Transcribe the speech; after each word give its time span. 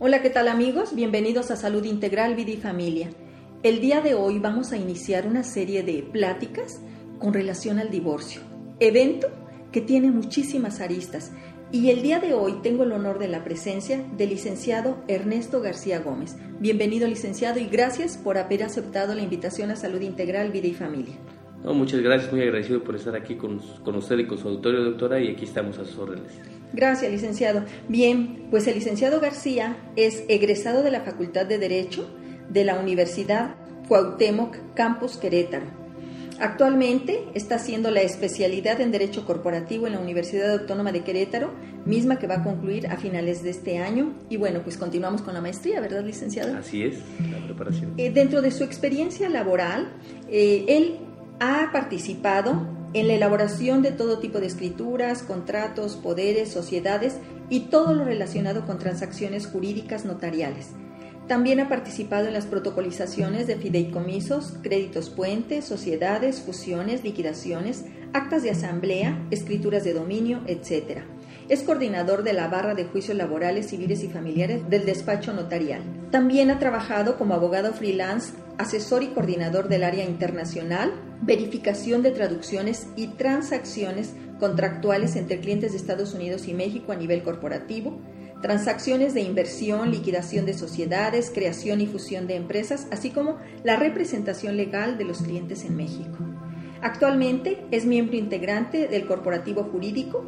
Hola, 0.00 0.22
¿qué 0.22 0.30
tal 0.30 0.46
amigos? 0.46 0.94
Bienvenidos 0.94 1.50
a 1.50 1.56
Salud 1.56 1.82
Integral, 1.82 2.36
Vida 2.36 2.52
y 2.52 2.56
Familia. 2.56 3.10
El 3.64 3.80
día 3.80 4.00
de 4.00 4.14
hoy 4.14 4.38
vamos 4.38 4.70
a 4.70 4.76
iniciar 4.76 5.26
una 5.26 5.42
serie 5.42 5.82
de 5.82 6.04
pláticas 6.04 6.80
con 7.18 7.34
relación 7.34 7.80
al 7.80 7.90
divorcio, 7.90 8.40
evento 8.78 9.26
que 9.72 9.80
tiene 9.80 10.12
muchísimas 10.12 10.80
aristas. 10.80 11.32
Y 11.72 11.90
el 11.90 12.00
día 12.00 12.20
de 12.20 12.32
hoy 12.32 12.60
tengo 12.62 12.84
el 12.84 12.92
honor 12.92 13.18
de 13.18 13.26
la 13.26 13.42
presencia 13.42 14.00
del 14.16 14.28
licenciado 14.28 15.02
Ernesto 15.08 15.60
García 15.60 15.98
Gómez. 15.98 16.36
Bienvenido 16.60 17.08
licenciado 17.08 17.58
y 17.58 17.66
gracias 17.66 18.16
por 18.16 18.38
haber 18.38 18.62
aceptado 18.62 19.16
la 19.16 19.22
invitación 19.22 19.72
a 19.72 19.76
Salud 19.76 20.00
Integral, 20.00 20.52
Vida 20.52 20.68
y 20.68 20.74
Familia. 20.74 21.16
muchas 21.64 22.00
gracias, 22.02 22.30
muy 22.30 22.42
agradecido 22.42 22.84
por 22.84 22.94
estar 22.94 23.16
aquí 23.16 23.34
con, 23.34 23.58
con 23.82 23.96
usted 23.96 24.16
y 24.20 24.28
con 24.28 24.38
su 24.38 24.46
auditorio, 24.46 24.84
doctora, 24.84 25.18
y 25.18 25.26
aquí 25.32 25.44
estamos 25.44 25.76
a 25.80 25.84
sus 25.84 25.98
órdenes. 25.98 26.57
Gracias, 26.72 27.10
licenciado. 27.10 27.64
Bien, 27.88 28.46
pues 28.50 28.66
el 28.66 28.74
licenciado 28.74 29.20
García 29.20 29.76
es 29.96 30.24
egresado 30.28 30.82
de 30.82 30.90
la 30.90 31.00
Facultad 31.00 31.46
de 31.46 31.58
Derecho 31.58 32.08
de 32.50 32.64
la 32.64 32.78
Universidad 32.78 33.54
Cuauhtémoc 33.88 34.56
Campus 34.74 35.16
Querétaro. 35.16 35.66
Actualmente 36.40 37.24
está 37.34 37.56
haciendo 37.56 37.90
la 37.90 38.00
especialidad 38.02 38.80
en 38.80 38.92
Derecho 38.92 39.26
Corporativo 39.26 39.88
en 39.88 39.94
la 39.94 39.98
Universidad 39.98 40.52
Autónoma 40.52 40.92
de 40.92 41.02
Querétaro, 41.02 41.50
misma 41.84 42.18
que 42.20 42.28
va 42.28 42.36
a 42.36 42.44
concluir 42.44 42.86
a 42.86 42.96
finales 42.96 43.42
de 43.42 43.50
este 43.50 43.78
año. 43.78 44.12
Y 44.28 44.36
bueno, 44.36 44.60
pues 44.62 44.76
continuamos 44.76 45.22
con 45.22 45.34
la 45.34 45.40
maestría, 45.40 45.80
¿verdad, 45.80 46.04
licenciado? 46.04 46.56
Así 46.56 46.84
es, 46.84 46.98
la 47.28 47.44
preparación. 47.44 47.94
Eh, 47.96 48.10
dentro 48.12 48.40
de 48.40 48.52
su 48.52 48.62
experiencia 48.62 49.28
laboral, 49.28 49.88
eh, 50.30 50.64
él 50.68 50.98
ha 51.40 51.70
participado 51.72 52.77
en 52.94 53.08
la 53.08 53.14
elaboración 53.14 53.82
de 53.82 53.92
todo 53.92 54.18
tipo 54.18 54.40
de 54.40 54.46
escrituras, 54.46 55.22
contratos, 55.22 55.96
poderes, 55.96 56.50
sociedades 56.50 57.16
y 57.50 57.60
todo 57.60 57.92
lo 57.94 58.04
relacionado 58.04 58.66
con 58.66 58.78
transacciones 58.78 59.46
jurídicas 59.46 60.04
notariales. 60.04 60.70
También 61.28 61.60
ha 61.60 61.68
participado 61.68 62.26
en 62.26 62.32
las 62.32 62.46
protocolizaciones 62.46 63.46
de 63.46 63.56
fideicomisos, 63.56 64.54
créditos 64.62 65.10
puentes, 65.10 65.66
sociedades, 65.66 66.40
fusiones, 66.40 67.04
liquidaciones, 67.04 67.84
actas 68.14 68.42
de 68.42 68.50
asamblea, 68.50 69.26
escrituras 69.30 69.84
de 69.84 69.92
dominio, 69.92 70.40
etc. 70.46 71.02
Es 71.50 71.62
coordinador 71.62 72.22
de 72.22 72.32
la 72.32 72.48
barra 72.48 72.74
de 72.74 72.86
juicios 72.86 73.16
laborales, 73.16 73.68
civiles 73.68 74.02
y 74.02 74.08
familiares 74.08 74.70
del 74.70 74.86
despacho 74.86 75.34
notarial. 75.34 75.82
También 76.10 76.50
ha 76.50 76.58
trabajado 76.58 77.18
como 77.18 77.34
abogado 77.34 77.74
freelance, 77.74 78.32
asesor 78.56 79.02
y 79.02 79.08
coordinador 79.08 79.68
del 79.68 79.84
área 79.84 80.04
internacional, 80.06 80.92
verificación 81.22 82.02
de 82.02 82.10
traducciones 82.10 82.86
y 82.96 83.08
transacciones 83.08 84.14
contractuales 84.38 85.16
entre 85.16 85.40
clientes 85.40 85.72
de 85.72 85.78
Estados 85.78 86.14
Unidos 86.14 86.48
y 86.48 86.54
México 86.54 86.92
a 86.92 86.96
nivel 86.96 87.22
corporativo, 87.22 87.98
transacciones 88.40 89.14
de 89.14 89.20
inversión, 89.22 89.90
liquidación 89.90 90.46
de 90.46 90.54
sociedades, 90.54 91.30
creación 91.34 91.80
y 91.80 91.86
fusión 91.86 92.26
de 92.26 92.36
empresas, 92.36 92.86
así 92.90 93.10
como 93.10 93.36
la 93.64 93.76
representación 93.76 94.56
legal 94.56 94.96
de 94.96 95.04
los 95.04 95.22
clientes 95.22 95.64
en 95.64 95.76
México. 95.76 96.18
Actualmente 96.80 97.64
es 97.72 97.86
miembro 97.86 98.16
integrante 98.16 98.86
del 98.86 99.06
corporativo 99.06 99.64
jurídico 99.64 100.24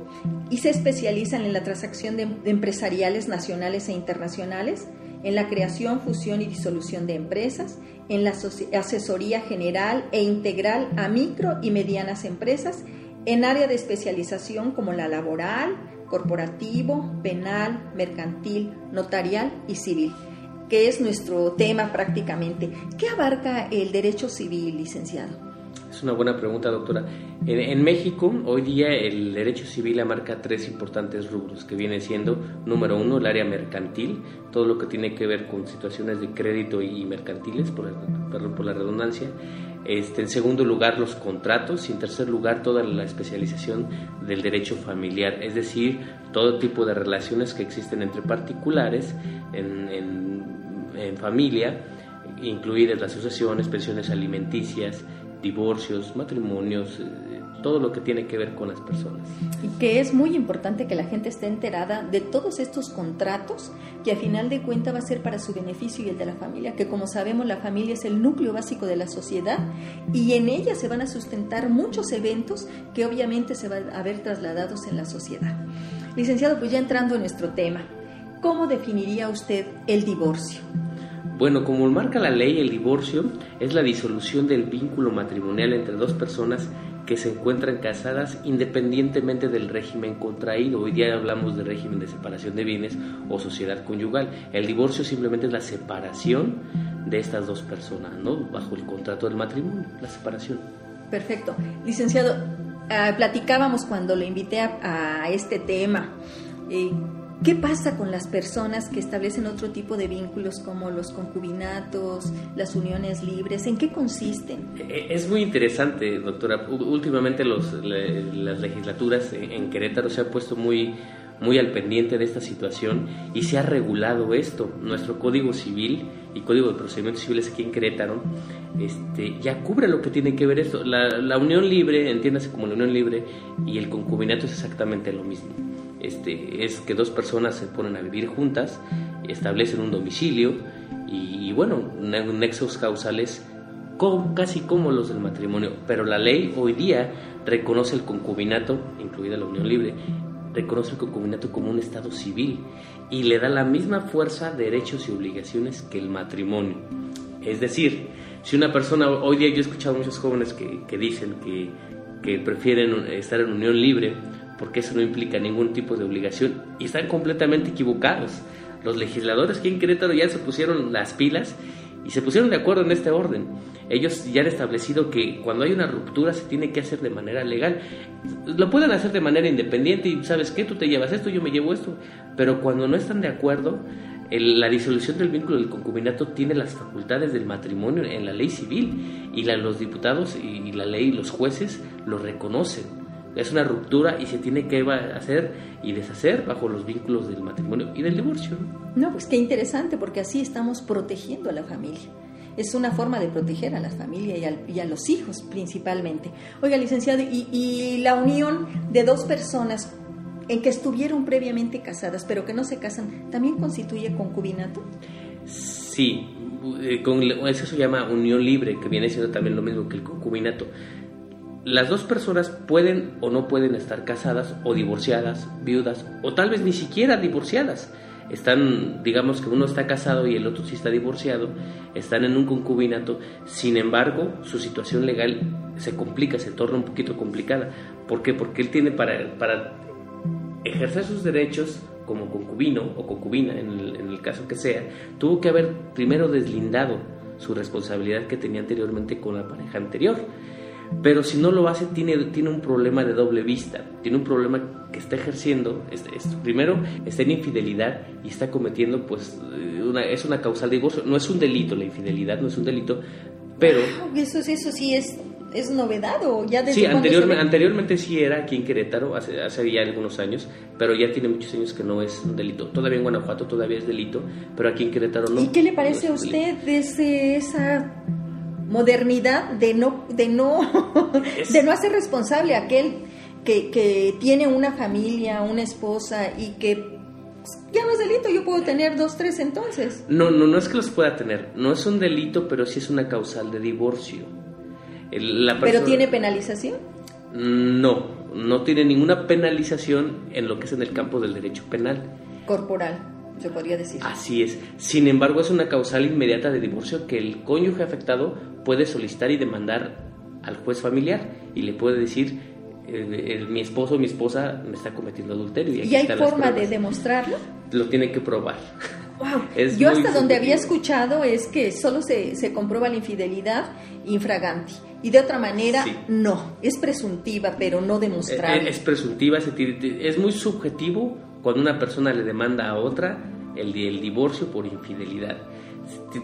y 0.51 0.59
se 0.59 0.71
especializa 0.71 1.37
en 1.37 1.53
la 1.53 1.63
transacción 1.63 2.17
de, 2.17 2.27
empresariales 2.45 3.29
nacionales 3.29 3.89
e 3.89 3.93
internacionales, 3.93 4.89
en 5.23 5.37
la 5.37 5.49
creación, 5.49 6.01
fusión 6.01 6.43
y 6.43 6.47
disolución 6.47 7.07
de 7.07 7.15
empresas, 7.15 7.79
en 8.11 8.25
la 8.25 8.35
asesoría 8.79 9.41
general 9.41 10.05
e 10.13 10.23
integral 10.23 10.91
a 10.97 11.09
micro 11.09 11.59
y 11.63 11.71
medianas 11.71 12.25
empresas, 12.25 12.85
en 13.25 13.45
área 13.45 13.67
de 13.67 13.77
especialización 13.77 14.73
como 14.73 14.93
la 14.93 15.09
laboral, 15.09 15.77
corporativo, 16.09 17.23
penal, 17.23 17.93
mercantil, 17.95 18.75
notarial 18.93 19.53
y 19.69 19.77
civil, 19.77 20.13
que 20.69 20.89
es 20.89 21.01
nuestro 21.01 21.53
tema 21.53 21.93
prácticamente. 21.93 22.71
¿Qué 22.99 23.09
abarca 23.09 23.69
el 23.71 23.93
derecho 23.93 24.29
civil, 24.29 24.77
licenciado? 24.77 25.50
Es 26.01 26.05
una 26.05 26.15
buena 26.15 26.35
pregunta, 26.35 26.71
doctora. 26.71 27.05
En, 27.45 27.85
México, 27.85 28.33
hoy 28.47 28.63
día 28.63 28.89
el 28.89 29.35
derecho 29.35 29.67
civil 29.67 30.01
amarca 30.01 30.41
tres 30.41 30.67
importantes 30.67 31.31
rubros, 31.31 31.67
que 31.67 31.77
viene 31.77 32.01
siendo, 32.01 32.39
número 32.65 32.97
uno, 32.97 33.19
el 33.19 33.27
área 33.27 33.45
mercantil, 33.45 34.23
todo 34.51 34.65
lo 34.65 34.79
que 34.79 34.87
tiene 34.87 35.15
que 35.15 35.27
ver 35.27 35.47
con 35.47 35.67
situaciones 35.67 36.19
de 36.19 36.31
crédito 36.31 36.81
y 36.81 37.05
mercantiles, 37.05 37.71
por, 37.71 37.93
por 38.31 38.65
la 38.65 38.73
redundancia. 38.73 39.29
Este, 39.85 40.23
en 40.23 40.29
segundo 40.29 40.65
lugar, 40.65 40.99
los 40.99 41.17
contratos 41.17 41.91
y 41.91 41.93
en 41.93 41.99
tercer 41.99 42.31
lugar, 42.31 42.63
toda 42.63 42.83
la 42.83 43.05
especialización 43.05 43.87
del 44.27 44.41
derecho 44.41 44.77
familiar, 44.77 45.43
es 45.43 45.55
decir, 45.55 46.01
todo 46.33 46.59
tipo 46.59 46.87
de 46.87 46.95
relaciones 46.95 47.53
que 47.53 47.63
existen 47.63 48.01
entre 48.01 48.23
particulares 48.23 49.15
en, 49.53 49.91
en 50.97 51.17
familia, 51.19 51.79
incluidas 52.43 53.01
las 53.01 53.13
asociaciones, 53.13 53.69
pensiones 53.69 54.11
alimenticias, 54.11 55.05
divorcios, 55.43 56.15
matrimonios, 56.17 56.99
eh, 57.01 57.41
todo 57.63 57.79
lo 57.79 57.93
que 57.93 58.01
tiene 58.01 58.27
que 58.27 58.39
ver 58.39 58.55
con 58.55 58.69
las 58.69 58.81
personas. 58.81 59.27
Y 59.63 59.69
que 59.79 60.01
es 60.01 60.15
muy 60.15 60.35
importante 60.35 60.87
que 60.87 60.95
la 60.95 61.05
gente 61.05 61.29
esté 61.29 61.47
enterada 61.47 62.03
de 62.03 62.21
todos 62.21 62.59
estos 62.59 62.89
contratos 62.89 63.71
que 64.05 64.13
a 64.13 64.17
final 64.17 64.49
de 64.49 64.63
cuentas 64.63 64.95
va 64.95 64.99
a 64.99 65.03
ser 65.03 65.23
para 65.23 65.39
su 65.39 65.53
beneficio 65.53 66.05
y 66.05 66.09
el 66.09 66.19
de 66.19 66.27
la 66.27 66.35
familia, 66.35 66.75
que 66.75 66.89
como 66.89 67.07
sabemos 67.07 67.47
la 67.47 67.59
familia 67.59 67.95
es 67.95 68.05
el 68.05 68.23
núcleo 68.23 68.53
básico 68.53 68.87
de 68.87 68.97
la 68.97 69.09
sociedad 69.09 69.59
y 70.13 70.33
en 70.33 70.49
ella 70.49 70.75
se 70.75 70.89
van 70.89 71.03
a 71.03 71.07
sustentar 71.07 71.69
muchos 71.69 72.13
eventos 72.13 72.67
que 72.95 73.05
obviamente 73.05 73.55
se 73.55 73.69
van 73.69 73.91
a 73.91 74.03
ver 74.03 74.23
trasladados 74.23 74.87
en 74.87 74.97
la 74.97 75.05
sociedad. 75.05 75.57
Licenciado, 76.17 76.59
pues 76.59 76.73
ya 76.73 76.79
entrando 76.79 77.15
en 77.15 77.21
nuestro 77.21 77.51
tema, 77.51 77.83
¿cómo 78.41 78.67
definiría 78.67 79.29
usted 79.29 79.67
el 79.87 80.05
divorcio? 80.05 80.61
Bueno, 81.41 81.65
como 81.65 81.89
marca 81.89 82.19
la 82.19 82.29
ley, 82.29 82.61
el 82.61 82.69
divorcio 82.69 83.25
es 83.61 83.73
la 83.73 83.81
disolución 83.81 84.47
del 84.47 84.65
vínculo 84.65 85.11
matrimonial 85.11 85.73
entre 85.73 85.95
dos 85.95 86.13
personas 86.13 86.69
que 87.07 87.17
se 87.17 87.31
encuentran 87.31 87.79
casadas 87.79 88.37
independientemente 88.45 89.49
del 89.49 89.71
régimen 89.71 90.17
contraído. 90.17 90.83
Hoy 90.83 90.93
día 90.93 91.15
hablamos 91.15 91.57
de 91.57 91.65
régimen 91.65 91.99
de 91.99 92.09
separación 92.09 92.57
de 92.57 92.65
bienes 92.65 92.99
o 93.31 93.39
sociedad 93.39 93.85
conyugal. 93.85 94.29
El 94.53 94.67
divorcio 94.67 95.03
simplemente 95.03 95.47
es 95.47 95.53
la 95.55 95.63
separación 95.63 96.57
de 97.07 97.19
estas 97.19 97.47
dos 97.47 97.63
personas, 97.63 98.13
¿no? 98.19 98.45
Bajo 98.51 98.77
el 98.77 98.85
contrato 98.85 99.27
del 99.27 99.39
matrimonio, 99.39 99.87
la 100.03 100.09
separación. 100.09 100.61
Perfecto. 101.11 101.57
Licenciado, 101.87 102.37
ah, 102.91 103.15
platicábamos 103.17 103.87
cuando 103.87 104.15
le 104.15 104.27
invité 104.27 104.61
a, 104.61 105.25
este 105.31 105.59
tema. 105.59 106.11
Eh, 106.69 106.91
¿Qué 107.43 107.55
pasa 107.55 107.97
con 107.97 108.11
las 108.11 108.27
personas 108.27 108.91
que 108.91 109.01
establecen 109.01 109.47
otro 109.47 109.71
tipo 109.71 109.97
de 109.97 110.09
vínculos 110.09 110.61
como 110.61 110.91
los 110.91 111.11
concubinatos, 111.11 112.31
las 112.55 112.77
uniones 112.77 113.23
libres? 113.23 113.67
¿En 113.67 113.79
qué 113.79 113.91
consisten? 113.91 114.69
E, 114.77 115.07
es 115.09 115.27
muy 115.27 115.41
interesante, 115.41 116.19
doctora. 116.19 116.69
Últimamente 116.69 117.43
los, 117.43 117.73
las 117.83 118.61
legislaturas 118.61 119.33
en 119.33 119.71
Querétaro 119.71 120.11
se 120.11 120.21
han 120.21 120.27
puesto 120.27 120.55
muy, 120.55 120.95
muy 121.41 121.57
al 121.57 121.73
pendiente 121.73 122.19
de 122.19 122.27
esta 122.27 122.43
situación 122.43 123.09
y 123.33 123.43
se 123.43 123.57
ha 123.57 123.63
regulado 123.63 124.35
esto. 124.35 124.71
Nuestro 124.83 125.19
Código 125.19 125.55
Civil 125.55 126.11
y 126.35 126.43
Código 126.43 126.69
de 126.69 126.75
Procedimientos 126.75 127.23
Civiles 127.23 127.51
aquí 127.51 127.63
en 127.63 127.73
Querétaro 127.73 128.23
este, 128.79 129.41
ya 129.41 129.63
cubre 129.63 129.89
lo 129.89 130.03
que 130.03 130.11
tiene 130.11 130.37
que 130.37 130.47
ver 130.47 130.59
esto. 130.61 130.85
La, 130.85 131.09
la 131.09 131.39
unión 131.39 131.69
libre, 131.69 132.11
entiéndase 132.11 132.51
como 132.51 132.67
la 132.67 132.75
unión 132.75 132.93
libre, 132.93 133.25
y 133.67 133.79
el 133.79 133.89
concubinato 133.89 134.45
es 134.45 134.53
exactamente 134.53 135.11
lo 135.11 135.25
mismo. 135.25 135.70
Este, 136.01 136.65
es 136.65 136.81
que 136.81 136.95
dos 136.95 137.11
personas 137.11 137.57
se 137.57 137.67
ponen 137.67 137.97
a 137.97 138.01
vivir 138.01 138.27
juntas, 138.27 138.81
establecen 139.29 139.81
un 139.81 139.91
domicilio 139.91 140.55
y, 141.07 141.53
bueno, 141.53 141.93
nexos 142.01 142.79
causales 142.79 143.45
casi 144.35 144.61
como 144.61 144.91
los 144.91 145.09
del 145.11 145.21
matrimonio, 145.21 145.73
pero 145.87 146.05
la 146.05 146.19
ley 146.19 146.55
hoy 146.57 146.73
día 146.73 147.13
reconoce 147.45 147.97
el 147.97 148.03
concubinato, 148.03 148.79
incluida 148.99 149.37
la 149.37 149.45
unión 149.45 149.69
libre, 149.69 149.95
reconoce 150.55 150.93
el 150.93 150.97
concubinato 150.97 151.53
como 151.53 151.71
un 151.71 151.79
estado 151.79 152.11
civil 152.11 152.61
y 153.11 153.25
le 153.25 153.39
da 153.39 153.51
la 153.51 153.65
misma 153.65 154.01
fuerza, 154.01 154.53
derechos 154.53 155.07
y 155.09 155.13
obligaciones 155.13 155.83
que 155.83 155.99
el 155.99 156.09
matrimonio. 156.09 156.77
Es 157.45 157.61
decir, 157.61 158.07
si 158.43 158.57
una 158.57 158.73
persona, 158.73 159.11
hoy 159.11 159.37
día 159.37 159.51
yo 159.51 159.57
he 159.57 159.61
escuchado 159.61 159.97
a 159.97 159.99
muchos 159.99 160.19
jóvenes 160.19 160.55
que, 160.55 160.97
dicen 160.97 161.35
que 162.23 162.39
prefieren 162.39 163.07
estar 163.13 163.41
en 163.41 163.53
unión 163.53 163.79
libre 163.79 164.15
porque 164.61 164.81
eso 164.81 164.95
no 164.95 165.01
implica 165.01 165.39
ningún 165.39 165.73
tipo 165.73 165.97
de 165.97 166.05
obligación 166.05 166.63
y 166.79 166.85
están 166.85 167.09
completamente 167.09 167.71
equivocados. 167.71 168.43
Los 168.85 168.99
legisladores 168.99 169.59
aquí 169.59 169.69
en 169.69 169.81
ya 169.81 170.29
se 170.29 170.39
pusieron 170.39 170.93
las 170.93 171.15
pilas 171.15 171.57
y 172.05 172.11
se 172.11 172.21
pusieron 172.21 172.51
de 172.51 172.57
acuerdo 172.57 172.83
en 172.83 172.93
este 172.93 173.11
orden. 173.11 173.47
Ellos 173.89 174.31
ya 174.31 174.43
han 174.43 174.47
establecido 174.47 175.11
que 175.11 175.41
cuando 175.41 175.65
hay 175.65 175.73
una 175.73 175.87
ruptura 175.87 176.35
se 176.35 176.45
tiene 176.45 176.73
que 176.73 176.81
hacer 176.81 177.01
de 177.01 177.09
manera 177.09 177.43
legal. 177.43 177.81
Lo 178.47 178.69
pueden 178.69 178.91
hacer 178.93 179.13
de 179.13 179.23
manera 179.23 179.49
independiente 179.49 180.11
y 180.11 180.23
sabes 180.25 180.51
qué, 180.51 180.65
tú 180.65 180.75
te 180.75 180.89
llevas 180.89 181.11
esto, 181.13 181.31
yo 181.31 181.41
me 181.41 181.51
llevo 181.51 181.73
esto. 181.73 181.97
Pero 182.37 182.61
cuando 182.61 182.87
no 182.87 182.97
están 182.97 183.23
de 183.23 183.29
acuerdo, 183.29 183.79
la 184.31 184.69
disolución 184.69 185.17
del 185.17 185.31
vínculo 185.31 185.57
del 185.57 185.71
concubinato 185.71 186.29
tiene 186.29 186.55
las 186.55 186.75
facultades 186.75 187.33
del 187.33 187.47
matrimonio 187.47 188.05
en 188.05 188.27
la 188.27 188.35
ley 188.35 188.51
civil 188.51 189.31
y 189.35 189.43
los 189.43 189.79
diputados 189.79 190.37
y 190.37 190.71
la 190.73 190.85
ley, 190.85 191.13
los 191.13 191.31
jueces 191.31 191.83
lo 192.05 192.19
reconocen 192.19 193.00
Es 193.37 193.53
una 193.53 193.65
ruptura 193.65 194.21
y 194.21 194.27
se 194.27 194.39
tiene 194.39 194.67
que 194.67 194.85
hacer 195.15 195.53
y 195.83 195.93
deshacer 195.93 196.45
bajo 196.45 196.69
los 196.69 196.85
vínculos 196.85 197.29
del 197.29 197.43
matrimonio 197.43 197.93
y 197.95 198.03
del 198.03 198.17
divorcio. 198.17 198.57
No, 198.97 199.13
pues 199.13 199.27
qué 199.27 199.37
interesante, 199.37 199.97
porque 199.97 200.21
así 200.21 200.41
estamos 200.41 200.83
protegiendo 200.83 201.51
a 201.51 201.53
la 201.53 201.63
familia. 201.63 202.11
Es 202.57 202.75
una 202.75 202.91
forma 202.91 203.21
de 203.21 203.29
proteger 203.29 203.77
a 203.77 203.81
la 203.81 203.91
familia 203.91 204.37
y, 204.67 204.81
a 204.81 204.85
los 204.85 205.09
hijos 205.09 205.43
principalmente. 205.43 206.31
Oiga, 206.61 206.77
licenciado, 206.77 207.23
y 207.23 207.99
la 208.03 208.15
unión 208.17 208.67
de 208.93 209.05
dos 209.05 209.25
personas 209.25 209.95
en 210.51 210.63
que 210.63 210.69
estuvieron 210.69 211.25
previamente 211.25 211.81
casadas, 211.81 212.25
pero 212.25 212.45
que 212.45 212.53
no 212.53 212.65
se 212.65 212.81
casan, 212.81 213.31
¿también 213.31 213.57
constituye 213.57 214.13
concubinato? 214.17 214.83
Sí, 215.47 216.27
eh, 216.83 217.03
con, 217.05 217.23
eso 217.23 217.67
se 217.67 217.77
llama 217.77 218.11
unión 218.11 218.45
libre, 218.45 218.77
que 218.81 218.89
viene 218.89 219.09
siendo 219.09 219.31
también 219.31 219.55
lo 219.55 219.63
mismo 219.63 219.89
que 219.89 219.97
el 219.97 220.03
concubinato. 220.03 220.67
Las 221.65 221.89
dos 221.89 222.05
personas 222.05 222.49
pueden 222.51 223.19
o 223.21 223.31
no 223.31 223.47
pueden 223.47 223.75
estar 223.75 224.05
casadas 224.05 224.57
o 224.65 224.75
divorciadas, 224.75 225.49
viudas 225.63 226.07
o 226.23 226.35
tal 226.35 226.51
vez 226.51 226.63
ni 226.63 226.73
siquiera 226.73 227.17
divorciadas. 227.17 227.93
Están, 228.31 229.03
digamos 229.03 229.41
que 229.41 229.51
uno 229.51 229.65
está 229.65 229.87
casado 229.87 230.27
y 230.27 230.37
el 230.37 230.47
otro 230.47 230.65
sí 230.65 230.77
está 230.77 230.89
divorciado, 230.89 231.49
están 231.95 232.25
en 232.25 232.37
un 232.37 232.47
concubinato, 232.47 233.19
sin 233.45 233.77
embargo 233.77 234.35
su 234.45 234.59
situación 234.61 235.05
legal 235.05 235.41
se 235.77 235.97
complica, 235.97 236.39
se 236.39 236.53
torna 236.53 236.79
un 236.79 236.85
poquito 236.85 237.17
complicada. 237.17 237.71
¿Por 238.07 238.23
qué? 238.23 238.33
Porque 238.33 238.63
él 238.63 238.71
tiene 238.71 238.93
para, 238.93 239.37
para 239.37 239.73
ejercer 240.65 241.05
sus 241.05 241.25
derechos 241.25 241.81
como 242.07 242.29
concubino 242.29 242.83
o 242.97 243.07
concubina, 243.07 243.59
en 243.59 243.71
el, 243.71 244.21
caso 244.21 244.49
que 244.49 244.55
sea, 244.55 244.83
tuvo 245.19 245.41
que 245.41 245.49
haber 245.49 245.73
primero 245.95 246.29
deslindado 246.29 246.99
su 247.39 247.55
responsabilidad 247.55 248.27
que 248.27 248.37
tenía 248.37 248.61
anteriormente 248.61 249.21
con 249.21 249.37
la 249.37 249.49
pareja 249.49 249.79
anterior. 249.79 250.17
Pero 251.03 251.23
si 251.23 251.39
no 251.39 251.51
lo 251.51 251.69
hace, 251.69 251.87
tiene, 251.87 252.17
tiene 252.27 252.51
un 252.51 252.61
problema 252.61 253.05
de 253.05 253.15
doble 253.15 253.43
vista, 253.43 253.85
tiene 254.03 254.19
un 254.19 254.25
problema 254.25 254.89
que 254.93 254.99
está 254.99 255.17
ejerciendo, 255.17 255.85
este, 255.91 256.11
primero 256.43 256.83
está 257.07 257.23
en 257.23 257.31
infidelidad 257.31 258.03
y 258.25 258.29
está 258.29 258.51
cometiendo, 258.51 259.07
pues, 259.07 259.39
eh, 259.55 259.83
una, 259.83 260.03
es 260.03 260.25
una 260.25 260.41
causal 260.41 260.69
de 260.69 260.77
divorcio, 260.77 261.03
no 261.07 261.17
es 261.17 261.31
un 261.31 261.39
delito, 261.39 261.75
la 261.75 261.85
infidelidad 261.85 262.41
no 262.41 262.49
es 262.49 262.59
un 262.59 262.65
delito, 262.65 263.01
pero... 263.59 263.81
eso, 264.15 264.39
eso 264.41 264.73
sí 264.73 264.95
es 264.95 265.17
es 265.55 265.71
novedad 265.71 266.25
o 266.25 266.45
ya 266.47 266.63
desde 266.63 266.81
Sí, 266.81 266.87
anteriormente, 266.87 267.41
anteriormente 267.41 267.97
sí 267.97 268.21
era 268.21 268.39
aquí 268.39 268.57
en 268.57 268.65
Querétaro, 268.65 269.17
hace, 269.17 269.41
hace 269.41 269.71
ya 269.71 269.83
algunos 269.83 270.19
años, 270.19 270.49
pero 270.79 270.95
ya 270.95 271.11
tiene 271.13 271.29
muchos 271.29 271.53
años 271.55 271.73
que 271.73 271.83
no 271.83 272.03
es 272.03 272.23
un 272.25 272.37
delito. 272.37 272.69
Todavía 272.69 272.99
en 272.99 273.03
Guanajuato 273.03 273.47
todavía 273.47 273.79
es 273.79 273.87
delito, 273.87 274.23
pero 274.57 274.69
aquí 274.69 274.85
en 274.85 274.91
Querétaro 274.91 275.29
no. 275.29 275.41
¿Y 275.41 275.49
qué 275.49 275.63
le 275.63 275.73
parece 275.73 276.09
a 276.09 276.13
usted 276.13 276.57
de 276.59 277.37
esa 277.37 278.05
modernidad 278.71 279.51
de 279.51 279.75
no, 279.75 280.07
de 280.09 280.29
no, 280.29 280.61
de 281.53 281.63
no 281.63 281.73
hacer 281.73 281.93
responsable 281.93 282.55
a 282.55 282.65
aquel 282.65 283.03
que, 283.45 283.71
que 283.71 284.15
tiene 284.21 284.47
una 284.47 284.73
familia, 284.73 285.43
una 285.43 285.63
esposa 285.63 286.31
y 286.39 286.53
que 286.53 286.99
ya 287.73 287.85
no 287.85 287.93
es 287.93 287.99
delito, 287.99 288.29
yo 288.29 288.45
puedo 288.45 288.63
tener 288.63 288.97
dos, 288.97 289.17
tres 289.17 289.39
entonces. 289.39 290.05
No, 290.09 290.31
no, 290.31 290.47
no 290.47 290.59
es 290.59 290.69
que 290.69 290.77
los 290.77 290.91
pueda 290.91 291.17
tener, 291.17 291.51
no 291.57 291.73
es 291.73 291.85
un 291.87 291.99
delito, 291.99 292.49
pero 292.49 292.65
sí 292.65 292.79
es 292.79 292.91
una 292.91 293.09
causal 293.09 293.51
de 293.51 293.61
divorcio. 293.61 294.25
¿Pero 295.11 295.83
tiene 295.83 296.07
penalización? 296.07 296.79
No, 297.33 298.07
no 298.33 298.63
tiene 298.63 298.85
ninguna 298.85 299.27
penalización 299.27 300.29
en 300.33 300.47
lo 300.47 300.59
que 300.59 300.67
es 300.67 300.73
en 300.73 300.83
el 300.83 300.93
campo 300.93 301.19
del 301.19 301.35
derecho 301.35 301.65
penal. 301.69 302.17
Corporal, 302.47 303.01
se 303.41 303.51
podría 303.51 303.77
decir. 303.77 304.01
Así 304.05 304.43
es. 304.43 304.59
Sin 304.77 305.09
embargo, 305.09 305.41
es 305.41 305.51
una 305.51 305.69
causal 305.69 306.05
inmediata 306.05 306.51
de 306.51 306.61
divorcio 306.61 307.07
que 307.07 307.19
el 307.19 307.43
cónyuge 307.43 307.83
afectado 307.83 308.35
puede 308.65 308.87
solicitar 308.87 309.31
y 309.31 309.37
demandar 309.37 310.11
al 310.43 310.57
juez 310.57 310.81
familiar 310.81 311.31
y 311.55 311.63
le 311.63 311.73
puede 311.73 312.01
decir, 312.01 312.39
mi 313.49 313.61
esposo 313.61 313.95
o 313.95 313.99
mi 313.99 314.07
esposa 314.07 314.63
me 314.67 314.77
está 314.77 314.93
cometiendo 314.93 315.35
adulterio. 315.35 315.85
¿Y, 315.85 315.95
hay 315.95 316.07
forma 316.07 316.51
de 316.53 316.67
demostrarlo? 316.67 317.37
Lo 317.73 317.89
tiene 317.89 318.11
que 318.11 318.21
probar. 318.21 318.57
Wow. 319.19 319.43
Yo 319.79 319.91
hasta 319.91 320.11
donde 320.13 320.35
había 320.35 320.55
escuchado 320.55 321.23
es 321.25 321.47
que 321.47 321.73
solo 321.73 322.03
se, 322.03 322.35
se 322.37 322.53
comprueba 322.53 322.89
la 322.89 322.97
infidelidad 322.97 323.73
infraganti 324.05 324.75
y 325.03 325.11
de 325.11 325.21
otra 325.21 325.39
manera 325.39 325.85
no, 326.09 326.57
es 326.63 326.79
presuntiva 326.79 327.57
pero 327.59 327.81
no 327.81 327.99
demostrable. 327.99 328.69
Es, 328.69 328.79
es 328.79 328.83
presuntiva, 328.83 329.39
es 329.39 330.19
muy 330.19 330.33
subjetivo 330.33 331.17
cuando 331.43 331.61
una 331.61 331.79
persona 331.79 332.13
le 332.13 332.23
demanda 332.23 332.69
a 332.69 332.77
otra 332.77 333.19
el, 333.57 333.77
el 333.77 334.01
divorcio 334.01 334.47
por 334.47 334.67
infidelidad. 334.67 335.37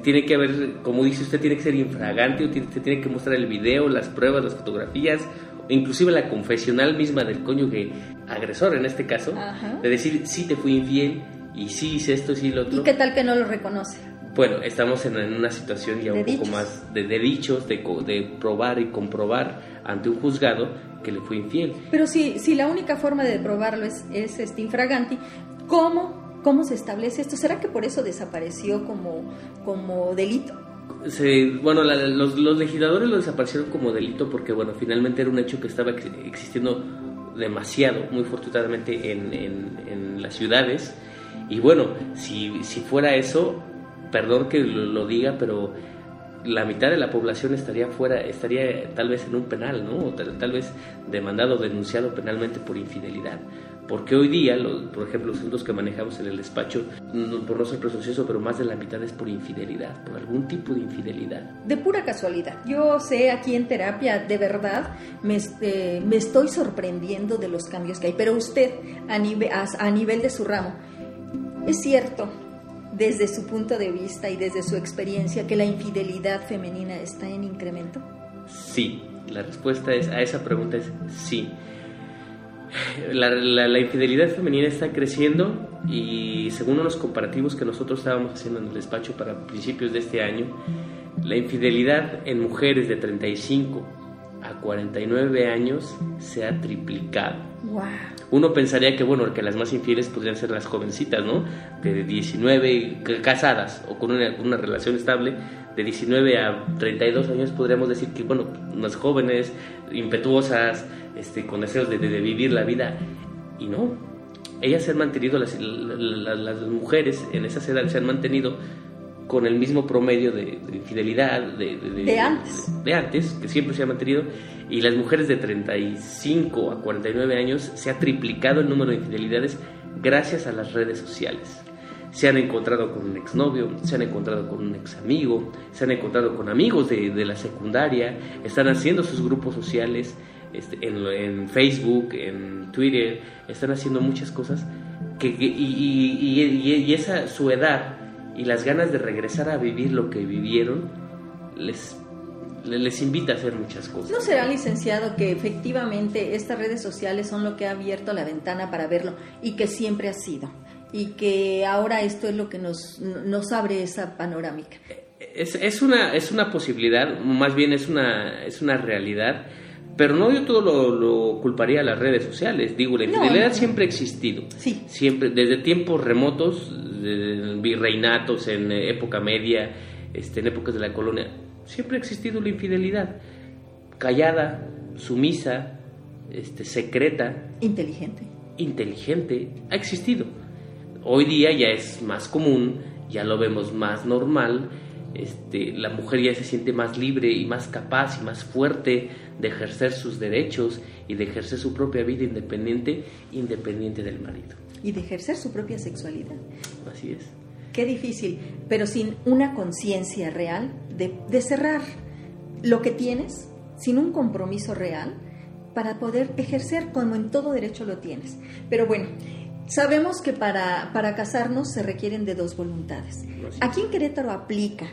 Tiene 0.02 0.24
que 0.24 0.34
haber, 0.34 0.74
como 0.82 1.02
dice 1.04 1.22
usted, 1.22 1.40
tiene 1.40 1.56
que 1.56 1.62
ser 1.62 1.74
infragante, 1.74 2.44
o 2.44 2.50
tiene, 2.50 2.68
tiene 2.68 3.00
que 3.00 3.08
mostrar 3.08 3.34
el 3.34 3.46
video, 3.46 3.88
las 3.88 4.08
pruebas, 4.08 4.44
las 4.44 4.54
fotografías, 4.54 5.22
inclusive 5.68 6.12
la 6.12 6.28
confesional 6.28 6.96
misma 6.96 7.24
del 7.24 7.42
cónyuge 7.42 7.90
agresor 8.28 8.76
en 8.76 8.84
este 8.86 9.06
caso, 9.06 9.34
de 9.82 9.88
decir, 9.88 10.26
sí 10.26 10.46
te 10.46 10.56
fui 10.56 10.76
infiel 10.76 11.22
y 11.54 11.68
sí 11.68 11.96
hice 11.96 12.12
esto, 12.12 12.34
sí 12.34 12.50
lo 12.50 12.62
otro. 12.62 12.80
¿Y 12.80 12.84
qué 12.84 12.94
tal 12.94 13.14
que 13.14 13.24
no 13.24 13.34
lo 13.34 13.44
reconoce? 13.44 13.98
Bueno, 14.34 14.58
estamos 14.62 15.06
en, 15.06 15.16
una 15.16 15.50
situación 15.50 16.02
ya 16.02 16.12
un 16.12 16.24
poco 16.24 16.44
más 16.46 16.92
de, 16.92 17.04
dichos, 17.18 17.66
de, 17.66 17.82
de, 18.04 18.36
probar 18.38 18.78
y 18.78 18.90
comprobar 18.90 19.75
ante 19.86 20.08
un 20.08 20.20
juzgado 20.20 20.68
que 21.02 21.12
le 21.12 21.20
fue 21.20 21.36
infiel. 21.36 21.72
Pero 21.90 22.06
si, 22.06 22.38
si 22.38 22.54
la 22.54 22.66
única 22.66 22.96
forma 22.96 23.24
de 23.24 23.38
probarlo 23.38 23.86
es, 23.86 24.04
es 24.12 24.38
este 24.38 24.62
infraganti, 24.62 25.18
¿cómo, 25.66 26.40
¿cómo 26.42 26.64
se 26.64 26.74
establece 26.74 27.22
esto? 27.22 27.36
¿Será 27.36 27.60
que 27.60 27.68
por 27.68 27.84
eso 27.84 28.02
desapareció 28.02 28.84
como, 28.84 29.32
como 29.64 30.14
delito? 30.14 30.54
bueno, 31.62 31.84
los, 31.84 32.36
los, 32.38 32.58
legisladores 32.58 33.08
lo 33.08 33.16
desaparecieron 33.16 33.70
como 33.70 33.92
delito 33.92 34.28
porque, 34.28 34.52
bueno, 34.52 34.72
finalmente 34.78 35.22
era 35.22 35.30
un 35.30 35.38
hecho 35.38 35.60
que 35.60 35.68
estaba 35.68 35.90
existiendo 35.90 36.82
demasiado, 37.36 38.06
muy 38.10 38.24
fortuitamente 38.24 39.12
en, 39.12 39.32
en, 39.32 39.78
en 39.88 40.22
las 40.22 40.34
ciudades. 40.34 40.94
Y 41.48 41.60
bueno, 41.60 41.88
si, 42.14 42.62
si 42.64 42.80
fuera 42.80 43.14
eso, 43.14 43.62
perdón 44.10 44.48
que 44.48 44.60
lo, 44.60 45.06
diga, 45.06 45.36
pero 45.38 45.72
la 46.46 46.64
mitad 46.64 46.90
de 46.90 46.96
la 46.96 47.10
población 47.10 47.54
estaría 47.54 47.88
fuera, 47.88 48.20
estaría 48.20 48.88
tal 48.94 49.08
vez 49.08 49.26
en 49.26 49.34
un 49.34 49.44
penal, 49.44 49.84
¿no? 49.84 50.14
tal, 50.14 50.52
vez 50.52 50.70
demandado, 51.10 51.56
denunciado 51.56 52.14
penalmente 52.14 52.60
por 52.60 52.76
infidelidad. 52.76 53.38
Porque 53.88 54.16
hoy 54.16 54.26
día, 54.26 54.56
por 54.92 55.06
ejemplo, 55.06 55.28
los 55.28 55.38
asuntos 55.38 55.62
que 55.62 55.72
manejamos 55.72 56.18
en 56.18 56.26
el 56.26 56.36
despacho, 56.36 56.82
por 57.46 57.58
no 57.58 57.64
ser 57.64 57.78
presuncioso, 57.78 58.26
pero 58.26 58.40
más 58.40 58.58
de 58.58 58.64
la 58.64 58.74
mitad 58.74 59.00
es 59.02 59.12
por 59.12 59.28
infidelidad, 59.28 60.02
por 60.04 60.16
algún 60.16 60.48
tipo 60.48 60.74
de 60.74 60.80
infidelidad. 60.80 61.42
De 61.64 61.76
pura 61.76 62.04
casualidad. 62.04 62.56
Yo 62.66 62.98
sé 62.98 63.30
aquí 63.30 63.54
en 63.54 63.68
terapia, 63.68 64.18
de 64.18 64.38
verdad, 64.38 64.96
me, 65.22 65.36
este, 65.36 65.98
estoy 66.16 66.48
sorprendiendo 66.48 67.36
de 67.36 67.46
los 67.46 67.66
cambios 67.66 68.00
que 68.00 68.08
hay. 68.08 68.14
Pero 68.16 68.32
usted, 68.34 68.72
a 69.08 69.18
nivel, 69.18 69.50
a 69.52 69.90
nivel 69.92 70.20
de 70.20 70.30
su 70.30 70.44
ramo, 70.44 70.74
es 71.68 71.80
cierto, 71.80 72.28
desde 72.96 73.28
su 73.28 73.46
punto 73.46 73.78
de 73.78 73.90
vista 73.90 74.30
y 74.30 74.36
desde 74.36 74.62
su 74.62 74.76
experiencia 74.76 75.46
que 75.46 75.56
la 75.56 75.64
infidelidad 75.64 76.46
femenina 76.46 76.96
está 76.96 77.28
en 77.28 77.44
incremento? 77.44 78.00
Sí, 78.46 79.02
la 79.28 79.42
respuesta 79.42 79.92
es, 79.94 80.08
a 80.08 80.22
esa 80.22 80.42
pregunta 80.42 80.76
es 80.76 80.90
sí. 81.10 81.48
La, 83.12 83.30
la, 83.30 83.78
infidelidad 83.78 84.28
femenina 84.28 84.66
está 84.66 84.92
creciendo 84.92 85.80
y 85.88 86.50
según 86.50 86.80
unos 86.80 86.96
comparativos 86.96 87.54
que 87.54 87.64
nosotros 87.64 88.00
estábamos 88.00 88.34
haciendo 88.34 88.60
en 88.60 88.66
el 88.66 88.74
despacho 88.74 89.12
para 89.12 89.46
principios 89.46 89.92
de 89.92 90.00
este 90.00 90.22
año, 90.22 90.46
la 91.22 91.36
infidelidad 91.36 92.26
en 92.26 92.40
mujeres 92.40 92.88
de 92.88 92.96
35 92.96 93.86
a 94.42 94.60
49 94.60 95.46
años 95.46 95.96
se 96.18 96.44
ha 96.44 96.60
triplicado. 96.60 97.36
Uno 98.30 98.52
pensaría 98.52 98.96
que, 98.96 99.04
bueno, 99.04 99.32
que 99.32 99.42
las 99.42 99.56
más 99.56 99.72
infieles 99.72 100.08
podrían 100.08 100.36
ser 100.36 100.50
las 100.50 100.66
jovencitas, 100.66 101.24
¿no? 101.24 101.44
De 101.82 102.02
19 102.02 102.98
casadas 103.22 103.84
o 103.88 103.98
con 103.98 104.10
una, 104.10 104.56
relación 104.56 104.96
estable, 104.96 105.34
de 105.76 105.84
19 105.84 106.38
a 106.38 106.64
32 106.78 107.28
años 107.28 107.50
podríamos 107.50 107.88
decir 107.88 108.08
que, 108.10 108.24
bueno, 108.24 108.46
unas 108.74 108.96
jóvenes, 108.96 109.52
impetuosas, 109.92 110.86
este, 111.16 111.46
con 111.46 111.60
deseos 111.60 111.88
de, 111.88 111.98
vivir 111.98 112.52
la 112.52 112.64
vida. 112.64 112.96
Y 113.60 113.66
no, 113.66 113.94
ellas 114.60 114.82
se 114.82 114.90
han 114.90 114.98
mantenido, 114.98 115.38
las, 115.38 115.58
las, 115.60 116.60
mujeres 116.62 117.24
en 117.32 117.44
esas 117.44 117.68
edades 117.68 117.92
se 117.92 117.98
han 117.98 118.06
mantenido 118.06 118.56
con 119.26 119.46
el 119.46 119.58
mismo 119.58 119.86
promedio 119.86 120.32
de, 120.32 120.58
infidelidad 120.72 121.42
de, 121.42 121.76
de, 121.76 122.20
antes. 122.20 122.84
De, 122.84 122.94
antes, 122.94 123.32
que 123.40 123.48
siempre 123.48 123.74
se 123.74 123.82
ha 123.82 123.86
mantenido, 123.86 124.22
y 124.70 124.80
las 124.80 124.94
mujeres 124.94 125.28
de 125.28 125.36
35 125.36 126.72
a 126.72 126.82
49 126.82 127.36
años 127.36 127.72
se 127.74 127.90
ha 127.90 127.98
triplicado 127.98 128.60
el 128.60 128.68
número 128.68 128.92
de 128.92 128.98
infidelidades 128.98 129.58
gracias 130.02 130.46
a 130.46 130.52
las 130.52 130.72
redes 130.72 130.98
sociales. 130.98 131.60
Se 132.12 132.28
han 132.28 132.36
encontrado 132.36 132.92
con 132.92 133.10
un 133.10 133.16
exnovio, 133.16 133.70
se 133.82 133.96
han 133.96 134.02
encontrado 134.02 134.48
con 134.48 134.60
un 134.60 134.74
ex 134.74 134.96
amigo, 134.96 135.52
se 135.72 135.84
han 135.84 135.90
encontrado 135.90 136.36
con 136.36 136.48
amigos 136.48 136.88
de, 136.88 137.24
la 137.24 137.36
secundaria, 137.36 138.16
están 138.44 138.68
haciendo 138.68 139.02
sus 139.02 139.22
grupos 139.22 139.54
sociales 139.54 140.14
este, 140.52 140.78
en, 140.80 141.48
Facebook, 141.48 142.10
en 142.12 142.70
Twitter, 142.72 143.20
están 143.48 143.72
haciendo 143.72 144.00
muchas 144.00 144.30
cosas 144.30 144.64
que, 145.18 145.28
y, 145.28 145.44
y, 145.44 146.74
y 146.74 146.94
esa 146.94 147.28
su 147.28 147.50
edad 147.50 148.05
y 148.36 148.44
las 148.44 148.64
ganas 148.64 148.92
de 148.92 148.98
regresar 148.98 149.48
a 149.48 149.56
vivir 149.56 149.92
lo 149.92 150.10
que 150.10 150.24
vivieron 150.24 150.90
les, 151.56 151.96
les 152.64 153.02
invita 153.02 153.32
a 153.32 153.36
hacer 153.36 153.54
muchas 153.54 153.88
cosas. 153.88 154.10
¿No 154.10 154.20
será, 154.20 154.46
licenciado, 154.46 155.16
que 155.16 155.32
efectivamente 155.32 156.34
estas 156.34 156.58
redes 156.58 156.82
sociales 156.82 157.28
son 157.28 157.44
lo 157.44 157.56
que 157.56 157.66
ha 157.66 157.72
abierto 157.72 158.12
la 158.12 158.24
ventana 158.24 158.70
para 158.70 158.86
verlo 158.86 159.14
y 159.42 159.56
que 159.56 159.66
siempre 159.66 160.08
ha 160.08 160.14
sido? 160.14 160.50
Y 160.92 161.12
que 161.12 161.66
ahora 161.66 162.02
esto 162.02 162.28
es 162.28 162.34
lo 162.34 162.48
que 162.48 162.58
nos, 162.58 163.00
nos 163.00 163.52
abre 163.52 163.82
esa 163.82 164.16
panorámica. 164.16 164.76
Es, 165.18 165.54
es, 165.54 165.82
una, 165.82 166.14
es 166.14 166.30
una 166.30 166.50
posibilidad, 166.50 167.18
más 167.20 167.54
bien 167.54 167.72
es 167.72 167.88
una, 167.88 168.44
es 168.44 168.62
una 168.62 168.76
realidad, 168.76 169.46
pero 169.96 170.14
no 170.14 170.30
yo 170.30 170.44
todo 170.44 170.90
lo, 170.94 171.40
culparía 171.40 171.80
a 171.80 171.84
las 171.84 171.98
redes 171.98 172.24
sociales. 172.24 172.76
Digo, 172.76 172.98
la 172.98 173.04
infidelidad 173.04 173.52
siempre 173.52 173.84
ha 173.84 173.88
existido. 173.88 174.44
Sí. 174.58 174.82
Siempre, 174.86 175.30
desde 175.30 175.58
tiempos 175.58 176.02
remotos, 176.04 176.70
virreinatos, 177.62 178.48
en 178.48 178.72
época 178.72 179.20
media, 179.20 179.70
este, 180.12 180.40
en 180.40 180.48
épocas 180.48 180.74
de 180.74 180.80
la 180.80 180.92
colonia, 180.92 181.28
siempre 181.64 181.96
ha 181.96 182.00
existido 182.00 182.40
la 182.40 182.48
infidelidad. 182.48 183.16
Callada, 183.98 184.68
sumisa, 184.96 185.78
este, 186.30 186.64
secreta. 186.64 187.50
Inteligente. 187.60 188.22
Inteligente, 188.58 189.48
ha 189.70 189.74
existido. 189.74 190.26
Hoy 191.04 191.24
día 191.24 191.52
ya 191.52 191.68
es 191.68 192.02
más 192.02 192.28
común, 192.28 192.80
ya 193.08 193.24
lo 193.24 193.38
vemos 193.38 193.72
más 193.72 194.06
normal. 194.06 194.70
Este, 195.14 195.72
la 195.72 195.90
mujer 195.90 196.20
ya 196.22 196.34
se 196.34 196.44
siente 196.44 196.72
más 196.72 196.98
libre 196.98 197.32
y 197.32 197.46
más 197.46 197.68
capaz 197.68 198.20
y 198.20 198.24
más 198.24 198.44
fuerte 198.44 199.08
de 199.38 199.48
ejercer 199.48 199.92
sus 199.92 200.18
derechos 200.18 200.80
y 201.08 201.14
de 201.14 201.24
ejercer 201.24 201.58
su 201.58 201.72
propia 201.72 202.02
vida 202.02 202.24
independiente, 202.24 203.04
independiente 203.32 204.02
del 204.02 204.20
marido. 204.20 204.56
Y 204.82 204.92
de 204.92 205.00
ejercer 205.00 205.36
su 205.36 205.52
propia 205.52 205.78
sexualidad. 205.78 206.36
Así 206.90 207.12
es. 207.12 207.24
Qué 207.72 207.84
difícil, 207.84 208.38
pero 208.68 208.86
sin 208.86 209.16
una 209.24 209.54
conciencia 209.54 210.30
real 210.30 210.72
de, 210.96 211.18
de 211.28 211.40
cerrar 211.42 211.82
lo 212.62 212.80
que 212.82 212.90
tienes, 212.90 213.48
sin 213.76 213.98
un 213.98 214.12
compromiso 214.12 214.74
real, 214.74 215.14
para 215.74 215.98
poder 215.98 216.30
ejercer 216.38 216.90
como 216.90 217.14
en 217.14 217.30
todo 217.30 217.52
derecho 217.52 217.84
lo 217.84 217.98
tienes. 217.98 218.38
Pero 218.70 218.86
bueno, 218.86 219.08
sabemos 219.66 220.22
que 220.22 220.32
para, 220.32 220.90
para 220.94 221.14
casarnos 221.14 221.72
se 221.72 221.82
requieren 221.82 222.24
de 222.24 222.34
dos 222.34 222.56
voluntades. 222.56 223.24
Aquí 223.60 223.82
en 223.82 223.90
Querétaro 223.90 224.30
aplica 224.30 224.86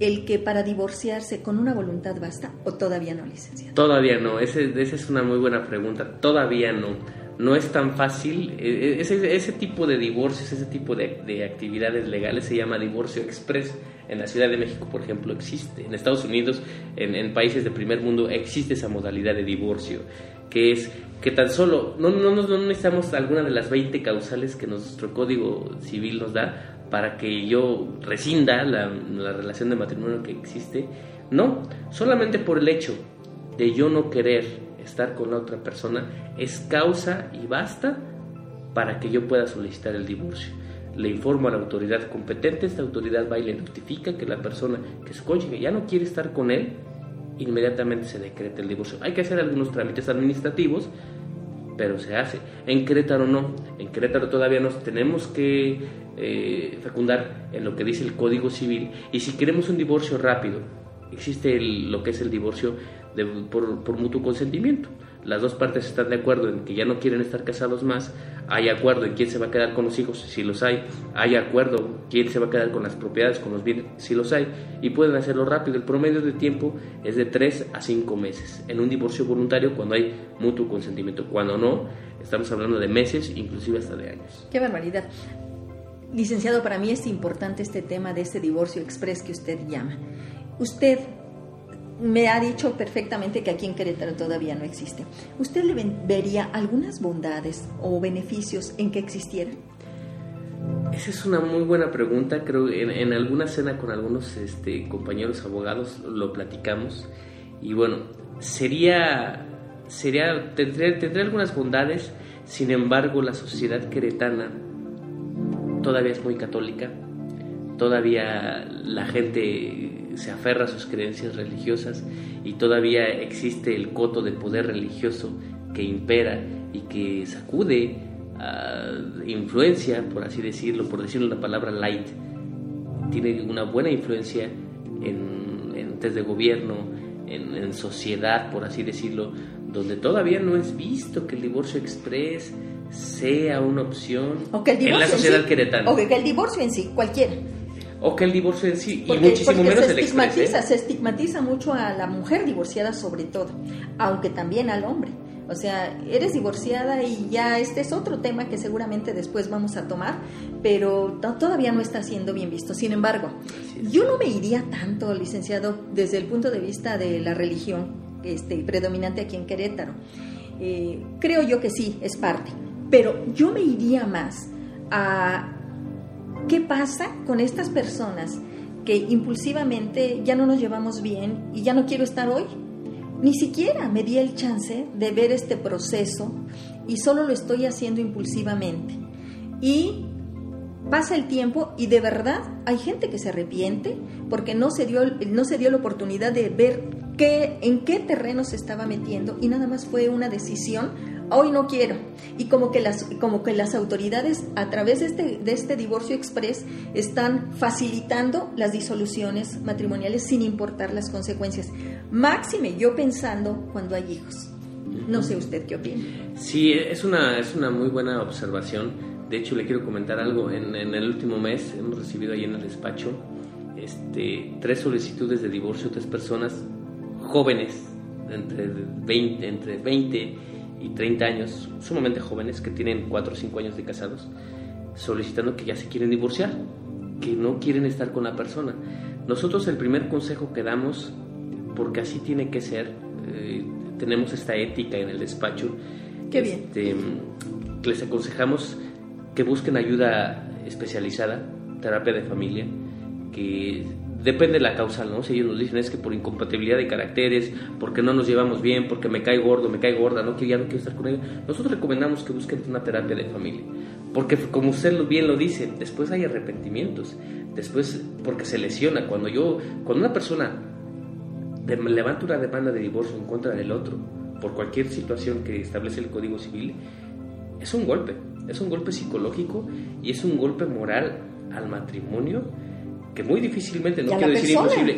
el 0.00 0.24
que 0.24 0.38
para 0.38 0.62
divorciarse 0.62 1.42
con 1.42 1.58
una 1.58 1.74
voluntad 1.74 2.20
basta 2.20 2.52
o 2.64 2.74
todavía 2.74 3.14
no, 3.14 3.26
licenciado? 3.26 3.74
Todavía 3.74 4.18
no, 4.18 4.38
esa 4.38 4.60
es 4.60 5.10
una 5.10 5.22
muy 5.22 5.38
buena 5.38 5.66
pregunta, 5.66 6.20
todavía 6.20 6.72
no. 6.72 6.96
No 7.38 7.54
es 7.54 7.70
tan 7.70 7.94
fácil, 7.94 8.54
e, 8.58 8.68
e, 8.68 9.00
ese, 9.00 9.34
ese 9.34 9.52
tipo 9.52 9.86
de 9.86 9.96
divorcios, 9.96 10.52
ese 10.52 10.66
tipo 10.66 10.96
de, 10.96 11.44
actividades 11.44 12.08
legales 12.08 12.46
se 12.46 12.56
llama 12.56 12.78
divorcio 12.78 13.22
express. 13.22 13.76
En 14.08 14.18
la 14.18 14.26
Ciudad 14.26 14.48
de 14.48 14.56
México, 14.56 14.88
por 14.90 15.02
ejemplo, 15.02 15.34
existe. 15.34 15.84
En 15.84 15.92
Estados 15.92 16.24
Unidos, 16.24 16.62
en, 16.96 17.14
en 17.14 17.34
países 17.34 17.62
del 17.62 17.74
primer 17.74 18.00
mundo, 18.00 18.28
existe 18.30 18.72
esa 18.72 18.88
modalidad 18.88 19.34
de 19.34 19.44
divorcio, 19.44 20.00
que 20.48 20.72
es 20.72 20.90
que 21.20 21.32
tan 21.32 21.50
solo, 21.50 21.96
no, 21.98 22.10
no, 22.10 22.30
no, 22.30 22.58
necesitamos 22.58 23.12
alguna 23.12 23.42
de 23.42 23.50
las 23.50 23.70
20 23.70 24.02
causales 24.02 24.54
que 24.54 24.66
nuestro 24.66 25.12
Código 25.12 25.70
Civil 25.80 26.20
nos 26.20 26.32
da, 26.32 26.78
para 26.90 27.16
que 27.16 27.46
yo 27.46 27.88
rescinda 28.02 28.62
la, 28.62 28.88
relación 29.32 29.70
de 29.70 29.76
matrimonio 29.76 30.22
que 30.22 30.30
existe. 30.30 30.86
No, 31.30 31.62
solamente 31.90 32.38
por 32.38 32.58
el 32.58 32.68
hecho 32.68 32.94
de 33.56 33.74
yo 33.74 33.88
no 33.88 34.10
querer 34.10 34.67
estar 34.88 35.14
con 35.14 35.30
la 35.30 35.38
otra 35.38 35.58
persona 35.58 36.34
es 36.36 36.60
causa 36.68 37.30
y 37.32 37.46
basta 37.46 37.98
para 38.74 39.00
que 39.00 39.10
yo 39.10 39.26
pueda 39.26 39.46
solicitar 39.46 39.94
el 39.94 40.06
divorcio. 40.06 40.52
Le 40.96 41.08
informo 41.08 41.48
a 41.48 41.52
la 41.52 41.58
autoridad 41.58 42.08
competente, 42.08 42.66
esta 42.66 42.82
autoridad 42.82 43.30
va 43.30 43.38
y 43.38 43.44
le 43.44 43.54
notifica 43.54 44.16
que 44.16 44.26
la 44.26 44.42
persona 44.42 44.78
que 45.04 45.14
su 45.14 45.24
cónyuge 45.24 45.60
ya 45.60 45.70
no 45.70 45.86
quiere 45.86 46.04
estar 46.04 46.32
con 46.32 46.50
él, 46.50 46.72
inmediatamente 47.38 48.06
se 48.06 48.18
decreta 48.18 48.62
el 48.62 48.68
divorcio. 48.68 48.98
Hay 49.00 49.12
que 49.12 49.20
hacer 49.20 49.38
algunos 49.38 49.70
trámites 49.70 50.08
administrativos, 50.08 50.88
pero 51.76 51.98
se 51.98 52.16
hace. 52.16 52.38
En 52.66 52.84
Querétaro 52.84 53.26
no, 53.26 53.54
en 53.78 53.88
Querétaro 53.88 54.28
todavía 54.28 54.60
nos 54.60 54.82
tenemos 54.82 55.28
que 55.28 55.78
eh, 56.16 56.78
fecundar 56.82 57.48
en 57.52 57.64
lo 57.64 57.76
que 57.76 57.84
dice 57.84 58.04
el 58.04 58.14
Código 58.14 58.50
Civil 58.50 58.90
y 59.12 59.20
si 59.20 59.36
queremos 59.36 59.68
un 59.68 59.76
divorcio 59.76 60.18
rápido, 60.18 60.58
existe 61.12 61.60
lo 61.60 62.02
que 62.02 62.10
es 62.10 62.20
el 62.20 62.30
divorcio 62.30 62.74
por, 63.50 63.98
mutuo 63.98 64.22
consentimiento 64.22 64.88
las 65.28 65.42
dos 65.42 65.54
partes 65.54 65.86
están 65.86 66.08
de 66.08 66.16
acuerdo 66.16 66.48
en 66.48 66.64
que 66.64 66.74
ya 66.74 66.84
no 66.84 67.00
quieren 67.00 67.20
estar 67.20 67.44
casados 67.44 67.82
más, 67.82 68.14
hay 68.48 68.70
acuerdo 68.70 69.04
en 69.04 69.12
quién 69.12 69.30
se 69.30 69.38
va 69.38 69.46
a 69.46 69.50
quedar 69.50 69.74
con 69.74 69.84
los 69.84 69.98
hijos, 69.98 70.20
si 70.20 70.42
los 70.42 70.62
hay, 70.62 70.84
hay 71.14 71.36
acuerdo 71.36 71.98
quién 72.08 72.30
se 72.30 72.38
va 72.38 72.46
a 72.46 72.50
quedar 72.50 72.70
con 72.70 72.82
las 72.82 72.94
propiedades, 72.94 73.38
con 73.38 73.52
los 73.52 73.62
bienes, 73.62 73.84
si 73.98 74.14
los 74.14 74.32
hay, 74.32 74.46
y 74.80 74.90
pueden 74.90 75.16
hacerlo 75.16 75.44
rápido. 75.44 75.76
El 75.76 75.82
promedio 75.82 76.22
de 76.22 76.32
tiempo 76.32 76.74
es 77.04 77.16
de 77.16 77.26
3 77.26 77.66
a 77.74 77.82
5 77.82 78.16
meses. 78.16 78.64
En 78.68 78.80
un 78.80 78.88
divorcio 78.88 79.26
voluntario, 79.26 79.74
cuando 79.74 79.96
hay 79.96 80.14
mutuo 80.40 80.66
consentimiento, 80.66 81.26
cuando 81.28 81.58
no, 81.58 81.88
estamos 82.22 82.50
hablando 82.50 82.78
de 82.78 82.88
meses, 82.88 83.30
inclusive 83.36 83.78
hasta 83.78 83.96
de 83.96 84.10
años. 84.10 84.46
Qué 84.50 84.60
barbaridad. 84.60 85.04
Licenciado, 86.14 86.62
para 86.62 86.78
mí 86.78 86.90
es 86.90 87.06
importante 87.06 87.62
este 87.62 87.82
tema 87.82 88.14
de 88.14 88.22
este 88.22 88.40
divorcio 88.40 88.80
express 88.80 89.22
que 89.22 89.32
usted 89.32 89.58
llama. 89.68 89.98
Usted 90.58 90.98
me 92.00 92.28
ha 92.28 92.40
dicho 92.40 92.72
perfectamente 92.76 93.42
que 93.42 93.50
aquí 93.50 93.66
en 93.66 93.74
Querétaro 93.74 94.14
todavía 94.14 94.54
no 94.54 94.64
existe. 94.64 95.04
¿Usted 95.38 95.64
le 95.64 95.74
vería 96.06 96.44
algunas 96.44 97.00
bondades 97.00 97.68
o 97.80 98.00
beneficios 98.00 98.74
en 98.78 98.90
que 98.90 99.00
existiera? 99.00 99.50
Esa 100.92 101.10
es 101.10 101.24
una 101.26 101.40
muy 101.40 101.62
buena 101.62 101.90
pregunta. 101.90 102.44
Creo 102.44 102.66
que 102.66 102.82
en, 102.82 103.12
alguna 103.12 103.46
cena 103.46 103.78
con 103.78 103.90
algunos 103.90 104.36
este, 104.36 104.88
compañeros 104.88 105.44
abogados 105.44 106.00
lo 106.00 106.32
platicamos. 106.32 107.08
Y 107.60 107.72
bueno, 107.74 107.98
sería, 108.38 109.46
sería 109.88 110.54
tendría, 110.54 110.98
tendría 110.98 111.24
algunas 111.24 111.54
bondades. 111.54 112.12
Sin 112.44 112.70
embargo, 112.70 113.22
la 113.22 113.34
sociedad 113.34 113.88
queretana 113.88 114.50
todavía 115.82 116.12
es 116.12 116.24
muy 116.24 116.36
católica. 116.36 116.90
Todavía 117.76 118.64
la 118.64 119.06
gente 119.06 119.97
se 120.18 120.30
aferra 120.30 120.64
a 120.64 120.68
sus 120.68 120.86
creencias 120.86 121.36
religiosas 121.36 122.04
y 122.44 122.54
todavía 122.54 123.04
existe 123.06 123.74
el 123.74 123.90
coto 123.90 124.22
de 124.22 124.32
poder 124.32 124.66
religioso 124.66 125.30
que 125.74 125.82
impera 125.82 126.40
y 126.72 126.80
que 126.80 127.26
sacude 127.26 127.96
influencia, 129.26 130.08
por 130.08 130.24
así 130.24 130.42
decirlo, 130.42 130.88
por 130.88 131.02
decirlo 131.02 131.26
una 131.26 131.40
palabra 131.40 131.70
light, 131.70 132.06
tiene 133.10 133.42
una 133.42 133.64
buena 133.64 133.90
influencia 133.90 134.44
en 134.44 135.72
entes 135.74 136.14
de 136.14 136.22
gobierno, 136.22 136.76
en, 137.26 137.72
sociedad, 137.74 138.50
por 138.50 138.64
así 138.64 138.82
decirlo, 138.82 139.32
donde 139.66 139.96
todavía 139.96 140.40
no 140.40 140.56
es 140.56 140.74
visto 140.76 141.26
que 141.26 141.36
el 141.36 141.42
divorcio 141.42 141.78
express 141.78 142.54
sea 142.90 143.60
una 143.60 143.82
opción 143.82 144.38
en 144.64 144.98
la 144.98 145.06
sociedad 145.06 145.44
queretana. 145.44 145.90
O 145.90 145.96
que 145.96 146.14
el 146.14 146.24
divorcio 146.24 146.62
en 146.62 146.72
sí, 146.72 146.90
cualquiera 146.94 147.34
o 148.00 148.14
que 148.14 148.24
el 148.24 148.32
divorcio 148.32 148.68
en 148.68 148.76
sí, 148.76 149.04
y 149.06 149.18
muchísimo 149.18 149.62
menos 149.62 149.86
se 149.86 150.00
estigmatiza, 150.00 150.62
se 150.62 150.74
estigmatiza 150.74 151.40
mucho 151.40 151.72
a 151.72 151.92
la 151.92 152.06
mujer 152.06 152.44
divorciada 152.44 152.92
sobre 152.92 153.24
todo, 153.24 153.50
aunque 153.98 154.30
también 154.30 154.70
al 154.70 154.84
hombre. 154.84 155.10
O 155.50 155.54
sea, 155.54 155.98
eres 156.10 156.34
divorciada 156.34 157.02
y 157.02 157.28
ya 157.30 157.58
este 157.58 157.80
es 157.80 157.92
otro 157.92 158.18
tema 158.18 158.50
que 158.50 158.58
seguramente 158.58 159.14
después 159.14 159.48
vamos 159.48 159.78
a 159.78 159.88
tomar, 159.88 160.18
pero 160.62 161.18
todavía 161.40 161.72
no 161.72 161.80
está 161.80 162.02
siendo 162.02 162.34
bien 162.34 162.50
visto. 162.50 162.74
Sin 162.74 162.92
embargo, 162.92 163.30
yo 163.90 164.04
no 164.04 164.18
me 164.18 164.26
iría 164.26 164.62
tanto, 164.70 165.14
licenciado, 165.14 165.74
desde 165.94 166.18
el 166.18 166.26
punto 166.26 166.50
de 166.50 166.60
vista 166.60 166.98
de 166.98 167.18
la 167.20 167.32
religión 167.32 167.94
este, 168.24 168.58
predominante 168.58 169.22
aquí 169.22 169.36
en 169.36 169.46
Querétaro. 169.46 169.92
Eh, 170.60 171.02
creo 171.18 171.42
yo 171.42 171.60
que 171.60 171.70
sí, 171.70 171.98
es 172.02 172.18
parte, 172.18 172.50
pero 172.90 173.32
yo 173.32 173.50
me 173.50 173.62
iría 173.62 174.06
más 174.06 174.48
a 174.90 175.57
¿Qué 176.48 176.62
pasa 176.62 177.14
con 177.26 177.40
estas 177.40 177.68
personas 177.68 178.38
que 178.86 178.96
impulsivamente 178.96 180.22
ya 180.24 180.34
no 180.34 180.46
nos 180.46 180.58
llevamos 180.58 181.02
bien 181.02 181.50
y 181.52 181.62
ya 181.62 181.74
no 181.74 181.84
quiero 181.84 182.04
estar 182.04 182.30
hoy? 182.30 182.44
Ni 183.20 183.34
siquiera 183.34 183.86
me 183.90 184.02
di 184.02 184.16
el 184.16 184.34
chance 184.34 184.86
de 184.94 185.10
ver 185.10 185.30
este 185.30 185.58
proceso 185.58 186.32
y 186.86 186.96
solo 186.96 187.24
lo 187.24 187.34
estoy 187.34 187.66
haciendo 187.66 188.00
impulsivamente. 188.00 188.94
Y 189.60 190.06
pasa 190.90 191.16
el 191.16 191.28
tiempo 191.28 191.74
y 191.76 191.88
de 191.88 192.00
verdad 192.00 192.40
hay 192.64 192.78
gente 192.78 193.10
que 193.10 193.18
se 193.18 193.28
arrepiente 193.28 193.98
porque 194.30 194.54
no 194.54 194.70
se 194.70 194.86
dio, 194.86 195.02
no 195.26 195.44
se 195.44 195.58
dio 195.58 195.70
la 195.70 195.76
oportunidad 195.76 196.32
de 196.32 196.48
ver 196.48 196.88
qué, 197.18 197.58
en 197.60 197.84
qué 197.84 197.98
terreno 197.98 198.44
se 198.44 198.56
estaba 198.56 198.86
metiendo 198.86 199.36
y 199.42 199.48
nada 199.48 199.66
más 199.66 199.84
fue 199.84 200.08
una 200.08 200.30
decisión 200.30 200.92
hoy 201.30 201.50
no 201.50 201.66
quiero. 201.66 201.96
Y 202.36 202.46
como 202.46 202.70
que 202.70 202.80
las, 202.80 203.04
como 203.20 203.42
que 203.42 203.52
las 203.52 203.74
autoridades 203.74 204.46
a 204.56 204.70
través 204.70 205.00
de 205.00 205.06
este, 205.06 205.38
de 205.38 205.52
este 205.52 205.76
divorcio 205.76 206.14
express 206.14 206.64
están 206.94 207.52
facilitando 207.54 208.52
las 208.56 208.72
disoluciones 208.72 209.60
matrimoniales 209.62 210.22
sin 210.24 210.42
importar 210.42 210.92
las 210.92 211.10
consecuencias. 211.10 211.68
Máxime, 212.10 212.76
yo 212.76 212.94
pensando 212.94 213.68
cuando 213.72 213.94
hay 213.94 214.12
hijos. 214.12 214.50
No 215.08 215.22
sé 215.22 215.36
usted 215.36 215.66
qué 215.66 215.76
opina. 215.76 216.04
Sí, 216.36 216.72
es 216.72 217.04
una, 217.04 217.38
es 217.38 217.54
una 217.54 217.70
muy 217.70 217.88
buena 217.88 218.22
observación. 218.22 218.92
De 219.28 219.38
hecho, 219.38 219.54
le 219.54 219.66
quiero 219.66 219.84
comentar 219.84 220.18
algo. 220.18 220.50
En, 220.50 220.74
el 220.74 221.06
último 221.06 221.38
mes 221.38 221.74
hemos 221.78 221.98
recibido 221.98 222.32
ahí 222.32 222.44
en 222.44 222.54
el 222.54 222.62
despacho 222.62 223.10
este, 223.76 224.54
tres 224.60 224.80
solicitudes 224.80 225.42
de 225.42 225.48
divorcio, 225.48 225.90
tres 225.90 226.06
personas 226.06 226.54
jóvenes 227.20 227.88
entre 228.30 228.66
20, 228.66 229.48
entre 229.48 229.78
20 229.78 230.47
y 230.80 230.90
30 230.90 231.24
años, 231.24 231.68
sumamente 231.80 232.20
jóvenes, 232.20 232.60
que 232.60 232.70
tienen 232.70 233.08
4 233.08 233.32
o 233.32 233.36
5 233.36 233.58
años 233.58 233.76
de 233.76 233.84
casados, 233.84 234.28
solicitando 234.94 235.56
que 235.56 235.64
ya 235.64 235.76
se 235.76 235.88
quieren 235.88 236.10
divorciar, 236.10 236.52
que 237.20 237.32
no 237.32 237.58
quieren 237.58 237.84
estar 237.86 238.12
con 238.12 238.24
la 238.24 238.36
persona. 238.36 238.74
Nosotros 239.26 239.66
el 239.68 239.76
primer 239.76 240.08
consejo 240.08 240.52
que 240.52 240.62
damos, 240.62 241.12
porque 241.74 242.00
así 242.00 242.20
tiene 242.20 242.50
que 242.50 242.60
ser, 242.60 242.92
eh, 243.32 243.64
tenemos 243.98 244.32
esta 244.32 244.54
ética 244.54 244.96
en 244.98 245.10
el 245.10 245.18
despacho, 245.18 245.74
Qué 246.30 246.42
bien. 246.42 246.64
Este, 246.64 246.94
les 247.84 248.02
aconsejamos 248.02 248.76
que 249.34 249.42
busquen 249.42 249.76
ayuda 249.76 250.50
especializada, 250.66 251.42
terapia 251.80 252.12
de 252.12 252.22
familia, 252.22 252.66
que 253.32 253.86
depende 254.22 254.54
de 254.54 254.60
la 254.60 254.74
causa, 254.74 255.04
¿no? 255.04 255.22
Si 255.22 255.34
ellos 255.34 255.46
nos 255.46 255.58
dicen 255.58 255.78
es 255.78 255.90
que 255.90 255.96
por 255.96 256.12
incompatibilidad 256.12 256.76
de 256.76 256.86
caracteres, 256.86 257.52
porque 257.78 258.02
no 258.02 258.12
nos 258.12 258.26
llevamos 258.26 258.60
bien, 258.60 258.88
porque 258.88 259.08
me 259.08 259.22
cae 259.22 259.38
gordo, 259.38 259.68
me 259.68 259.78
cae 259.78 259.94
gorda, 259.94 260.22
no 260.22 260.36
que 260.36 260.46
ya 260.46 260.58
no 260.58 260.64
quiero 260.64 260.78
estar 260.78 260.96
con 260.96 261.06
ella, 261.08 261.20
nosotros 261.46 261.74
recomendamos 261.74 262.24
que 262.24 262.32
busquen 262.32 262.62
una 262.68 262.82
terapia 262.82 263.16
de 263.16 263.26
familia. 263.26 263.62
Porque 264.12 264.36
como 264.36 264.70
usted 264.70 265.06
bien 265.06 265.28
lo 265.28 265.36
dice, 265.36 265.72
después 265.78 266.10
hay 266.10 266.24
arrepentimientos, 266.24 267.16
después 267.54 268.02
porque 268.24 268.44
se 268.44 268.58
lesiona. 268.58 269.06
Cuando 269.06 269.28
yo, 269.28 269.58
cuando 269.84 270.04
una 270.04 270.12
persona 270.12 270.50
levanta 271.66 272.24
una 272.24 272.38
demanda 272.38 272.72
de 272.72 272.80
divorcio 272.80 273.16
en 273.16 273.24
contra 273.24 273.54
del 273.54 273.70
otro, 273.70 273.98
por 274.40 274.54
cualquier 274.54 274.88
situación 274.88 275.44
que 275.44 275.60
establece 275.60 276.00
el 276.00 276.08
Código 276.08 276.38
Civil, 276.38 276.74
es 277.60 277.74
un 277.74 277.86
golpe, 277.86 278.14
es 278.48 278.60
un 278.60 278.70
golpe 278.70 278.92
psicológico 278.92 279.68
y 280.02 280.10
es 280.10 280.24
un 280.24 280.38
golpe 280.38 280.64
moral 280.64 281.18
al 281.52 281.68
matrimonio 281.68 282.44
que 283.18 283.24
muy 283.24 283.40
difícilmente, 283.40 284.00
no 284.04 284.16
quiero 284.16 284.32
decir 284.32 284.50
imposible, 284.50 284.94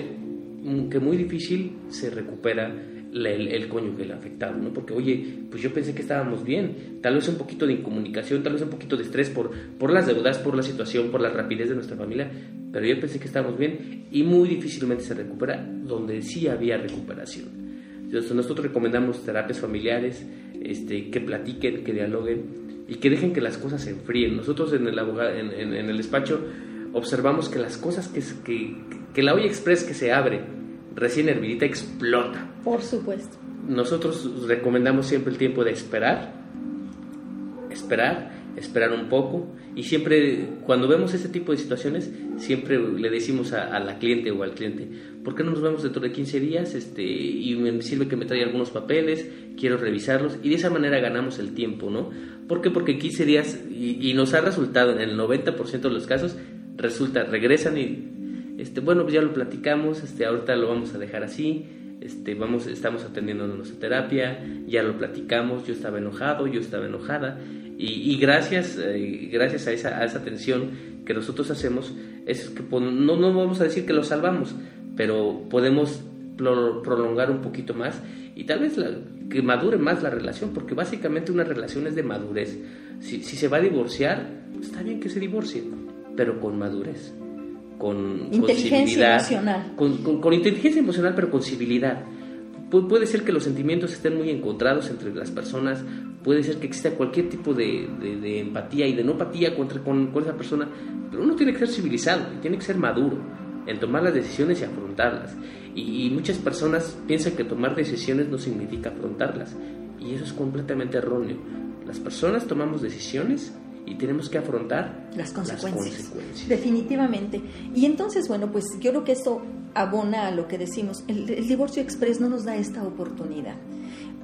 mm, 0.62 0.90
que 0.90 1.00
muy 1.00 1.16
difícil 1.16 1.72
se 1.88 2.10
recupera 2.10 2.66
el, 2.68 3.48
el, 3.48 3.66
cónyuge, 3.66 4.02
el 4.02 4.12
afectado, 4.12 4.58
¿no? 4.58 4.74
Porque, 4.74 4.92
oye, 4.92 5.38
pues 5.50 5.62
yo 5.62 5.72
pensé 5.72 5.94
que 5.94 6.02
estábamos 6.02 6.44
bien, 6.44 6.98
tal 7.00 7.14
vez 7.14 7.26
un 7.28 7.36
poquito 7.36 7.66
de 7.66 7.72
incomunicación, 7.72 8.42
tal 8.42 8.52
vez 8.52 8.62
un 8.62 8.68
poquito 8.68 8.98
de 8.98 9.04
estrés 9.04 9.30
por, 9.30 9.50
por 9.78 9.90
las 9.90 10.06
deudas, 10.06 10.36
por 10.36 10.54
la 10.54 10.62
situación, 10.62 11.10
por 11.10 11.22
la 11.22 11.30
rapidez 11.30 11.70
de 11.70 11.76
nuestra 11.76 11.96
familia, 11.96 12.30
pero 12.70 12.84
yo 12.84 13.00
pensé 13.00 13.18
que 13.18 13.24
estábamos 13.24 13.58
bien 13.58 14.04
y 14.12 14.22
muy 14.22 14.50
difícilmente 14.50 15.02
se 15.02 15.14
recupera 15.14 15.66
donde 15.82 16.20
sí 16.20 16.46
había 16.46 16.76
recuperación. 16.76 17.46
Entonces, 18.02 18.34
nosotros 18.34 18.66
recomendamos 18.66 19.24
terapias 19.24 19.60
familiares, 19.60 20.26
este, 20.62 21.08
que 21.08 21.20
platiquen, 21.22 21.84
que 21.84 21.94
dialoguen 21.94 22.84
y 22.86 22.96
que 22.96 23.08
dejen 23.08 23.32
que 23.32 23.40
las 23.40 23.56
cosas 23.56 23.82
se 23.82 23.92
enfríen. 23.92 24.36
Nosotros 24.36 24.74
en 24.74 24.86
el, 24.86 24.98
abogado, 24.98 25.30
en, 25.30 25.54
en, 25.54 25.88
el 25.88 25.96
despacho 25.96 26.38
observamos 26.92 27.49
que 27.49 27.59
las 27.59 27.76
cosas 27.76 28.09
que, 28.09 28.23
que, 28.44 28.76
que 29.14 29.23
la 29.23 29.35
olla 29.35 29.47
express 29.47 29.85
que 29.85 29.94
se 29.94 30.12
abre 30.12 30.42
recién 30.94 31.28
hervidita 31.28 31.64
explota. 31.64 32.49
Por 32.64 32.82
supuesto. 32.82 33.37
Nosotros 33.68 34.47
recomendamos 34.47 35.06
siempre 35.06 35.32
el 35.32 35.38
tiempo 35.38 35.64
de 35.64 35.73
esperar, 35.73 36.32
esperar, 37.70 38.32
esperar 38.56 38.92
un 38.92 39.09
poco 39.09 39.47
y 39.76 39.85
siempre 39.85 40.49
cuando 40.66 40.88
vemos 40.88 41.14
este 41.14 41.28
tipo 41.28 41.52
de 41.52 41.59
situaciones 41.59 42.11
siempre 42.38 42.78
le 42.78 43.09
decimos 43.11 43.52
a, 43.52 43.78
la 43.78 43.99
cliente 43.99 44.30
o 44.30 44.42
al 44.42 44.52
cliente, 44.52 44.88
¿por 45.23 45.35
qué 45.35 45.44
no 45.44 45.50
nos 45.50 45.62
vemos 45.62 45.82
dentro 45.82 46.00
de 46.02 46.11
15 46.11 46.40
días? 46.40 46.75
Este, 46.75 47.02
y 47.02 47.54
me 47.56 47.80
sirve 47.82 48.09
que 48.09 48.16
me 48.16 48.26
traiga 48.26 48.47
algunos 48.47 48.70
papeles, 48.70 49.28
quiero 49.56 49.76
revisarlos 49.76 50.38
y 50.42 50.49
de 50.49 50.56
esa 50.56 50.70
manera 50.70 50.99
ganamos 50.99 51.38
el 51.38 51.54
tiempo, 51.54 51.90
¿no? 51.90 52.11
¿Por 52.49 52.61
qué? 52.61 52.70
Porque 52.70 52.99
15 52.99 53.25
días 53.25 53.61
y, 53.70 54.11
y 54.11 54.14
nos 54.14 54.35
ha 54.35 54.40
resultado 54.40 54.92
en 54.92 55.00
el 55.00 55.16
90% 55.16 55.80
de 55.80 55.90
los 55.90 56.06
casos 56.06 56.37
resulta, 56.80 57.25
regresan 57.25 57.78
y 57.78 58.20
este, 58.58 58.80
bueno, 58.80 59.02
pues 59.02 59.14
ya 59.14 59.22
lo 59.22 59.32
platicamos, 59.32 60.02
este, 60.02 60.26
ahorita 60.26 60.54
lo 60.56 60.68
vamos 60.68 60.94
a 60.94 60.99
dejar 60.99 61.22
así, 61.22 61.64
este, 62.00 62.34
vamos, 62.34 62.66
estamos 62.66 63.04
atendiendo 63.04 63.46
nuestra 63.46 63.78
terapia, 63.78 64.44
ya 64.66 64.82
lo 64.82 64.99
platicamos, 64.99 65.66
yo 65.66 65.72
estaba 65.72 65.99
enojado, 65.99 66.46
yo 66.46 66.60
estaba 66.60 66.87
enojada, 66.87 67.38
y, 67.82 68.18
gracias, 68.18 68.78
eh, 68.78 69.30
gracias 69.32 69.66
a 69.66 69.72
esa, 69.72 69.99
a 70.00 70.04
esa 70.04 70.18
atención 70.18 70.70
que 71.06 71.14
nosotros 71.14 71.50
hacemos, 71.50 71.94
es 72.26 72.50
que 72.50 72.62
pues, 72.62 72.84
no, 72.84 73.16
no 73.16 73.32
vamos 73.32 73.58
a 73.62 73.64
decir 73.64 73.87
que 73.87 73.94
lo 73.94 74.04
salvamos, 74.04 74.54
pero 74.96 75.46
podemos 75.49 76.02
prolongar 76.36 77.30
un 77.30 77.40
poquito 77.40 77.73
más 77.73 77.99
y 78.34 78.45
tal 78.45 78.60
vez 78.60 78.76
que 79.30 79.40
madure 79.40 79.78
más 79.78 80.02
la 80.02 80.10
relación, 80.10 80.52
porque 80.52 80.75
básicamente 80.75 81.32
una 81.32 81.45
relación 81.45 81.86
es 81.86 81.95
de 81.95 82.02
madurez. 82.02 82.58
Si, 83.00 83.23
si 83.23 83.36
se 83.36 83.49
va 83.49 83.56
a 83.56 83.60
divorciar, 83.60 84.26
está 84.60 84.82
bien 84.82 85.00
que 85.00 85.08
se 85.08 85.21
divorcie, 85.21 85.62
pero 86.21 86.39
con 86.39 86.59
madurez 86.59 87.15
con 87.78 88.28
inteligencia 88.30 89.15
emocional. 89.15 89.73
Con, 89.75 90.35
inteligencia 90.35 90.80
emocional, 90.80 91.15
pero 91.17 91.30
con 91.30 91.41
civilidad. 91.41 92.04
puede 92.69 93.06
ser 93.06 93.25
que 93.25 93.33
los 93.33 93.43
sentimientos 93.43 93.95
estén 93.95 94.19
muy 94.19 94.28
encontrados 94.28 94.91
entre 94.91 95.15
las 95.15 95.30
personas, 95.30 95.83
puede 96.23 96.43
ser 96.43 96.56
que 96.56 96.67
exista 96.67 96.91
cualquier 96.91 97.30
tipo 97.30 97.54
de, 97.54 97.89
empatía 98.39 98.87
y 98.87 98.95
de 98.95 99.02
no 99.02 99.13
empatía 99.13 99.56
contra, 99.56 99.80
con, 99.80 100.13
esa 100.21 100.37
persona, 100.37 100.69
pero 101.11 101.23
uno 101.23 101.35
tiene 101.37 101.54
que 101.54 101.61
ser 101.61 101.69
civilizado, 101.69 102.26
tiene 102.43 102.59
que 102.59 102.65
ser 102.65 102.76
maduro 102.76 103.17
en 103.67 103.80
tomar 103.80 104.02
las 104.02 104.13
decisiones 104.13 104.61
y 104.61 104.65
afrontarlas. 104.65 105.35
y 105.75 106.11
muchas 106.11 106.37
personas 106.37 106.99
piensan 107.06 107.33
que 107.33 107.45
tomar 107.45 107.75
decisiones 107.75 108.28
no 108.28 108.37
significa 108.37 108.91
afrontarlas, 108.91 109.56
y 109.99 110.13
eso 110.13 110.25
es 110.25 110.35
completamente 110.35 110.99
erróneo. 110.99 111.39
Las 111.87 111.99
personas 111.99 112.47
tomamos 112.47 112.83
decisiones 112.83 113.54
y 113.86 113.95
tenemos 113.97 114.28
que 114.28 114.38
afrontar 114.38 115.10
las 115.16 115.32
consecuencias. 115.32 116.12
Definitivamente. 116.49 117.40
Y 117.75 117.86
entonces, 117.86 118.28
bueno, 118.28 118.52
pues 118.52 118.64
yo 118.80 118.90
creo 118.90 119.04
que 119.04 119.12
esto 119.12 119.43
abona 119.75 120.26
a 120.26 120.30
lo 120.30 120.49
que 120.49 120.58
decimos. 120.58 121.04
El, 121.08 121.28
el 121.30 121.49
divorcio 121.49 121.82
express 121.82 122.21
no 122.21 122.28
nos 122.28 122.45
da 122.45 122.56
esta 122.56 122.82
oportunidad 122.82 123.56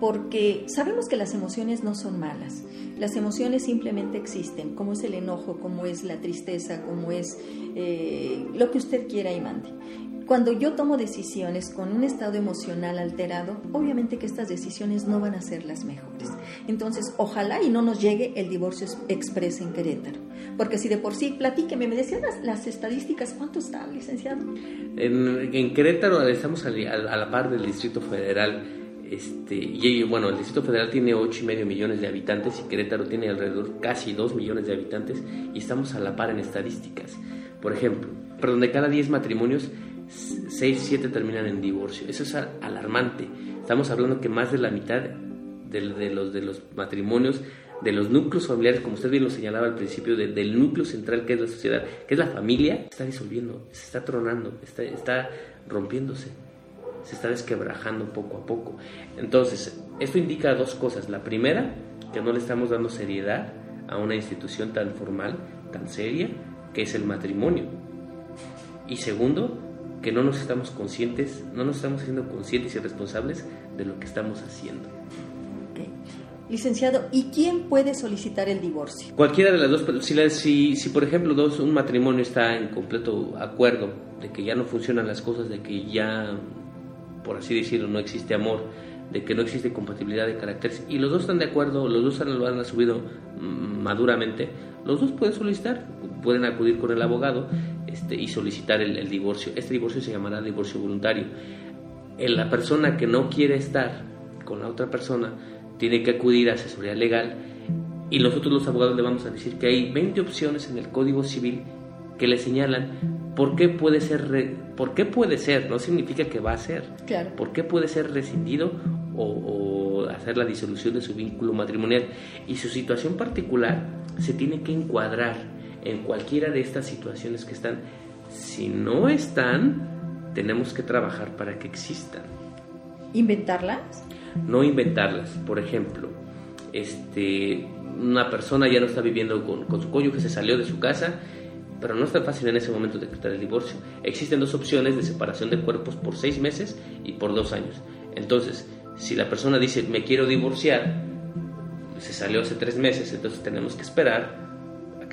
porque 0.01 0.67
sabemos 0.69 1.07
que 1.09 1.17
las 1.17 1.35
emociones 1.35 1.83
no 1.83 1.95
son 1.95 2.21
malas, 2.21 2.65
las 2.99 3.17
emociones 3.17 3.65
simplemente 3.65 4.19
existen, 4.19 4.75
como 4.75 4.93
es 4.93 5.03
el 5.05 5.15
enojo, 5.15 5.59
como 5.59 5.87
es 5.87 6.05
la 6.05 6.21
tristeza, 6.21 6.83
como 6.83 7.13
es 7.13 7.39
eh, 7.75 8.47
lo 8.55 8.71
que 8.71 8.79
usted 8.79 9.09
quiera 9.09 9.33
y 9.33 9.41
mande. 9.41 9.71
Cuando 10.27 10.51
yo 10.51 10.73
tomo 10.73 10.97
decisiones 10.97 11.71
con 11.71 11.93
un 11.93 12.03
estado 12.03 12.35
emocional 12.35 12.99
alterado, 12.99 13.61
obviamente 13.73 14.19
que 14.19 14.27
estas 14.27 14.49
decisiones 14.49 15.07
no 15.07 15.21
van 15.21 15.37
a 15.37 15.41
ser 15.41 15.65
las 15.65 15.85
mejores. 15.85 16.33
Entonces, 16.67 17.15
ojalá 17.17 17.63
y 17.63 17.69
no 17.69 17.81
nos 17.81 18.01
llegue 18.01 18.33
el 18.35 18.49
divorcio 18.49 18.89
express 19.09 19.61
en 19.61 19.73
Querétaro. 19.73 20.19
Porque 20.59 20.79
si 20.79 20.89
de 20.89 20.99
por 20.99 21.15
sí, 21.15 21.37
platíqueme, 21.39 21.87
me 21.87 21.95
decían 21.95 22.23
las, 22.43 22.67
estadísticas, 22.67 23.35
¿cuánto 23.39 23.61
está, 23.61 23.87
licenciado? 23.87 24.43
En, 24.97 25.73
Querétaro 25.75 26.27
estamos 26.27 26.67
a, 26.67 26.71
la 26.71 27.31
par 27.31 27.49
del 27.49 27.65
Distrito 27.65 28.01
Federal. 28.01 28.65
Este, 29.09 29.55
y 29.55 30.03
bueno, 30.03 30.31
el 30.31 30.39
Distrito 30.39 30.63
Federal 30.63 30.91
tiene 30.91 31.15
ocho 31.15 31.45
y 31.45 31.47
medio 31.47 31.65
millones 31.65 32.01
de 32.01 32.09
habitantes 32.09 32.61
y 32.65 32.69
Querétaro 32.69 33.05
tiene 33.05 33.29
alrededor 33.29 33.79
casi 33.81 34.13
2 34.13 34.35
millones 34.35 34.67
de 34.67 34.73
habitantes 34.73 35.23
y 35.55 35.59
estamos 35.59 35.95
a 35.95 36.01
la 36.01 36.17
par 36.17 36.31
en 36.31 36.41
estadísticas. 36.41 37.17
Por 37.63 37.73
ejemplo, 37.73 38.09
perdón, 38.41 38.59
de 38.59 38.73
cada 38.73 38.89
10 38.89 39.11
matrimonios, 39.11 39.71
6, 40.59 40.79
7 40.81 41.09
terminan 41.09 41.47
en 41.47 41.61
divorcio. 41.61 42.09
Eso 42.09 42.23
es 42.23 42.35
alarmante. 42.35 43.29
Estamos 43.61 43.91
hablando 43.91 44.21
que 44.21 44.29
más 44.29 44.53
de 44.53 44.59
la 44.59 44.71
mitad 44.71 45.03
de, 45.03 46.11
los, 46.11 46.33
de 46.33 46.41
los 46.41 46.63
matrimonios, 46.75 47.43
de 47.83 47.93
los 47.93 48.09
núcleos 48.09 48.47
familiares, 48.47 48.81
como 48.81 48.95
usted 48.95 49.11
bien 49.11 49.25
lo 49.25 49.31
señalaba 49.31 49.67
al 49.67 49.75
principio, 49.75 50.17
del 50.17 50.59
núcleo 50.59 50.87
central 50.87 51.27
que 51.27 51.35
es 51.35 51.41
la 51.41 51.47
sociedad, 51.47 51.85
que 52.07 52.15
es 52.15 52.19
la 52.19 52.29
familia, 52.29 52.87
está 52.91 53.05
disolviendo, 53.05 53.67
se 53.71 53.85
está 53.85 54.05
tronando, 54.05 54.59
está, 54.63 54.83
está 54.83 55.29
rompiéndose, 55.69 56.29
se 57.05 57.15
está 57.17 57.29
desquebrajando 57.29 58.13
poco 58.13 58.39
a 58.39 58.47
poco. 58.47 58.79
Entonces, 59.19 59.79
esto 60.01 60.17
indica 60.17 60.55
dos 60.55 60.75
cosas. 60.75 61.11
La 61.11 61.23
primera, 61.23 61.75
que 62.15 62.23
no 62.23 62.33
le 62.33 62.39
estamos 62.39 62.71
dando 62.71 62.89
seriedad 62.89 63.53
a 63.89 63.99
una 63.99 64.15
institución 64.15 64.73
tan 64.73 64.95
formal, 64.95 65.37
tan 65.71 65.89
seria, 65.89 66.31
que 66.73 66.83
es 66.83 66.95
el 66.95 67.05
matrimonio. 67.05 67.65
Y 68.89 68.97
segundo, 68.97 69.66
que 70.07 70.13
no 70.13 70.23
nos 70.23 70.41
estamos 70.41 70.71
conscientes, 70.71 71.43
no 71.53 71.65
nos 71.65 71.79
estamos 71.79 72.01
haciendo 72.01 72.29
conscientes 72.29 72.77
y 72.77 72.79
responsables 72.79 73.45
de 73.77 73.85
lo 73.85 73.99
que 73.99 74.07
estamos 74.07 74.41
haciendo. 74.41 74.89
Licenciado, 76.49 77.09
¿y 77.11 77.25
quién 77.35 77.63
puede 77.63 77.93
solicitar 77.93 78.49
el 78.49 78.61
divorcio? 78.61 79.17
Cualquiera 79.17 79.51
de 79.51 79.59
las 79.59 79.69
dos, 79.69 80.07
si, 80.07 80.31
si, 80.31 80.77
si 80.77 80.89
por 80.91 81.03
ejemplo 81.03 81.35
dos, 81.35 81.59
un 81.59 81.75
matrimonio 81.75 82.23
está 82.23 82.57
en 82.57 82.69
completo 82.69 83.35
acuerdo 83.37 83.93
de 84.21 84.31
que 84.31 84.45
ya 84.45 84.55
no 84.55 84.63
funcionan 84.63 85.09
las 85.09 85.21
cosas, 85.21 85.49
de 85.49 85.61
que 85.61 85.87
ya, 85.87 86.39
por 87.25 87.39
así 87.39 87.57
decirlo, 87.57 87.89
no 87.89 87.99
existe 87.99 88.33
amor, 88.33 88.63
de 89.13 89.25
que 89.25 89.35
no 89.35 89.43
existe 89.43 89.73
compatibilidad 89.73 90.27
de 90.27 90.37
caracteres, 90.37 90.85
y 90.89 90.99
los 90.99 91.11
dos 91.11 91.23
están 91.23 91.39
de 91.39 91.47
acuerdo, 91.47 91.89
los 91.89 92.03
dos 92.03 92.27
lo 92.27 92.47
han 92.47 92.59
asumido 92.59 93.01
maduramente, 93.41 94.49
los 94.85 95.01
dos 95.01 95.13
pueden 95.13 95.35
solicitar, 95.35 95.87
pueden 96.23 96.45
acudir 96.45 96.79
con 96.79 96.91
el 96.93 97.03
abogado 97.03 97.49
este, 97.87 98.15
y 98.15 98.29
solicitar 98.29 98.81
el, 98.81 99.09
divorcio. 99.09 99.53
Este 99.57 99.75
divorcio 99.75 100.01
se 100.01 100.13
llamará 100.13 100.41
divorcio 100.41 100.81
voluntario. 100.81 101.25
La 102.19 102.49
persona 102.49 102.97
que 102.97 103.07
no 103.07 103.29
quiere 103.29 103.57
estar 103.57 104.03
con 104.45 104.61
la 104.61 104.69
otra 104.69 104.91
persona 104.91 105.33
tiene 105.79 106.03
que 106.03 106.13
acudir 106.13 106.51
a 106.51 106.55
asesoría 106.55 106.95
legal 106.95 107.37
y 108.11 108.21
nosotros 108.21 108.53
los 108.53 108.69
abogados 108.69 108.97
le 108.97 109.03
vamos 109.03 109.27
a 109.27 109.31
decir 109.31 109.59
que 109.59 109.67
hay 109.67 109.93
20 109.93 110.21
opciones 110.21 110.71
en 110.71 110.79
el 110.79 110.89
Código 110.89 111.25
Civil 111.25 111.63
que 112.19 112.27
le 112.27 112.39
señalan 112.39 113.16
¿Por 113.37 113.55
qué 113.55 113.69
puede 113.69 114.01
ser, 114.01 114.57
por 114.77 114.95
qué 114.95 115.05
puede 115.05 115.37
ser? 115.37 115.69
No 115.69 115.79
significa 115.79 116.25
que 116.25 116.41
va 116.41 116.53
a 116.53 116.59
ser. 116.59 116.85
Claro. 117.07 117.37
¿Por 117.37 117.53
qué 117.53 117.63
puede 117.63 117.87
ser 117.87 118.11
rescindido 118.13 118.73
o, 119.15 119.25
o 119.25 120.09
hacer 120.09 120.39
la 120.39 120.47
disolución 120.47 120.95
de 120.95 121.03
su 121.03 121.15
vínculo 121.15 121.53
matrimonial? 121.53 122.07
Y 122.47 122.57
su 122.57 122.69
situación 122.69 123.15
particular 123.17 123.87
se 124.19 124.33
tiene 124.33 124.63
que 124.63 124.73
encuadrar 124.73 125.37
en 125.85 126.03
cualquiera 126.03 126.51
de 126.51 126.61
estas 126.61 126.87
situaciones 126.87 127.45
que 127.45 127.53
están. 127.53 127.81
Si 128.31 128.69
no 128.69 129.09
están, 129.09 130.33
tenemos 130.35 130.73
que 130.73 130.83
trabajar 130.83 131.37
para 131.37 131.59
que 131.59 131.69
existan. 131.69 132.23
¿Inventarlas? 133.13 134.05
No 134.47 134.63
inventarlas. 134.63 135.31
Por 135.47 135.59
ejemplo, 135.59 136.09
este, 136.73 137.67
una 138.01 138.29
persona 138.31 138.67
ya 138.71 138.81
no 138.81 138.87
está 138.87 139.01
viviendo 139.01 139.45
con, 139.45 139.65
con 139.65 139.81
su 139.81 139.91
cónyuge, 139.91 140.21
se 140.21 140.29
salió 140.29 140.59
de 140.59 140.65
su 140.65 140.79
casa, 140.79 141.21
pero 141.81 141.95
no 141.95 142.05
es 142.05 142.13
tan 142.13 142.25
fácil 142.25 142.49
en 142.49 142.57
ese 142.57 142.71
momento 142.71 142.99
decretar 142.99 143.33
el 143.33 143.41
divorcio. 143.41 143.77
Existen 144.03 144.41
dos 144.41 144.55
opciones 144.55 144.97
de 144.97 145.03
separación 145.03 145.51
de 145.51 145.61
cuerpos 145.61 145.97
por 145.97 146.17
seis 146.17 146.39
meses 146.39 146.79
y 147.05 147.13
por 147.13 147.35
dos 147.35 147.53
años. 147.53 147.83
Entonces, 148.15 148.69
si 148.97 149.15
la 149.15 149.29
persona 149.29 149.59
dice 149.59 149.83
me 149.83 150.05
quiero 150.05 150.27
divorciar, 150.27 151.05
se 151.99 152.13
salió 152.13 152.43
hace 152.43 152.55
tres 152.55 152.77
meses, 152.77 153.13
entonces 153.13 153.43
tenemos 153.43 153.75
que 153.75 153.83
esperar 153.83 154.56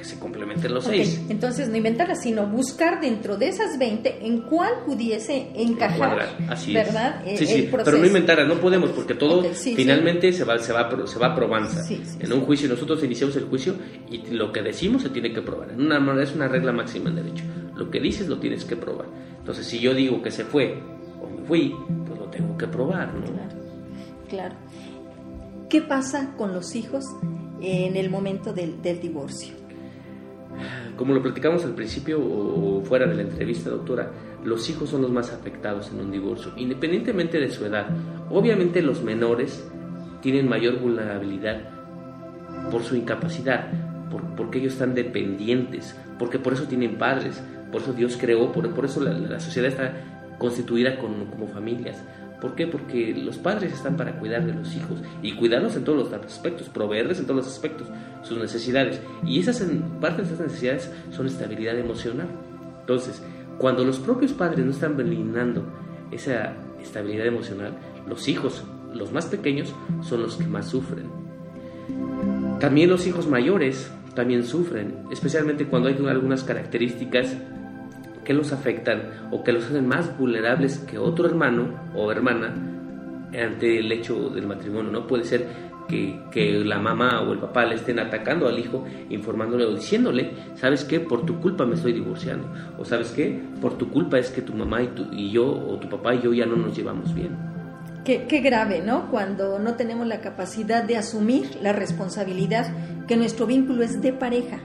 que 0.03 0.09
se 0.09 0.19
complementen 0.19 0.73
los 0.73 0.83
seis. 0.83 1.21
Entonces, 1.29 1.69
no 1.69 1.77
inventarlas, 1.77 2.21
sino 2.21 2.45
buscar 2.45 2.99
dentro 2.99 3.37
de 3.37 3.47
esas 3.47 3.79
20 3.79 4.25
en 4.25 4.41
cuál 4.41 4.83
pudiese 4.85 5.47
encajar. 5.55 6.35
Así 6.49 6.73
¿Verdad? 6.73 7.25
Es. 7.25 7.39
Sí, 7.39 7.47
sí, 7.47 7.69
pero 7.71 7.97
no 7.97 8.05
inventarlas, 8.05 8.47
no 8.47 8.55
podemos, 8.55 8.91
porque 8.91 9.15
todo 9.15 9.43
finalmente 9.53 10.31
Se, 10.33 10.43
va, 10.43 10.59
se, 10.59 10.73
va, 10.73 10.89
se 11.07 11.19
va 11.19 11.27
a 11.27 11.35
probanza. 11.35 11.81
en 11.89 12.33
un 12.33 12.41
juicio, 12.41 12.67
nosotros 12.67 13.03
iniciamos 13.03 13.35
el 13.37 13.45
juicio 13.45 13.75
y 14.11 14.27
lo 14.31 14.51
que 14.51 14.61
decimos 14.61 15.01
se 15.01 15.09
tiene 15.09 15.31
que 15.33 15.41
probar. 15.41 15.71
En 15.71 15.81
una, 15.81 16.21
es 16.21 16.35
una 16.35 16.47
regla 16.47 16.73
máxima 16.73 17.09
en 17.09 17.15
derecho. 17.15 17.43
Lo 17.75 17.89
que 17.89 17.99
dices 17.99 18.27
lo 18.27 18.39
tienes 18.39 18.65
que 18.65 18.75
probar. 18.75 19.07
Entonces, 19.39 19.65
si 19.65 19.79
yo 19.79 19.93
digo 19.93 20.21
que 20.21 20.31
se 20.31 20.43
fue 20.43 20.81
o 21.21 21.29
me 21.29 21.47
fui, 21.47 21.73
pues 22.05 22.19
lo 22.19 22.25
tengo 22.27 22.57
que 22.57 22.67
probar, 22.67 23.13
¿no? 23.13 23.25
Claro. 23.25 23.55
claro. 24.29 24.55
¿Qué 25.69 25.81
pasa 25.81 26.33
con 26.37 26.53
los 26.53 26.75
hijos 26.75 27.05
en 27.61 27.95
el 27.95 28.09
momento 28.09 28.53
del, 28.53 28.81
del 28.81 28.99
divorcio? 28.99 29.62
Como 30.97 31.13
lo 31.13 31.21
platicamos 31.21 31.65
al 31.65 31.73
principio 31.73 32.19
o 32.21 32.81
fuera 32.83 33.07
de 33.07 33.15
la 33.15 33.23
entrevista, 33.23 33.69
doctora, 33.69 34.11
los 34.43 34.69
hijos 34.69 34.89
son 34.89 35.01
los 35.01 35.11
más 35.11 35.31
afectados 35.31 35.91
en 35.91 35.99
un 35.99 36.11
divorcio, 36.11 36.51
independientemente 36.57 37.39
de 37.39 37.49
su 37.49 37.65
edad. 37.65 37.87
Obviamente 38.29 38.81
los 38.81 39.03
menores 39.03 39.67
tienen 40.21 40.47
mayor 40.47 40.79
vulnerabilidad 40.79 41.61
por 42.71 42.83
su 42.83 42.95
incapacidad, 42.95 43.67
porque 44.37 44.59
ellos 44.59 44.73
están 44.73 44.93
dependientes, 44.93 45.97
porque 46.19 46.39
por 46.39 46.53
eso 46.53 46.63
tienen 46.63 46.97
padres, 46.97 47.41
por 47.71 47.81
eso 47.81 47.93
Dios 47.93 48.17
creó, 48.19 48.51
por, 48.51 48.85
eso 48.85 49.01
la, 49.01 49.39
sociedad 49.39 49.69
está 49.69 49.93
constituida 50.37 50.97
como 50.97 51.47
familias. 51.47 52.03
¿Por 52.43 52.55
qué? 52.55 52.67
Porque 52.67 53.15
los 53.15 53.37
padres 53.37 53.71
están 53.71 53.95
para 53.95 54.19
cuidar 54.19 54.45
de 54.45 54.53
los 54.53 54.75
hijos 54.75 54.99
y 55.21 55.31
cuidarlos 55.31 55.77
en 55.77 55.85
todos 55.85 56.11
los 56.11 56.25
aspectos, 56.25 56.67
proveerles 56.67 57.17
en 57.19 57.25
todos 57.25 57.37
los 57.37 57.47
aspectos 57.47 57.87
sus 58.21 58.37
necesidades. 58.37 58.99
Y 59.25 59.39
esas 59.39 59.61
en, 59.61 59.79
parte 60.01 60.23
de 60.23 60.27
esas 60.27 60.41
necesidades 60.41 60.91
son 61.11 61.27
estabilidad 61.27 61.79
emocional. 61.79 62.27
Entonces, 62.81 63.23
cuando 63.57 63.85
los 63.85 63.97
propios 63.97 64.33
padres 64.33 64.65
no 64.65 64.71
están 64.71 64.97
brindando 64.97 65.63
esa 66.11 66.55
estabilidad 66.81 67.27
emocional, 67.27 67.77
los 68.09 68.27
hijos, 68.27 68.65
los 68.93 69.13
más 69.13 69.27
pequeños, 69.27 69.73
son 70.01 70.21
los 70.21 70.35
que 70.35 70.45
más 70.45 70.67
sufren. 70.67 71.05
También 72.59 72.89
los 72.89 73.07
hijos 73.07 73.25
mayores 73.25 73.89
también 74.15 74.43
sufren, 74.43 75.05
especialmente 75.11 75.67
cuando 75.67 75.87
hay 75.87 75.95
algunas 75.95 76.43
características 76.43 77.37
que 78.23 78.33
los 78.33 78.53
afectan 78.53 79.29
o 79.31 79.43
que 79.43 79.51
los 79.51 79.65
hacen 79.65 79.87
más 79.87 80.17
vulnerables 80.17 80.79
que 80.79 80.97
otro 80.97 81.25
hermano 81.25 81.67
o 81.95 82.11
hermana 82.11 82.53
ante 83.37 83.79
el 83.79 83.91
hecho 83.91 84.29
del 84.29 84.47
matrimonio, 84.47 84.91
¿no? 84.91 85.07
Puede 85.07 85.23
ser 85.23 85.47
que, 85.87 86.19
que, 86.31 86.51
la 86.63 86.79
mamá 86.79 87.21
o 87.21 87.33
el 87.33 87.39
papá 87.39 87.65
le 87.65 87.75
estén 87.75 87.99
atacando 87.99 88.47
al 88.47 88.57
hijo, 88.57 88.85
informándole 89.09 89.65
o 89.65 89.73
diciéndole, 89.73 90.31
¿sabes 90.55 90.83
qué? 90.83 90.99
Por 90.99 91.25
tu 91.25 91.39
culpa 91.39 91.65
me 91.65 91.75
estoy 91.75 91.93
divorciando. 91.93 92.47
O 92.77 92.85
¿sabes 92.85 93.11
qué? 93.11 93.41
Por 93.61 93.77
tu 93.77 93.89
culpa 93.89 94.17
es 94.19 94.29
que 94.29 94.41
tu 94.41 94.53
mamá 94.53 94.83
y, 94.83 94.87
tu, 94.87 95.11
y 95.11 95.31
yo, 95.31 95.45
o 95.45 95.77
tu 95.77 95.89
papá 95.89 96.15
y 96.15 96.21
yo 96.21 96.33
ya 96.33 96.45
no 96.45 96.55
nos 96.55 96.75
llevamos 96.75 97.13
bien. 97.13 97.35
Qué, 98.05 98.25
qué 98.27 98.41
grave, 98.41 98.81
¿no? 98.81 99.09
Cuando 99.09 99.59
no 99.59 99.75
tenemos 99.75 100.07
la 100.07 100.21
capacidad 100.21 100.83
de 100.83 100.97
asumir 100.97 101.57
la 101.61 101.73
responsabilidad 101.73 102.67
que 103.07 103.17
nuestro 103.17 103.45
vínculo 103.45 103.83
es 103.83 104.01
de 104.01 104.13
pareja. 104.13 104.59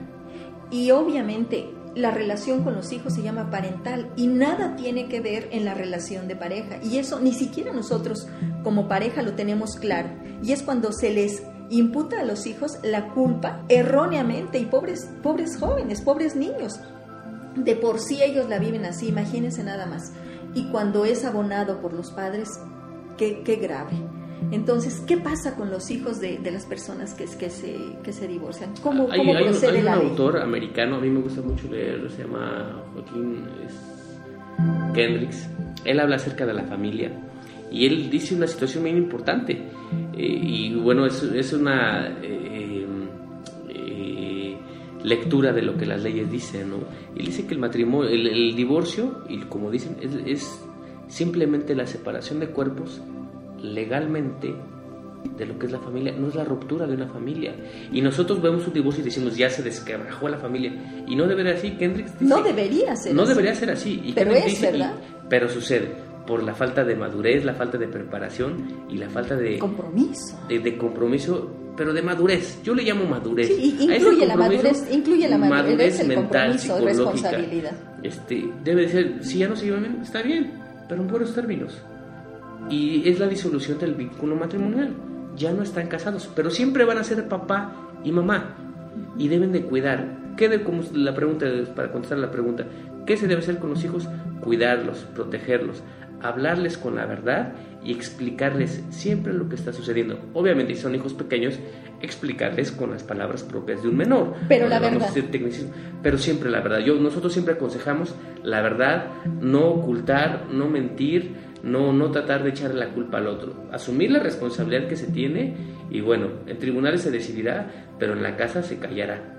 Y 0.71 0.91
obviamente 0.91 1.69
la 1.95 2.11
relación 2.11 2.63
con 2.63 2.75
los 2.75 2.91
hijos 2.91 3.13
se 3.13 3.21
llama 3.21 3.49
parental 3.49 4.11
y 4.15 4.27
nada 4.27 4.75
tiene 4.75 5.07
que 5.07 5.21
ver 5.21 5.49
en 5.51 5.65
la 5.65 5.73
relación 5.73 6.27
de 6.27 6.35
pareja. 6.35 6.77
Y 6.83 6.97
eso 6.97 7.19
ni 7.19 7.33
siquiera 7.33 7.73
nosotros 7.73 8.27
como 8.63 8.87
pareja 8.87 9.21
lo 9.21 9.33
tenemos 9.33 9.75
claro. 9.75 10.09
Y 10.43 10.51
es 10.51 10.63
cuando 10.63 10.91
se 10.91 11.11
les 11.11 11.43
imputa 11.69 12.21
a 12.21 12.25
los 12.25 12.45
hijos 12.47 12.79
la 12.83 13.09
culpa 13.13 13.63
erróneamente 13.69 14.59
y 14.59 14.65
pobres, 14.65 15.09
pobres 15.23 15.57
jóvenes, 15.57 16.01
pobres 16.01 16.35
niños. 16.35 16.79
De 17.55 17.75
por 17.75 17.99
sí 17.99 18.21
ellos 18.21 18.47
la 18.47 18.59
viven 18.59 18.85
así, 18.85 19.07
imagínense 19.07 19.63
nada 19.63 19.85
más. 19.85 20.11
Y 20.53 20.69
cuando 20.71 21.05
es 21.05 21.25
abonado 21.25 21.81
por 21.81 21.93
los 21.93 22.11
padres, 22.11 22.49
qué, 23.17 23.43
qué 23.43 23.55
grave. 23.57 23.91
Entonces, 24.51 25.03
¿qué 25.05 25.17
pasa 25.17 25.55
con 25.55 25.69
los 25.69 25.91
hijos 25.91 26.19
de, 26.19 26.39
las 26.51 26.65
personas 26.65 27.13
que, 27.13 27.25
que, 27.25 27.49
se, 27.49 27.77
que 28.03 28.11
se 28.11 28.27
divorcian? 28.27 28.73
¿Cómo, 28.81 29.07
hay, 29.11 29.19
cómo 29.19 29.33
procede 29.33 29.81
un, 29.81 29.87
autor 29.87 30.37
americano, 30.41 30.95
a 30.95 30.99
mí 30.99 31.09
me 31.09 31.21
gusta 31.21 31.41
mucho 31.41 31.67
leerlo, 31.67 32.09
se 32.09 32.23
llama 32.23 32.83
Joaquín 32.93 33.43
Kendricks. 34.93 35.47
Él 35.85 35.99
habla 35.99 36.15
acerca 36.15 36.45
de 36.47 36.53
la 36.53 36.63
familia 36.63 37.11
y 37.71 37.85
él 37.85 38.09
dice 38.09 38.33
una 38.33 38.47
situación 38.47 38.83
muy 38.83 38.91
importante. 38.91 39.53
Eh, 40.17 40.39
y 40.43 40.75
bueno, 40.75 41.05
es, 41.05 41.21
es 41.21 41.53
una 41.53 42.07
eh, 42.23 42.87
eh, 43.69 44.57
lectura 45.03 45.53
de 45.53 45.61
lo 45.61 45.77
que 45.77 45.85
las 45.85 46.01
leyes 46.01 46.29
dicen, 46.31 46.71
¿no? 46.71 46.77
Y 47.15 47.23
dice 47.23 47.45
que 47.45 47.53
el 47.53 47.59
matrimonio, 47.59 48.09
el, 48.09 48.55
divorcio, 48.55 49.23
y 49.29 49.37
como 49.41 49.69
dicen, 49.69 49.97
es, 50.01 50.15
es 50.25 50.65
simplemente 51.07 51.75
la 51.75 51.85
separación 51.85 52.39
de 52.39 52.47
cuerpos 52.47 53.01
legalmente 53.61 54.53
de 55.37 55.45
lo 55.45 55.57
que 55.57 55.65
es 55.65 55.71
la 55.71 55.79
familia, 55.79 56.13
no 56.17 56.27
es 56.27 56.35
la 56.35 56.43
ruptura 56.43 56.87
de 56.87 56.93
una 56.93 57.07
familia. 57.07 57.55
Y 57.91 58.01
nosotros 58.01 58.41
vemos 58.41 58.65
un 58.67 58.73
divorcio 58.73 59.01
y 59.01 59.05
decimos, 59.05 59.35
ya 59.35 59.49
se 59.49 59.63
desquebrajó 59.63 60.29
la 60.29 60.37
familia. 60.37 60.73
Y 61.07 61.15
no 61.15 61.27
debería 61.27 61.55
ser 61.57 61.71
así, 61.71 61.77
Kendrick 61.77 62.21
No 62.21 62.41
debería 62.41 62.95
ser 62.95 63.13
No 63.13 63.25
debería 63.25 63.55
ser 63.55 63.71
así. 63.71 64.01
Y 64.03 64.13
pero 64.13 64.31
es, 64.31 64.61
¿verdad? 64.61 64.93
pero 65.29 65.49
sucede 65.49 65.89
por 66.25 66.43
la 66.43 66.53
falta 66.53 66.83
de 66.83 66.95
madurez, 66.95 67.43
la 67.43 67.53
falta 67.53 67.77
de 67.77 67.87
preparación 67.87 68.85
y 68.89 68.97
la 68.97 69.09
falta 69.09 69.35
de... 69.35 69.57
Compromiso. 69.57 70.39
De, 70.47 70.77
compromiso, 70.77 71.73
pero 71.75 71.91
de 71.91 72.01
madurez. 72.01 72.61
Yo 72.63 72.75
le 72.75 72.83
llamo 72.83 73.05
madurez. 73.05 73.47
Sí, 73.47 73.77
incluye 73.79 74.25
la 74.25 74.35
madurez, 74.35 74.87
incluye 74.91 75.27
la 75.27 75.37
madurez, 75.37 75.99
el 75.99 76.07
mental, 76.07 76.57
compromiso, 76.57 76.85
responsabilidad. 76.85 77.71
Este, 78.03 78.47
debe 78.63 78.83
de 78.83 78.89
ser, 78.89 79.23
si 79.23 79.39
ya 79.39 79.47
no 79.47 79.55
se 79.55 79.65
llevan 79.65 79.83
bien, 79.83 79.99
está 80.01 80.21
bien, 80.21 80.53
pero 80.87 81.01
en 81.01 81.07
buenos 81.07 81.33
términos 81.33 81.81
y 82.69 83.07
es 83.09 83.19
la 83.19 83.27
disolución 83.27 83.79
del 83.79 83.95
vínculo 83.95 84.35
matrimonial. 84.35 84.93
Ya 85.35 85.51
no 85.51 85.63
están 85.63 85.87
casados, 85.87 86.29
pero 86.35 86.49
siempre 86.49 86.83
van 86.85 86.97
a 86.97 87.03
ser 87.03 87.27
papá 87.27 87.73
y 88.03 88.11
mamá 88.11 88.55
y 89.17 89.27
deben 89.27 89.51
de 89.51 89.61
cuidar. 89.61 90.17
¿Qué 90.37 90.49
de, 90.49 90.63
como 90.63 90.83
la 90.93 91.13
pregunta 91.13 91.45
para 91.75 91.91
contestar 91.91 92.17
la 92.17 92.31
pregunta, 92.31 92.65
qué 93.05 93.17
se 93.17 93.27
debe 93.27 93.41
hacer 93.41 93.59
con 93.59 93.69
los 93.71 93.83
hijos? 93.83 94.07
Cuidarlos, 94.41 94.99
protegerlos, 95.13 95.83
hablarles 96.21 96.77
con 96.77 96.95
la 96.95 97.05
verdad 97.05 97.53
y 97.83 97.91
explicarles 97.91 98.83
siempre 98.89 99.33
lo 99.33 99.49
que 99.49 99.55
está 99.55 99.73
sucediendo. 99.73 100.19
Obviamente, 100.33 100.75
si 100.75 100.81
son 100.81 100.95
hijos 100.95 101.13
pequeños, 101.13 101.59
explicarles 102.01 102.71
con 102.71 102.91
las 102.91 103.03
palabras 103.03 103.43
propias 103.43 103.83
de 103.83 103.89
un 103.89 103.97
menor. 103.97 104.33
Pero 104.47 104.67
la 104.67 104.79
verdad. 104.79 105.09
Pero 106.01 106.17
siempre 106.17 106.49
la 106.49 106.61
verdad. 106.61 106.79
Yo, 106.79 106.95
nosotros 106.95 107.33
siempre 107.33 107.55
aconsejamos 107.55 108.15
la 108.43 108.61
verdad, 108.61 109.07
no 109.41 109.67
ocultar, 109.67 110.45
no 110.51 110.69
mentir, 110.69 111.35
no, 111.63 111.93
no 111.93 112.11
tratar 112.11 112.43
de 112.43 112.51
echarle 112.51 112.79
la 112.79 112.93
culpa 112.93 113.17
al 113.17 113.27
otro, 113.27 113.53
asumir 113.71 114.11
la 114.11 114.19
responsabilidad 114.19 114.87
que 114.87 114.95
se 114.95 115.07
tiene 115.07 115.55
y 115.89 116.01
bueno, 116.01 116.27
en 116.47 116.57
tribunales 116.57 117.01
se 117.01 117.11
decidirá, 117.11 117.69
pero 117.97 118.13
en 118.13 118.23
la 118.23 118.35
casa 118.35 118.63
se 118.63 118.77
callará. 118.77 119.35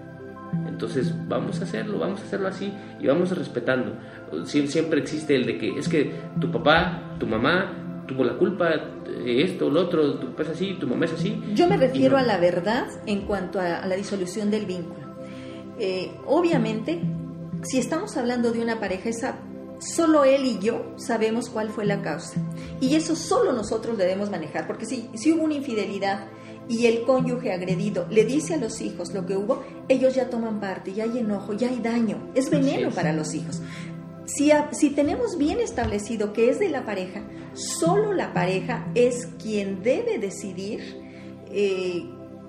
Entonces 0.66 1.14
vamos 1.28 1.60
a 1.60 1.64
hacerlo, 1.64 1.98
vamos 1.98 2.20
a 2.20 2.24
hacerlo 2.24 2.48
así 2.48 2.72
y 3.00 3.06
vamos 3.06 3.36
respetando. 3.36 3.92
Siempre 4.44 5.00
existe 5.00 5.36
el 5.36 5.46
de 5.46 5.58
que 5.58 5.78
es 5.78 5.88
que 5.88 6.12
tu 6.40 6.50
papá, 6.50 7.16
tu 7.18 7.26
mamá 7.26 8.04
tuvo 8.06 8.24
la 8.24 8.36
culpa, 8.36 8.70
esto, 9.24 9.70
lo 9.70 9.82
otro, 9.82 10.18
tu 10.18 10.28
papá 10.30 10.42
es 10.42 10.48
así, 10.50 10.76
tu 10.80 10.88
mamá 10.88 11.04
es 11.04 11.12
así. 11.12 11.40
Yo 11.54 11.68
me 11.68 11.76
refiero 11.76 12.16
a 12.16 12.22
la 12.22 12.38
verdad 12.38 12.88
en 13.06 13.22
cuanto 13.22 13.60
a, 13.60 13.86
la 13.86 13.94
disolución 13.94 14.50
del 14.50 14.66
vínculo. 14.66 15.00
Eh, 15.78 16.10
obviamente, 16.26 17.00
si 17.62 17.78
estamos 17.78 18.16
hablando 18.16 18.52
de 18.52 18.60
una 18.60 18.80
pareja, 18.80 19.08
esa 19.08 19.38
solo 19.80 20.24
él 20.24 20.46
y 20.46 20.58
yo 20.58 20.92
sabemos 20.96 21.48
cuál 21.48 21.70
fue 21.70 21.84
la 21.84 22.02
causa. 22.02 22.40
Y 22.80 22.94
eso 22.94 23.16
solo 23.16 23.52
nosotros 23.52 23.98
debemos 23.98 24.30
manejar, 24.30 24.66
porque 24.66 24.86
si, 24.86 25.10
si 25.14 25.32
hubo 25.32 25.44
una 25.44 25.54
infidelidad 25.54 26.28
y 26.68 26.86
el 26.86 27.02
cónyuge 27.02 27.52
agredido 27.52 28.06
le 28.10 28.24
dice 28.24 28.54
a 28.54 28.58
los 28.58 28.80
hijos 28.80 29.12
lo 29.12 29.26
que 29.26 29.36
hubo, 29.36 29.64
ellos 29.88 30.14
ya 30.14 30.30
toman 30.30 30.60
parte, 30.60 30.92
ya 30.92 31.04
hay 31.04 31.18
enojo, 31.18 31.52
ya 31.54 31.68
hay 31.68 31.80
daño, 31.80 32.30
es 32.34 32.48
veneno 32.50 32.90
para 32.90 33.12
los 33.12 33.34
hijos. 33.34 33.60
si, 34.26 34.52
si 34.70 34.90
tenemos 34.90 35.36
bien 35.36 35.58
establecido 35.60 36.32
que 36.32 36.50
es 36.50 36.60
de 36.60 36.68
la 36.68 36.84
pareja, 36.84 37.22
solo 37.54 38.12
la 38.12 38.32
pareja 38.32 38.86
es 38.94 39.26
quien 39.42 39.82
debe 39.82 40.18
decidir 40.18 40.80
eh, 41.52 42.04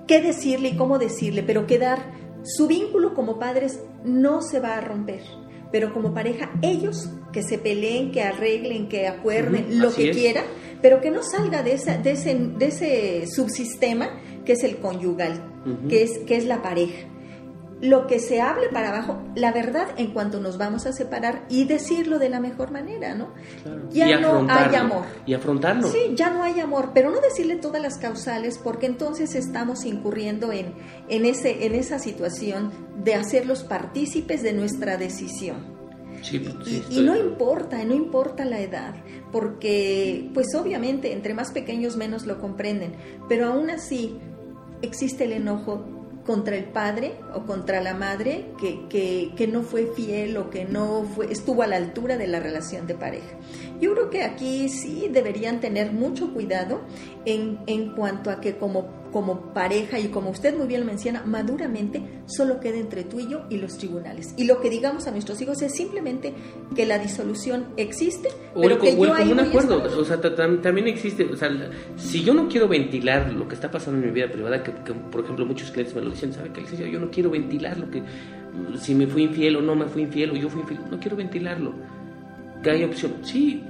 qué 0.06 0.20
decirle 0.20 0.68
y 0.68 0.76
cómo 0.76 0.98
decirle, 0.98 1.42
pero 1.42 1.66
quedar 1.66 2.12
su 2.44 2.66
vínculo 2.66 3.14
como 3.14 3.38
padres 3.38 3.80
no 4.04 4.42
se 4.42 4.60
va 4.60 4.76
a 4.76 4.80
romper. 4.80 5.22
Pero 5.72 5.92
como 5.92 6.14
pareja, 6.14 6.52
ellos 6.62 7.10
que 7.32 7.42
se 7.42 7.58
peleen, 7.58 8.12
que 8.12 8.22
arreglen, 8.22 8.88
que 8.88 9.08
acuerden, 9.08 9.80
lo 9.80 9.92
que 9.92 10.10
quieran, 10.10 10.44
pero 10.82 11.00
que 11.00 11.10
no 11.10 11.22
salga 11.22 11.62
de, 11.62 11.72
esa, 11.72 11.96
de, 11.96 12.12
ese, 12.12 12.34
de 12.34 12.66
ese 12.66 13.26
subsistema 13.26 14.20
que 14.44 14.52
es 14.52 14.62
el 14.62 14.76
conyugal, 14.76 15.42
que, 15.88 16.02
es, 16.02 16.18
que 16.26 16.36
es 16.36 16.44
la 16.44 16.62
pareja 16.62 17.08
lo 17.82 18.06
que 18.06 18.20
se 18.20 18.40
hable 18.40 18.68
para 18.68 18.90
abajo, 18.90 19.20
la 19.34 19.52
verdad 19.52 19.88
en 19.96 20.12
cuanto 20.12 20.38
nos 20.38 20.56
vamos 20.56 20.86
a 20.86 20.92
separar 20.92 21.44
y 21.48 21.64
decirlo 21.64 22.20
de 22.20 22.28
la 22.28 22.38
mejor 22.38 22.70
manera, 22.70 23.16
¿no? 23.16 23.34
Ya 23.90 24.20
no 24.20 24.46
hay 24.48 24.74
amor. 24.76 25.04
Y 25.26 25.34
afrontarlo. 25.34 25.88
Sí, 25.88 26.12
ya 26.14 26.30
no 26.30 26.44
hay 26.44 26.60
amor, 26.60 26.92
pero 26.94 27.10
no 27.10 27.20
decirle 27.20 27.56
todas 27.56 27.82
las 27.82 27.98
causales 27.98 28.56
porque 28.56 28.86
entonces 28.86 29.34
estamos 29.34 29.84
incurriendo 29.84 30.52
en, 30.52 30.74
en, 31.08 31.26
ese, 31.26 31.66
en 31.66 31.74
esa 31.74 31.98
situación 31.98 32.70
de 33.02 33.16
hacerlos 33.16 33.64
partícipes 33.64 34.44
de 34.44 34.52
nuestra 34.52 34.96
decisión. 34.96 35.72
Sí, 36.22 36.38
sí, 36.64 36.84
y, 36.88 37.00
y, 37.00 37.02
no 37.02 37.16
importa, 37.16 37.82
no 37.84 37.94
importa 37.94 38.44
la 38.44 38.60
edad, 38.60 38.94
porque 39.32 40.30
pues 40.32 40.54
obviamente 40.54 41.12
entre 41.12 41.34
más 41.34 41.50
pequeños 41.50 41.96
menos 41.96 42.26
lo 42.26 42.38
comprenden, 42.38 42.94
pero 43.28 43.46
aún 43.46 43.70
así 43.70 44.20
existe 44.82 45.24
el 45.24 45.32
enojo 45.32 45.84
contra 46.24 46.56
el 46.56 46.64
padre 46.64 47.14
o 47.34 47.42
contra 47.42 47.80
la 47.80 47.94
madre 47.94 48.46
que, 48.60 49.32
que, 49.36 49.48
no 49.48 49.62
fue 49.62 49.86
fiel 49.94 50.36
o 50.36 50.50
que 50.50 50.64
no 50.64 51.04
fue, 51.04 51.32
estuvo 51.32 51.62
a 51.62 51.66
la 51.66 51.76
altura 51.76 52.16
de 52.16 52.28
la 52.28 52.40
relación 52.40 52.86
de 52.86 52.94
pareja. 52.94 53.36
Yo 53.80 53.92
creo 53.92 54.10
que 54.10 54.22
aquí 54.22 54.68
sí 54.68 55.08
deberían 55.10 55.60
tener 55.60 55.92
mucho 55.92 56.32
cuidado 56.32 56.80
en, 57.24 57.58
en 57.66 57.94
cuanto 57.94 58.30
a 58.30 58.40
que 58.40 58.56
como 58.56 59.01
como 59.12 59.52
pareja 59.52 59.98
y 59.98 60.08
como 60.08 60.30
usted 60.30 60.56
muy 60.56 60.66
bien 60.66 60.80
lo 60.80 60.86
menciona, 60.86 61.22
maduramente 61.24 62.02
solo 62.26 62.58
queda 62.60 62.78
entre 62.78 63.04
tú 63.04 63.20
y 63.20 63.28
yo 63.28 63.44
y 63.50 63.58
los 63.58 63.76
tribunales. 63.76 64.34
Y 64.36 64.44
lo 64.44 64.60
que 64.60 64.70
digamos 64.70 65.06
a 65.06 65.10
nuestros 65.10 65.40
hijos 65.42 65.60
es 65.62 65.74
simplemente 65.74 66.32
que 66.74 66.86
la 66.86 66.98
disolución 66.98 67.66
existe, 67.76 68.30
pero 68.60 68.78
que 68.78 68.96
yo 68.96 69.12
un 69.12 69.40
acuerdo, 69.40 69.82
o 69.98 70.04
sea, 70.04 70.20
también 70.20 70.88
existe, 70.88 71.24
o 71.24 71.36
sea, 71.36 71.50
si 71.96 72.24
yo 72.24 72.32
no 72.32 72.48
quiero 72.48 72.66
ventilar 72.68 73.32
lo 73.32 73.46
que 73.46 73.54
está 73.54 73.70
pasando 73.70 74.00
en 74.00 74.06
mi 74.06 74.12
vida 74.12 74.30
privada, 74.32 74.62
que, 74.62 74.72
por 74.72 75.22
ejemplo 75.22 75.44
muchos 75.44 75.70
clientes 75.70 75.94
me 75.94 76.02
lo 76.02 76.10
dicen, 76.10 76.32
¿sabe 76.32 76.50
qué? 76.52 76.90
Yo 76.90 76.98
no 76.98 77.10
quiero 77.10 77.30
ventilar 77.30 77.76
lo 77.76 77.90
que, 77.90 78.02
si 78.80 78.94
me 78.94 79.06
fui 79.06 79.24
infiel 79.24 79.56
o 79.56 79.62
no 79.62 79.74
me 79.74 79.86
fui 79.86 80.02
infiel 80.02 80.30
o 80.30 80.36
yo 80.36 80.48
fui 80.48 80.62
infiel, 80.62 80.80
no 80.90 80.98
quiero 80.98 81.16
ventilarlo. 81.16 81.74
¿Que 82.62 82.70
hay 82.70 82.84
opción? 82.84 83.14
Sí, 83.22 83.62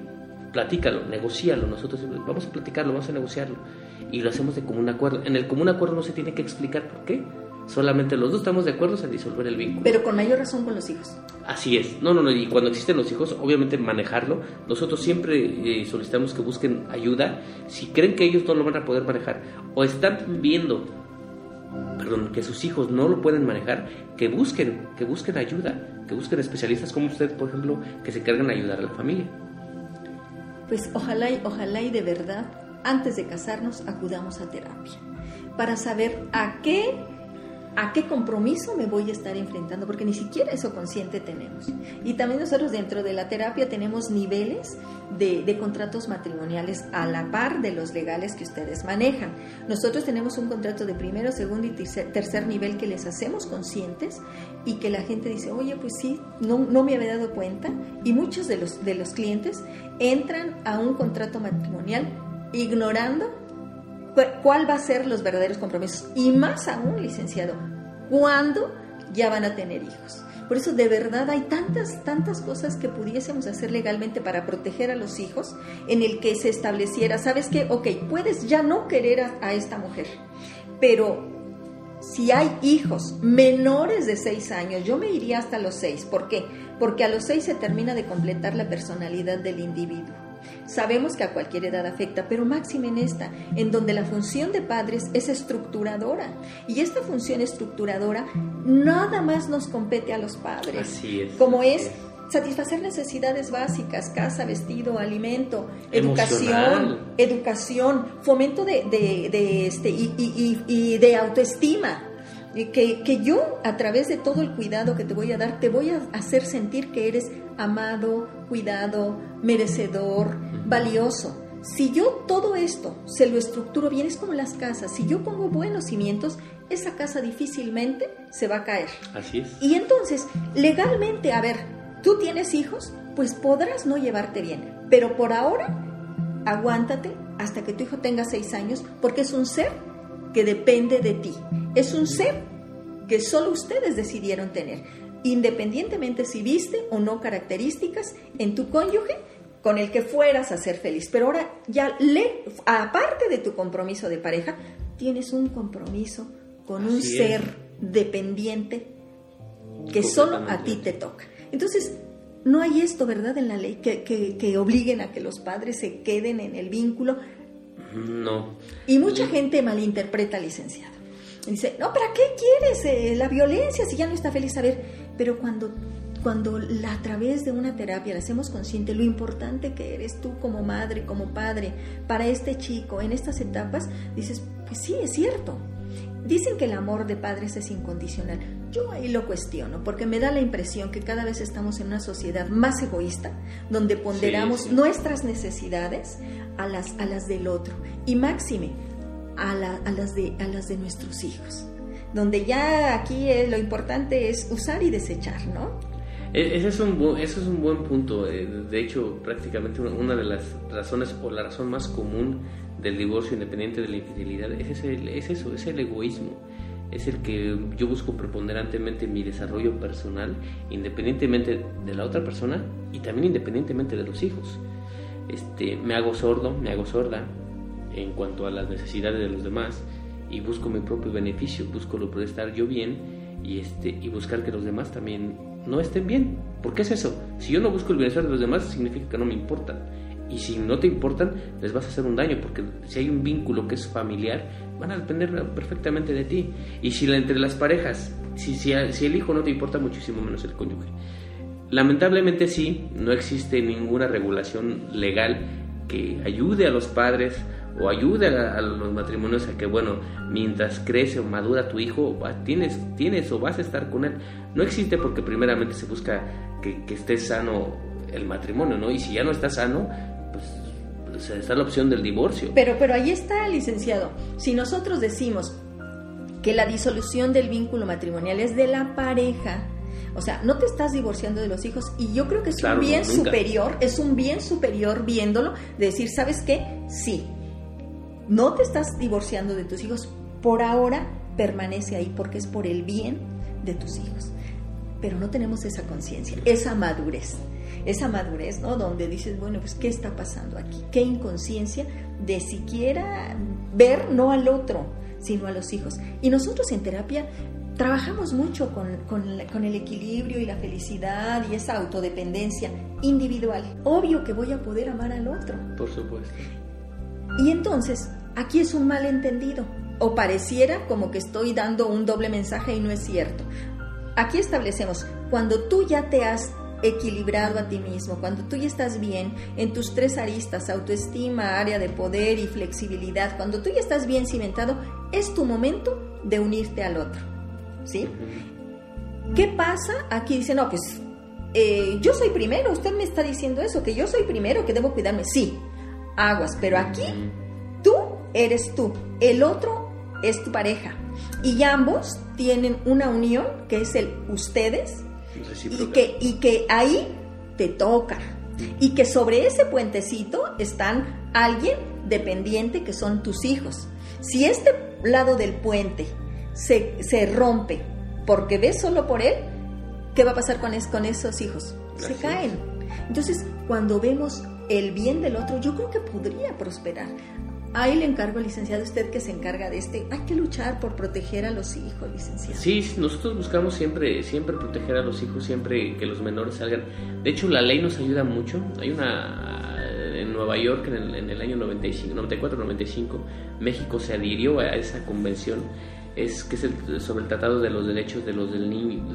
platícalo, 0.53 1.05
negocialo, 1.07 1.67
nosotros 1.67 2.01
vamos 2.27 2.47
a 2.47 2.53
platicarlo, 2.53 2.93
vamos 2.93 3.09
a 3.09 3.13
negociarlo 3.13 3.57
y 4.13 4.21
lo 4.21 4.31
hacemos 4.31 4.55
de 4.55 4.63
común 4.63 4.89
acuerdo. 4.89 5.23
En 5.25 5.35
el 5.35 5.49
común 5.49 5.69
acuerdo 5.69 5.97
no 5.97 6.03
se 6.03 6.13
tiene 6.13 6.35
que 6.35 6.43
explicar 6.43 6.87
por 6.87 7.05
qué. 7.05 7.25
Solamente 7.67 8.17
los 8.17 8.31
dos 8.31 8.41
estamos 8.41 8.65
de 8.65 8.73
acuerdo 8.73 9.03
en 9.03 9.11
disolver 9.11 9.47
el 9.47 9.57
vínculo. 9.57 9.83
Pero 9.85 10.03
con 10.03 10.17
mayor 10.17 10.39
razón 10.39 10.65
con 10.65 10.75
los 10.75 10.91
hijos. 10.91 11.17
Así 11.47 11.77
es. 11.77 12.03
No, 12.03 12.13
no, 12.13 12.23
no. 12.23 12.31
Y 12.31 12.47
cuando 12.47 12.69
existen 12.71 12.97
los 12.97 13.11
hijos, 13.11 13.37
obviamente 13.41 13.79
manejarlo. 13.79 14.43
Nosotros 14.69 15.01
siempre 15.01 15.81
eh, 15.81 15.87
solicitamos 15.87 16.35
que 16.35 16.43
busquen 16.43 16.85
ayuda. 16.91 17.41
Si 17.69 17.87
creen 17.87 18.15
que 18.15 18.25
ellos 18.25 18.45
no 18.47 18.55
lo 18.55 18.65
van 18.65 18.77
a 18.77 18.85
poder 18.85 19.05
manejar 19.05 19.43
o 19.75 19.85
están 19.85 20.43
viendo, 20.43 20.85
perdón, 21.99 22.33
que 22.33 22.43
sus 22.43 22.65
hijos 22.65 22.91
no 22.91 23.09
lo 23.09 23.23
pueden 23.23 23.47
manejar, 23.47 23.89
que 24.17 24.29
busquen, 24.29 24.89
que 24.99 25.05
busquen 25.05 25.39
ayuda, 25.39 26.05
que 26.07 26.15
busquen 26.15 26.41
especialistas 26.41 26.93
como 26.93 27.07
usted, 27.07 27.35
por 27.37 27.49
ejemplo, 27.49 27.79
que 28.05 28.13
se 28.13 28.19
encarguen 28.19 28.49
de 28.49 28.55
ayudar 28.55 28.81
a 28.81 28.83
la 28.83 28.91
familia. 28.91 29.27
Pues 30.69 30.91
ojalá 30.93 31.31
y 31.31 31.41
ojalá 31.45 31.81
y 31.81 31.91
de 31.91 32.03
verdad 32.03 32.45
antes 32.85 33.17
de 33.17 33.27
casarnos 33.27 33.83
acudamos 33.87 34.41
a 34.41 34.51
terapia 34.51 34.99
para 35.57 35.77
saber 35.77 36.29
a 36.33 36.61
qué 36.63 37.07
a 37.75 37.93
qué 37.93 38.07
compromiso 38.07 38.77
me 38.77 38.87
voy 38.87 39.09
a 39.09 39.13
estar 39.13 39.37
enfrentando, 39.37 39.87
porque 39.87 40.05
ni 40.05 40.13
siquiera 40.13 40.53
eso 40.53 40.75
consciente 40.75 41.21
tenemos. 41.21 41.69
Y 42.05 42.15
también 42.15 42.41
nosotros 42.41 42.71
dentro 42.71 43.03
de 43.03 43.15
la 43.15 43.29
terapia 43.29 43.69
tenemos 43.69 44.11
niveles 44.11 44.77
de, 45.19 45.57
contratos 45.59 46.09
matrimoniales 46.09 46.85
a 46.93 47.07
la 47.07 47.31
par 47.31 47.63
de 47.63 47.73
los 47.73 47.95
legales 47.95 48.35
que 48.35 48.45
ustedes 48.45 48.85
manejan. 48.85 49.33
Nosotros 49.69 50.05
tenemos 50.05 50.37
un 50.39 50.49
contrato 50.49 50.85
de 50.85 50.95
primero, 50.95 51.33
segundo 51.33 51.67
y 51.67 51.71
tercer, 51.71 52.47
nivel 52.47 52.77
que 52.77 52.87
les 52.87 53.07
hacemos 53.07 53.47
conscientes 53.47 54.21
y 54.65 54.75
que 54.75 54.91
la 54.91 55.03
gente 55.03 55.29
dice, 55.29 55.51
oye, 55.51 55.77
pues 55.77 55.95
sí, 55.99 56.21
no, 56.41 56.59
no 56.59 56.83
me 56.83 56.95
había 56.95 57.17
dado 57.17 57.31
cuenta. 57.31 57.71
Y 58.05 58.13
muchos 58.13 58.49
de 58.49 58.59
los, 58.59 58.85
de 58.85 58.95
los 58.95 59.11
clientes 59.11 59.63
entran 59.99 60.57
a 60.65 60.79
un 60.79 60.95
contrato 60.95 61.41
matrimonial 61.41 62.07
ignorando 62.53 63.31
cuál 64.43 64.69
va 64.69 64.75
a 64.75 64.79
ser 64.79 65.07
los 65.07 65.23
verdaderos 65.23 65.59
compromisos. 65.59 66.09
Y 66.15 66.31
más 66.31 66.69
aún, 66.69 67.01
licenciado, 67.01 67.55
cuándo 68.11 68.75
ya 69.13 69.31
van 69.31 69.45
a 69.45 69.57
tener 69.57 69.83
hijos. 69.83 70.23
Por 70.49 70.57
eso 70.59 70.73
de 70.73 70.89
verdad 70.89 71.31
hay 71.31 71.43
tantas, 71.43 72.05
tantas 72.05 72.43
cosas 72.43 72.77
que 72.77 72.89
pudiésemos 72.89 73.47
hacer 73.47 73.71
legalmente 73.71 74.21
para 74.21 74.45
proteger 74.45 74.91
a 74.91 74.97
los 74.97 75.19
hijos 75.19 75.55
en 75.89 76.03
el 76.03 76.21
que 76.21 76.35
se 76.35 76.51
estableciera, 76.51 77.17
¿sabes 77.17 77.49
qué? 77.49 77.67
Ok, 77.71 77.89
puedes 78.11 78.49
ya 78.49 78.63
no 78.63 78.87
querer 78.87 79.21
a, 79.21 79.39
a 79.41 79.55
esta 79.55 79.79
mujer, 79.79 80.07
pero 80.79 81.33
si 82.03 82.33
hay 82.33 82.59
hijos 82.63 83.15
menores 83.23 84.07
de 84.07 84.17
seis 84.17 84.51
años, 84.51 84.85
yo 84.85 84.99
me 84.99 85.11
iría 85.11 85.39
hasta 85.39 85.59
los 85.59 85.77
seis. 85.77 86.05
¿Por 86.05 86.29
qué? 86.29 86.45
Porque 86.79 87.05
a 87.05 87.09
los 87.09 87.25
seis 87.25 87.45
se 87.45 87.55
termina 87.55 87.95
de 87.95 88.05
completar 88.05 88.55
la 88.55 88.69
personalidad 88.69 89.39
del 89.39 89.61
individuo. 89.61 90.22
Sabemos 90.67 91.17
que 91.17 91.25
a 91.25 91.33
cualquier 91.33 91.67
edad 91.67 91.87
afecta, 91.87 92.29
pero 92.29 92.45
máxima 92.45 92.87
en 92.87 92.99
esta, 92.99 93.31
en 93.57 93.71
donde 93.71 93.93
la 93.93 94.05
función 94.05 94.53
de 94.53 94.63
padres 94.63 95.05
es 95.13 95.29
estructuradora. 95.29 96.33
Y 96.69 96.81
esta 96.81 97.03
función 97.03 97.41
estructuradora 97.41 98.27
nada 98.65 99.23
más 99.23 99.49
nos 99.49 99.69
compete 99.69 100.13
a 100.13 100.19
los 100.19 100.37
padres. 100.37 100.81
Así 100.81 101.23
es. 101.23 101.33
Como 101.35 101.63
es 101.63 101.91
satisfacer 102.31 102.81
necesidades 102.81 103.51
básicas, 103.51 104.09
casa, 104.09 104.45
vestido, 104.47 104.99
alimento, 104.99 105.69
educación, 105.93 107.13
educación, 107.19 108.07
fomento 108.23 108.65
de, 108.65 108.85
de, 108.91 109.67
este, 109.67 109.91
y, 109.91 110.65
y 110.67 110.99
de 110.99 111.17
autoestima. 111.17 112.09
Que, 112.55 113.03
que, 113.03 113.23
yo, 113.23 113.61
a 113.65 113.79
través 113.79 114.09
de 114.09 114.19
todo 114.19 114.43
el 114.43 114.53
cuidado 114.55 114.95
que 114.95 115.05
te 115.05 115.15
voy 115.15 115.33
a 115.33 115.39
dar, 115.39 115.59
te 115.59 115.71
voy 115.71 115.89
a 115.89 116.03
hacer 116.13 116.45
sentir 116.45 116.93
que 116.93 117.09
eres 117.09 117.31
amado, 117.59 118.29
cuidado, 118.49 119.19
merecedor, 119.43 120.37
valioso. 120.67 121.39
Si 121.63 121.93
yo 121.93 122.25
todo 122.27 122.57
esto 122.57 122.97
se 123.07 123.27
lo 123.27 123.39
estructuro 123.39 123.89
bien, 123.89 124.07
es 124.07 124.17
como 124.17 124.35
las 124.35 124.55
casas. 124.55 124.93
Si 124.93 125.07
yo 125.07 125.23
pongo 125.23 125.49
buenos 125.49 125.85
cimientos, 125.87 126.39
esa 126.71 126.97
casa 126.97 127.21
difícilmente 127.21 128.11
se 128.31 128.49
va 128.49 128.57
a 128.57 128.65
caer. 128.65 128.89
Así 129.15 129.41
es. 129.41 129.49
Y 129.61 129.75
entonces, 129.75 130.27
legalmente, 130.55 131.33
a 131.33 131.41
ver, 131.41 131.57
tú 132.03 132.19
tienes 132.19 132.55
hijos, 132.55 132.93
pues 133.15 133.35
podrás 133.35 133.87
no 133.87 133.97
llevarte 133.97 134.43
bien. 134.43 134.87
Pero 134.91 135.17
por 135.17 135.33
ahora, 135.33 136.43
aguántate 136.45 137.13
hasta 137.39 137.63
que 137.63 137.73
tu 137.73 137.85
hijo 137.85 137.99
tenga 137.99 138.25
seis 138.25 138.55
años, 138.55 138.85
porque 139.01 139.21
es 139.21 139.33
un 139.33 139.47
ser 139.47 139.71
que 140.35 140.45
depende 140.45 140.99
de 140.99 141.15
ti. 141.15 141.35
Es 141.75 141.95
un 141.95 142.07
ser 142.07 142.43
que 143.09 143.21
solo 143.21 143.51
ustedes 143.51 143.97
decidieron 143.97 144.53
tener, 144.53 144.85
independientemente 145.25 146.25
si 146.25 146.43
viste 146.43 146.87
o 146.91 146.99
no 146.99 147.21
características 147.21 148.15
en 148.39 148.55
tu 148.55 148.71
cónyuge 148.71 149.17
con 149.63 149.79
el 149.79 149.91
que 149.91 150.03
fueras 150.03 150.53
a 150.53 150.57
ser 150.57 150.77
feliz. 150.77 151.09
Pero 151.11 151.27
ahora 151.27 151.51
ya, 151.69 151.97
le, 152.01 152.45
aparte 152.67 153.29
de 153.29 153.39
tu 153.39 153.55
compromiso 153.55 154.09
de 154.09 154.19
pareja, 154.19 154.57
tienes 154.97 155.33
un 155.33 155.49
compromiso 155.49 156.31
con 156.67 156.85
un 156.85 157.03
ser 157.03 157.43
dependiente 157.81 158.89
que 159.93 160.03
solo 160.03 160.37
a 160.49 160.63
ti 160.63 160.77
te 160.77 160.93
toca. 160.93 161.25
Entonces, 161.51 161.97
no 162.45 162.61
hay 162.61 162.81
esto, 162.81 163.07
¿verdad?, 163.07 163.39
en 163.39 163.49
la 163.49 163.57
ley, 163.57 163.77
que, 163.77 164.03
que 164.03 164.59
obliguen 164.59 165.01
a 165.01 165.13
que 165.13 165.21
los 165.21 165.39
padres 165.39 165.79
se 165.79 166.03
queden 166.03 166.41
en 166.41 166.57
el 166.57 166.69
vínculo. 166.69 167.19
No. 167.95 168.57
Y 168.87 168.99
mucha 168.99 169.27
gente 169.27 169.63
malinterpreta, 169.63 170.41
licenciado. 170.41 170.93
Dice, 171.47 171.75
no, 171.79 171.93
¿para 171.93 172.13
qué 172.13 172.23
quieres 172.39 172.85
eh, 172.85 173.17
la 173.17 173.29
violencia 173.29 173.85
si 173.85 173.97
ya 173.97 174.07
no 174.07 174.15
está 174.15 174.31
feliz? 174.31 174.57
A 174.57 174.63
ver, 174.63 175.02
pero 175.23 175.39
cuando, 175.39 175.71
cuando 176.25 176.59
la, 176.59 176.95
a 176.95 177.01
través 177.01 177.45
de 177.45 177.53
una 177.53 177.77
terapia 177.77 178.13
la 178.13 178.19
hacemos 178.19 178.51
consciente 178.51 178.93
lo 178.93 179.05
importante 179.05 179.73
que 179.73 179.95
eres 179.95 180.21
tú 180.21 180.37
como 180.41 180.65
madre, 180.65 181.07
como 181.07 181.27
padre, 181.27 181.73
para 182.09 182.27
este 182.27 182.59
chico 182.59 183.01
en 183.01 183.13
estas 183.13 183.41
etapas, 183.41 183.89
dices, 184.17 184.43
pues 184.67 184.81
sí, 184.81 184.97
es 185.01 185.13
cierto. 185.13 185.59
Dicen 186.27 186.57
que 186.57 186.65
el 186.65 186.73
amor 186.73 187.07
de 187.07 187.15
padres 187.15 187.57
es 187.57 187.71
incondicional. 187.71 188.41
Yo 188.73 188.91
ahí 188.91 189.07
lo 189.07 189.29
cuestiono 189.29 189.85
porque 189.85 190.07
me 190.07 190.19
da 190.19 190.33
la 190.33 190.41
impresión 190.41 190.91
que 190.91 191.03
cada 191.03 191.25
vez 191.25 191.41
estamos 191.41 191.79
en 191.79 191.87
una 191.87 192.01
sociedad 192.01 192.49
más 192.49 192.83
egoísta, 192.83 193.31
donde 193.71 193.97
ponderamos 193.97 194.73
nuestras 194.73 195.23
necesidades 195.23 196.19
a 196.59 196.67
las, 196.67 196.99
a 196.99 197.07
las 197.07 197.29
del 197.29 197.47
otro. 197.47 197.77
Y 198.07 198.17
máxime, 198.17 198.73
a, 199.37 199.55
las 199.55 200.17
de, 200.17 200.37
a 200.41 200.49
las 200.49 200.67
de 200.67 200.79
nuestros 200.79 201.23
hijos, 201.23 201.65
donde 202.15 202.45
ya 202.45 202.95
aquí 202.95 203.29
lo 203.49 203.57
importante 203.57 204.29
es 204.29 204.49
usar 204.51 204.83
y 204.83 204.91
desechar, 204.91 205.47
¿no? 205.49 205.81
E, 206.33 206.57
ese 206.57 206.69
es 206.69 206.81
un, 206.81 207.19
ese 207.19 207.41
es 207.41 207.47
un 207.47 207.63
buen 207.63 207.83
punto. 207.85 208.27
Eh, 208.27 208.47
de 208.47 208.81
hecho, 208.81 209.19
prácticamente 209.23 209.81
una 209.81 210.15
de 210.15 210.25
las 210.25 210.57
razones 210.71 211.15
o 211.23 211.31
la 211.31 211.45
razón 211.45 211.71
más 211.71 211.89
común 211.89 212.41
del 212.81 212.99
divorcio 212.99 213.35
independiente 213.35 213.81
de 213.81 213.89
la 213.89 213.97
infidelidad 213.97 214.53
es, 214.53 214.85
es 214.85 215.31
eso, 215.31 215.55
es 215.55 215.67
el 215.67 215.81
egoísmo. 215.81 216.33
Es 216.91 217.09
el 217.09 217.23
que 217.23 217.59
yo 217.77 217.87
busco 217.87 218.15
preponderantemente 218.15 219.07
en 219.07 219.15
mi 219.15 219.23
desarrollo 219.23 219.79
personal, 219.81 220.37
independientemente 220.69 221.65
de 221.87 221.95
la 221.95 222.05
otra 222.05 222.23
persona 222.23 222.63
y 222.93 223.01
también 223.01 223.29
independientemente 223.29 223.97
de 223.97 224.05
los 224.05 224.23
hijos. 224.23 224.59
Este, 225.29 225.77
me 225.77 225.95
hago 225.95 226.13
sordo, 226.13 226.51
me 226.51 226.71
hago 226.71 226.85
sorda 226.85 227.27
en 227.95 228.13
cuanto 228.13 228.47
a 228.47 228.51
las 228.51 228.69
necesidades 228.69 229.21
de 229.21 229.29
los 229.29 229.43
demás 229.43 229.83
y 230.33 230.41
busco 230.41 230.69
mi 230.69 230.81
propio 230.81 231.13
beneficio, 231.13 231.67
busco 231.67 231.99
lo 231.99 232.11
por 232.11 232.23
estar 232.23 232.53
yo 232.53 232.67
bien 232.67 232.97
y, 233.45 233.59
este, 233.59 233.91
y 233.91 234.09
buscar 234.09 234.43
que 234.43 234.51
los 234.51 234.65
demás 234.65 234.91
también 234.91 235.37
no 235.67 235.79
estén 235.79 236.07
bien. 236.07 236.39
¿Por 236.63 236.75
qué 236.75 236.83
es 236.83 236.91
eso? 236.91 237.15
Si 237.39 237.53
yo 237.53 237.61
no 237.61 237.71
busco 237.71 237.93
el 237.93 237.99
bienestar 237.99 238.25
de 238.25 238.31
los 238.31 238.41
demás, 238.41 238.65
significa 238.65 239.11
que 239.11 239.19
no 239.19 239.25
me 239.25 239.35
importan. 239.35 239.79
Y 240.31 240.39
si 240.39 240.59
no 240.59 240.79
te 240.79 240.87
importan, 240.87 241.35
les 241.61 241.73
vas 241.73 241.85
a 241.85 241.89
hacer 241.89 242.07
un 242.07 242.17
daño, 242.17 242.39
porque 242.41 242.65
si 242.87 243.01
hay 243.01 243.11
un 243.11 243.23
vínculo 243.23 243.69
que 243.69 243.75
es 243.75 243.87
familiar, 243.87 244.49
van 244.81 244.91
a 244.93 244.97
depender 244.97 245.31
perfectamente 245.55 246.15
de 246.15 246.25
ti. 246.25 246.51
Y 246.81 246.91
si 246.91 247.13
entre 247.13 247.39
las 247.39 247.55
parejas, 247.55 248.17
si, 248.35 248.55
si, 248.55 248.73
si 248.91 249.07
el 249.07 249.17
hijo 249.17 249.35
no 249.35 249.43
te 249.43 249.51
importa, 249.51 249.79
muchísimo 249.79 250.23
menos 250.23 250.43
el 250.45 250.55
cónyuge. 250.55 250.89
Lamentablemente 251.71 252.49
sí, 252.49 252.89
no 252.95 253.13
existe 253.13 253.61
ninguna 253.61 254.07
regulación 254.07 254.89
legal 254.93 255.41
que 255.89 256.23
ayude 256.25 256.67
a 256.67 256.71
los 256.71 256.87
padres 256.87 257.45
o 257.81 257.89
ayude 257.89 258.29
a, 258.29 258.61
los 258.61 258.93
matrimonios 258.93 259.49
a 259.49 259.57
que, 259.57 259.67
bueno, 259.67 259.97
mientras 260.31 260.81
crece 260.81 261.21
o 261.21 261.25
madura 261.25 261.69
tu 261.69 261.79
hijo, 261.79 262.19
tienes, 262.45 262.79
tienes 262.97 263.31
o 263.33 263.39
vas 263.39 263.59
a 263.59 263.63
estar 263.63 263.91
con 263.91 264.05
él. 264.05 264.15
No 264.55 264.63
existe 264.63 264.99
porque 264.99 265.23
primeramente 265.23 265.75
se 265.75 265.87
busca 265.87 266.23
que, 266.63 266.85
que 266.85 266.95
esté 266.95 267.17
sano 267.19 267.77
el 268.13 268.27
matrimonio, 268.27 268.77
¿no? 268.77 268.91
Y 268.91 268.99
si 268.99 269.15
ya 269.15 269.25
no 269.25 269.31
está 269.31 269.49
sano, 269.49 269.89
pues, 270.33 270.45
pues 271.11 271.31
está 271.31 271.55
la 271.55 271.63
opción 271.63 271.89
del 271.89 272.03
divorcio. 272.03 272.51
Pero, 272.55 272.77
pero 272.79 272.95
ahí 272.95 273.11
está, 273.11 273.49
licenciado. 273.49 274.11
Si 274.37 274.55
nosotros 274.55 275.01
decimos 275.01 275.57
que 276.43 276.53
la 276.53 276.67
disolución 276.67 277.33
del 277.33 277.49
vínculo 277.49 277.87
matrimonial 277.87 278.41
es 278.41 278.57
de 278.57 278.67
la 278.67 278.95
pareja, 278.95 279.67
o 280.15 280.21
sea, 280.21 280.43
no 280.43 280.59
te 280.59 280.67
estás 280.67 280.93
divorciando 280.93 281.41
de 281.41 281.49
los 281.49 281.65
hijos 281.65 281.93
y 281.99 282.13
yo 282.13 282.29
creo 282.29 282.43
que 282.43 282.51
es 282.51 282.63
un 282.63 282.81
bien 282.81 283.05
superior, 283.05 283.77
es 283.81 283.99
un 283.99 284.15
bien 284.17 284.41
superior 284.41 285.05
viéndolo, 285.07 285.55
de 285.79 285.87
decir, 285.87 286.11
¿sabes 286.11 286.43
qué? 286.43 286.67
Sí, 286.89 287.27
no 288.29 288.55
te 288.55 288.63
estás 288.63 288.99
divorciando 288.99 289.55
de 289.55 289.65
tus 289.65 289.83
hijos, 289.83 290.09
por 290.43 290.63
ahora 290.63 291.07
permanece 291.37 291.97
ahí 291.97 292.13
porque 292.17 292.39
es 292.39 292.47
por 292.47 292.67
el 292.67 292.83
bien 292.83 293.19
de 293.65 293.75
tus 293.75 293.97
hijos. 293.97 294.31
Pero 295.01 295.19
no 295.19 295.31
tenemos 295.31 295.65
esa 295.65 295.83
conciencia, 295.83 296.39
esa 296.45 296.75
madurez, 296.75 297.35
esa 297.85 298.09
madurez, 298.09 298.61
¿no? 298.61 298.77
Donde 298.77 299.09
dices, 299.09 299.39
bueno, 299.39 299.61
pues, 299.61 299.75
¿qué 299.75 299.89
está 299.89 300.15
pasando 300.15 300.59
aquí? 300.59 300.85
¿Qué 300.93 301.01
inconsciencia 301.01 301.87
de 302.25 302.41
siquiera 302.41 303.37
ver 303.75 304.11
no 304.11 304.31
al 304.31 304.49
otro, 304.49 304.87
sino 305.19 305.47
a 305.47 305.53
los 305.53 305.73
hijos? 305.73 305.99
Y 306.21 306.31
nosotros 306.31 306.71
en 306.71 306.81
terapia 306.81 307.27
trabajamos 307.77 308.33
mucho 308.33 308.73
con, 308.73 308.97
con, 309.09 309.65
el 309.65 309.75
equilibrio 309.75 310.39
y 310.39 310.47
la 310.47 310.57
felicidad 310.57 311.45
y 311.51 311.57
esa 311.57 311.79
autodependencia 311.79 312.71
individual. 313.03 313.81
Obvio 313.83 314.23
que 314.23 314.33
voy 314.33 314.53
a 314.53 314.63
poder 314.63 314.91
amar 314.91 315.11
al 315.11 315.27
otro. 315.27 315.57
Por 315.77 315.91
supuesto. 315.91 316.33
Y 317.39 317.51
entonces, 317.51 318.11
aquí 318.37 318.61
es 318.61 318.75
un 318.75 318.87
malentendido, 318.87 319.65
o 319.99 320.15
pareciera 320.15 320.87
como 320.87 321.11
que 321.11 321.19
estoy 321.19 321.53
dando 321.53 321.89
un 321.89 322.07
doble 322.07 322.29
mensaje 322.29 322.75
y 322.75 322.81
no 322.81 322.91
es 322.91 323.01
cierto. 323.01 323.45
Aquí 324.17 324.39
establecemos, 324.39 325.07
cuando 325.31 325.65
tú 325.69 325.87
ya 325.87 326.11
te 326.11 326.25
has 326.25 326.51
equilibrado 326.83 327.59
a 327.59 327.69
ti 327.69 327.79
mismo, 327.79 328.19
cuando 328.19 328.43
tú 328.45 328.57
ya 328.57 328.67
estás 328.67 329.01
bien 329.01 329.35
en 329.57 329.73
tus 329.73 329.95
tres 329.95 330.19
aristas, 330.19 330.69
autoestima, 330.69 331.59
área 331.59 331.79
de 331.79 331.89
poder 331.89 332.39
y 332.39 332.47
flexibilidad, 332.47 333.37
cuando 333.37 333.63
tú 333.63 333.71
ya 333.71 333.81
estás 333.81 334.07
bien 334.07 334.27
cimentado, 334.27 334.77
es 335.13 335.33
tu 335.35 335.45
momento 335.45 336.21
de 336.25 336.41
unirte 336.41 336.83
al 336.83 336.97
otro. 336.97 337.23
¿Sí? 337.85 338.09
¿Qué 339.35 339.49
pasa? 339.49 339.93
Aquí 340.11 340.39
dice, 340.39 340.55
no, 340.55 340.69
pues 340.69 341.01
eh, 341.55 341.99
yo 342.01 342.13
soy 342.13 342.31
primero, 342.31 342.73
usted 342.73 342.93
me 342.97 343.05
está 343.05 343.23
diciendo 343.23 343.63
eso, 343.63 343.83
que 343.83 343.95
yo 343.95 344.07
soy 344.07 344.25
primero, 344.25 344.65
que 344.67 344.73
debo 344.73 344.93
cuidarme. 344.93 345.25
Sí, 345.25 345.59
aguas, 346.17 346.57
pero 346.61 346.79
aquí 346.79 347.31
tú 347.83 347.95
eres 348.35 348.75
tú, 348.75 348.93
el 349.21 349.43
otro 349.43 349.91
es 350.23 350.43
tu 350.45 350.53
pareja 350.53 350.95
y 351.43 351.63
ambos 351.63 352.19
tienen 352.37 352.79
una 352.85 353.09
unión 353.09 353.47
que 353.69 353.83
es 353.83 353.95
el 353.95 354.15
ustedes 354.29 355.03
y 355.65 355.87
que, 355.87 356.17
y 356.21 356.35
que 356.35 356.67
ahí 356.69 357.09
te 357.57 357.69
toca 357.69 358.19
y 358.81 358.95
que 358.95 359.05
sobre 359.05 359.47
ese 359.47 359.65
puentecito 359.67 360.57
están 360.59 361.31
alguien 361.35 361.79
dependiente 362.09 362.85
que 362.85 362.93
son 362.93 363.23
tus 363.23 363.45
hijos. 363.45 363.89
Si 364.21 364.45
este 364.45 364.99
lado 365.03 365.37
del 365.37 365.55
puente 365.55 366.07
se, 366.53 367.03
se 367.03 367.27
rompe 367.27 367.83
porque 368.27 368.59
ves 368.59 368.81
solo 368.81 369.07
por 369.07 369.23
él, 369.23 369.35
¿qué 370.15 370.25
va 370.25 370.33
a 370.33 370.35
pasar 370.35 370.61
con, 370.61 370.75
es, 370.75 370.87
con 370.87 371.05
esos 371.05 371.41
hijos? 371.41 371.75
Se 371.97 372.15
caen. 372.15 372.59
Entonces, 373.09 373.45
cuando 373.67 374.01
vemos 374.01 374.43
el 374.69 374.93
bien 374.93 375.21
del 375.23 375.37
otro, 375.37 375.61
yo 375.61 375.75
creo 375.75 375.91
que 375.91 376.01
podría 376.01 376.57
prosperar. 376.57 377.09
Ahí 377.75 377.97
le 377.97 378.05
encargo, 378.05 378.39
licenciado, 378.39 378.83
usted 378.83 379.11
que 379.11 379.19
se 379.19 379.31
encarga 379.31 379.71
de 379.71 379.79
este. 379.79 380.07
Hay 380.11 380.21
que 380.27 380.35
luchar 380.35 380.79
por 380.79 380.95
proteger 380.95 381.47
a 381.47 381.51
los 381.51 381.75
hijos, 381.77 382.11
licenciado. 382.13 382.61
Sí, 382.61 382.95
nosotros 382.99 383.35
buscamos 383.35 383.75
siempre, 383.75 384.23
siempre 384.23 384.57
proteger 384.57 384.97
a 384.97 385.03
los 385.03 385.23
hijos, 385.23 385.45
siempre 385.45 385.97
que 385.97 386.05
los 386.05 386.21
menores 386.21 386.57
salgan. 386.57 386.85
De 387.23 387.31
hecho, 387.31 387.49
la 387.49 387.63
ley 387.63 387.81
nos 387.81 387.97
ayuda 387.97 388.25
mucho. 388.25 388.63
Hay 388.79 388.91
una 388.91 389.53
en 390.23 390.33
Nueva 390.33 390.57
York 390.57 390.87
en 390.89 390.95
el, 390.95 391.15
en 391.15 391.31
el 391.31 391.41
año 391.41 391.57
95, 391.57 392.15
94-95, 392.23 393.21
México 393.61 393.99
se 393.99 394.15
adhirió 394.15 394.61
a 394.61 394.77
esa 394.77 395.05
convención 395.05 395.61
es 396.15 396.45
que 396.45 396.57
es 396.57 397.03
sobre 397.03 397.23
el 397.23 397.29
tratado 397.29 397.61
de 397.61 397.71
los 397.71 397.87
derechos 397.87 398.25
de 398.25 398.33
los 398.33 398.53
del 398.53 398.69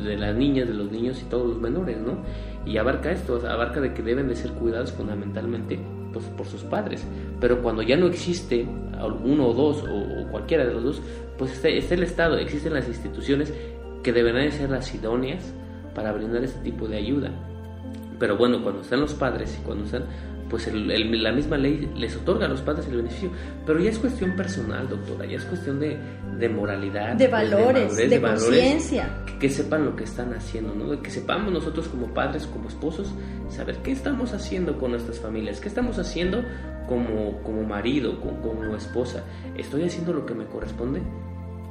de 0.04 0.18
las 0.18 0.36
niñas, 0.36 0.68
de 0.68 0.74
los 0.74 0.92
niños 0.92 1.22
y 1.22 1.26
todos 1.26 1.48
los 1.48 1.60
menores, 1.60 1.98
¿no? 2.00 2.18
Y 2.66 2.78
abarca 2.78 3.12
esto, 3.12 3.42
abarca 3.48 3.80
de 3.80 3.94
que 3.94 4.02
deben 4.02 4.28
de 4.28 4.36
ser 4.36 4.52
cuidados 4.52 4.92
fundamentalmente 4.92 5.80
pues, 6.12 6.26
por 6.30 6.48
sus 6.48 6.64
padres. 6.64 7.06
Pero 7.40 7.62
cuando 7.62 7.82
ya 7.82 7.96
no 7.96 8.08
existe 8.08 8.68
uno 9.24 9.48
o 9.48 9.54
dos 9.54 9.84
o, 9.84 10.30
cualquiera 10.32 10.66
de 10.66 10.74
los 10.74 10.84
dos, 10.84 11.02
pues 11.38 11.52
está, 11.52 11.70
el 11.70 12.04
Estado, 12.04 12.38
existen 12.38 12.74
las 12.74 12.88
instituciones 12.88 13.54
que 14.02 14.12
deberán 14.12 14.46
de 14.46 14.52
ser 14.52 14.70
las 14.70 14.94
idóneas 14.94 15.54
para 15.94 16.12
brindar 16.12 16.44
este 16.44 16.60
tipo 16.62 16.88
de 16.88 16.98
ayuda. 16.98 17.32
Pero 18.20 18.36
bueno, 18.36 18.64
cuando 18.64 18.82
están 18.82 19.02
los 19.02 19.14
padres 19.14 19.58
y 19.62 19.64
cuando 19.64 19.86
están, 19.86 20.06
pues 20.50 20.72
la 20.74 21.32
misma 21.32 21.58
ley 21.58 21.92
les 21.96 22.16
otorga 22.16 22.46
a 22.46 22.50
los 22.50 22.62
padres 22.62 22.88
el 22.88 22.98
beneficio. 22.98 23.30
Pero 23.66 23.80
ya 23.80 23.90
es 23.90 24.00
cuestión 24.00 24.36
personal, 24.36 24.88
doctora, 24.88 25.26
ya 25.26 25.38
es 25.38 25.44
cuestión 25.44 25.80
de, 25.80 25.98
de 26.38 26.50
moralidad, 26.50 27.16
de 27.16 27.28
valores, 27.28 27.96
de, 27.96 28.22
conciencia. 28.22 29.24
Que, 29.40 29.50
sepan 29.50 29.86
lo 29.86 29.96
que 29.96 30.06
están 30.06 30.34
haciendo, 30.34 30.74
¿no? 30.74 31.02
Que 31.02 31.12
sepamos 31.12 31.52
nosotros 31.52 31.88
como 31.88 32.08
padres, 32.14 32.48
como 32.48 32.70
esposos, 32.70 33.14
saber 33.50 33.78
qué 33.78 33.92
estamos 33.92 34.34
haciendo 34.34 34.78
con 34.78 34.92
nuestras 34.92 35.20
familias, 35.20 35.60
qué 35.60 35.68
estamos 35.68 36.00
haciendo 36.00 36.44
como, 36.88 37.42
como 37.44 37.64
marido, 37.64 38.20
como, 38.22 38.42
como 38.42 38.76
esposa. 38.76 39.24
¿Estoy 39.58 39.84
haciendo 39.84 40.14
lo 40.14 40.26
que 40.26 40.34
me 40.34 40.46
corresponde? 40.46 41.02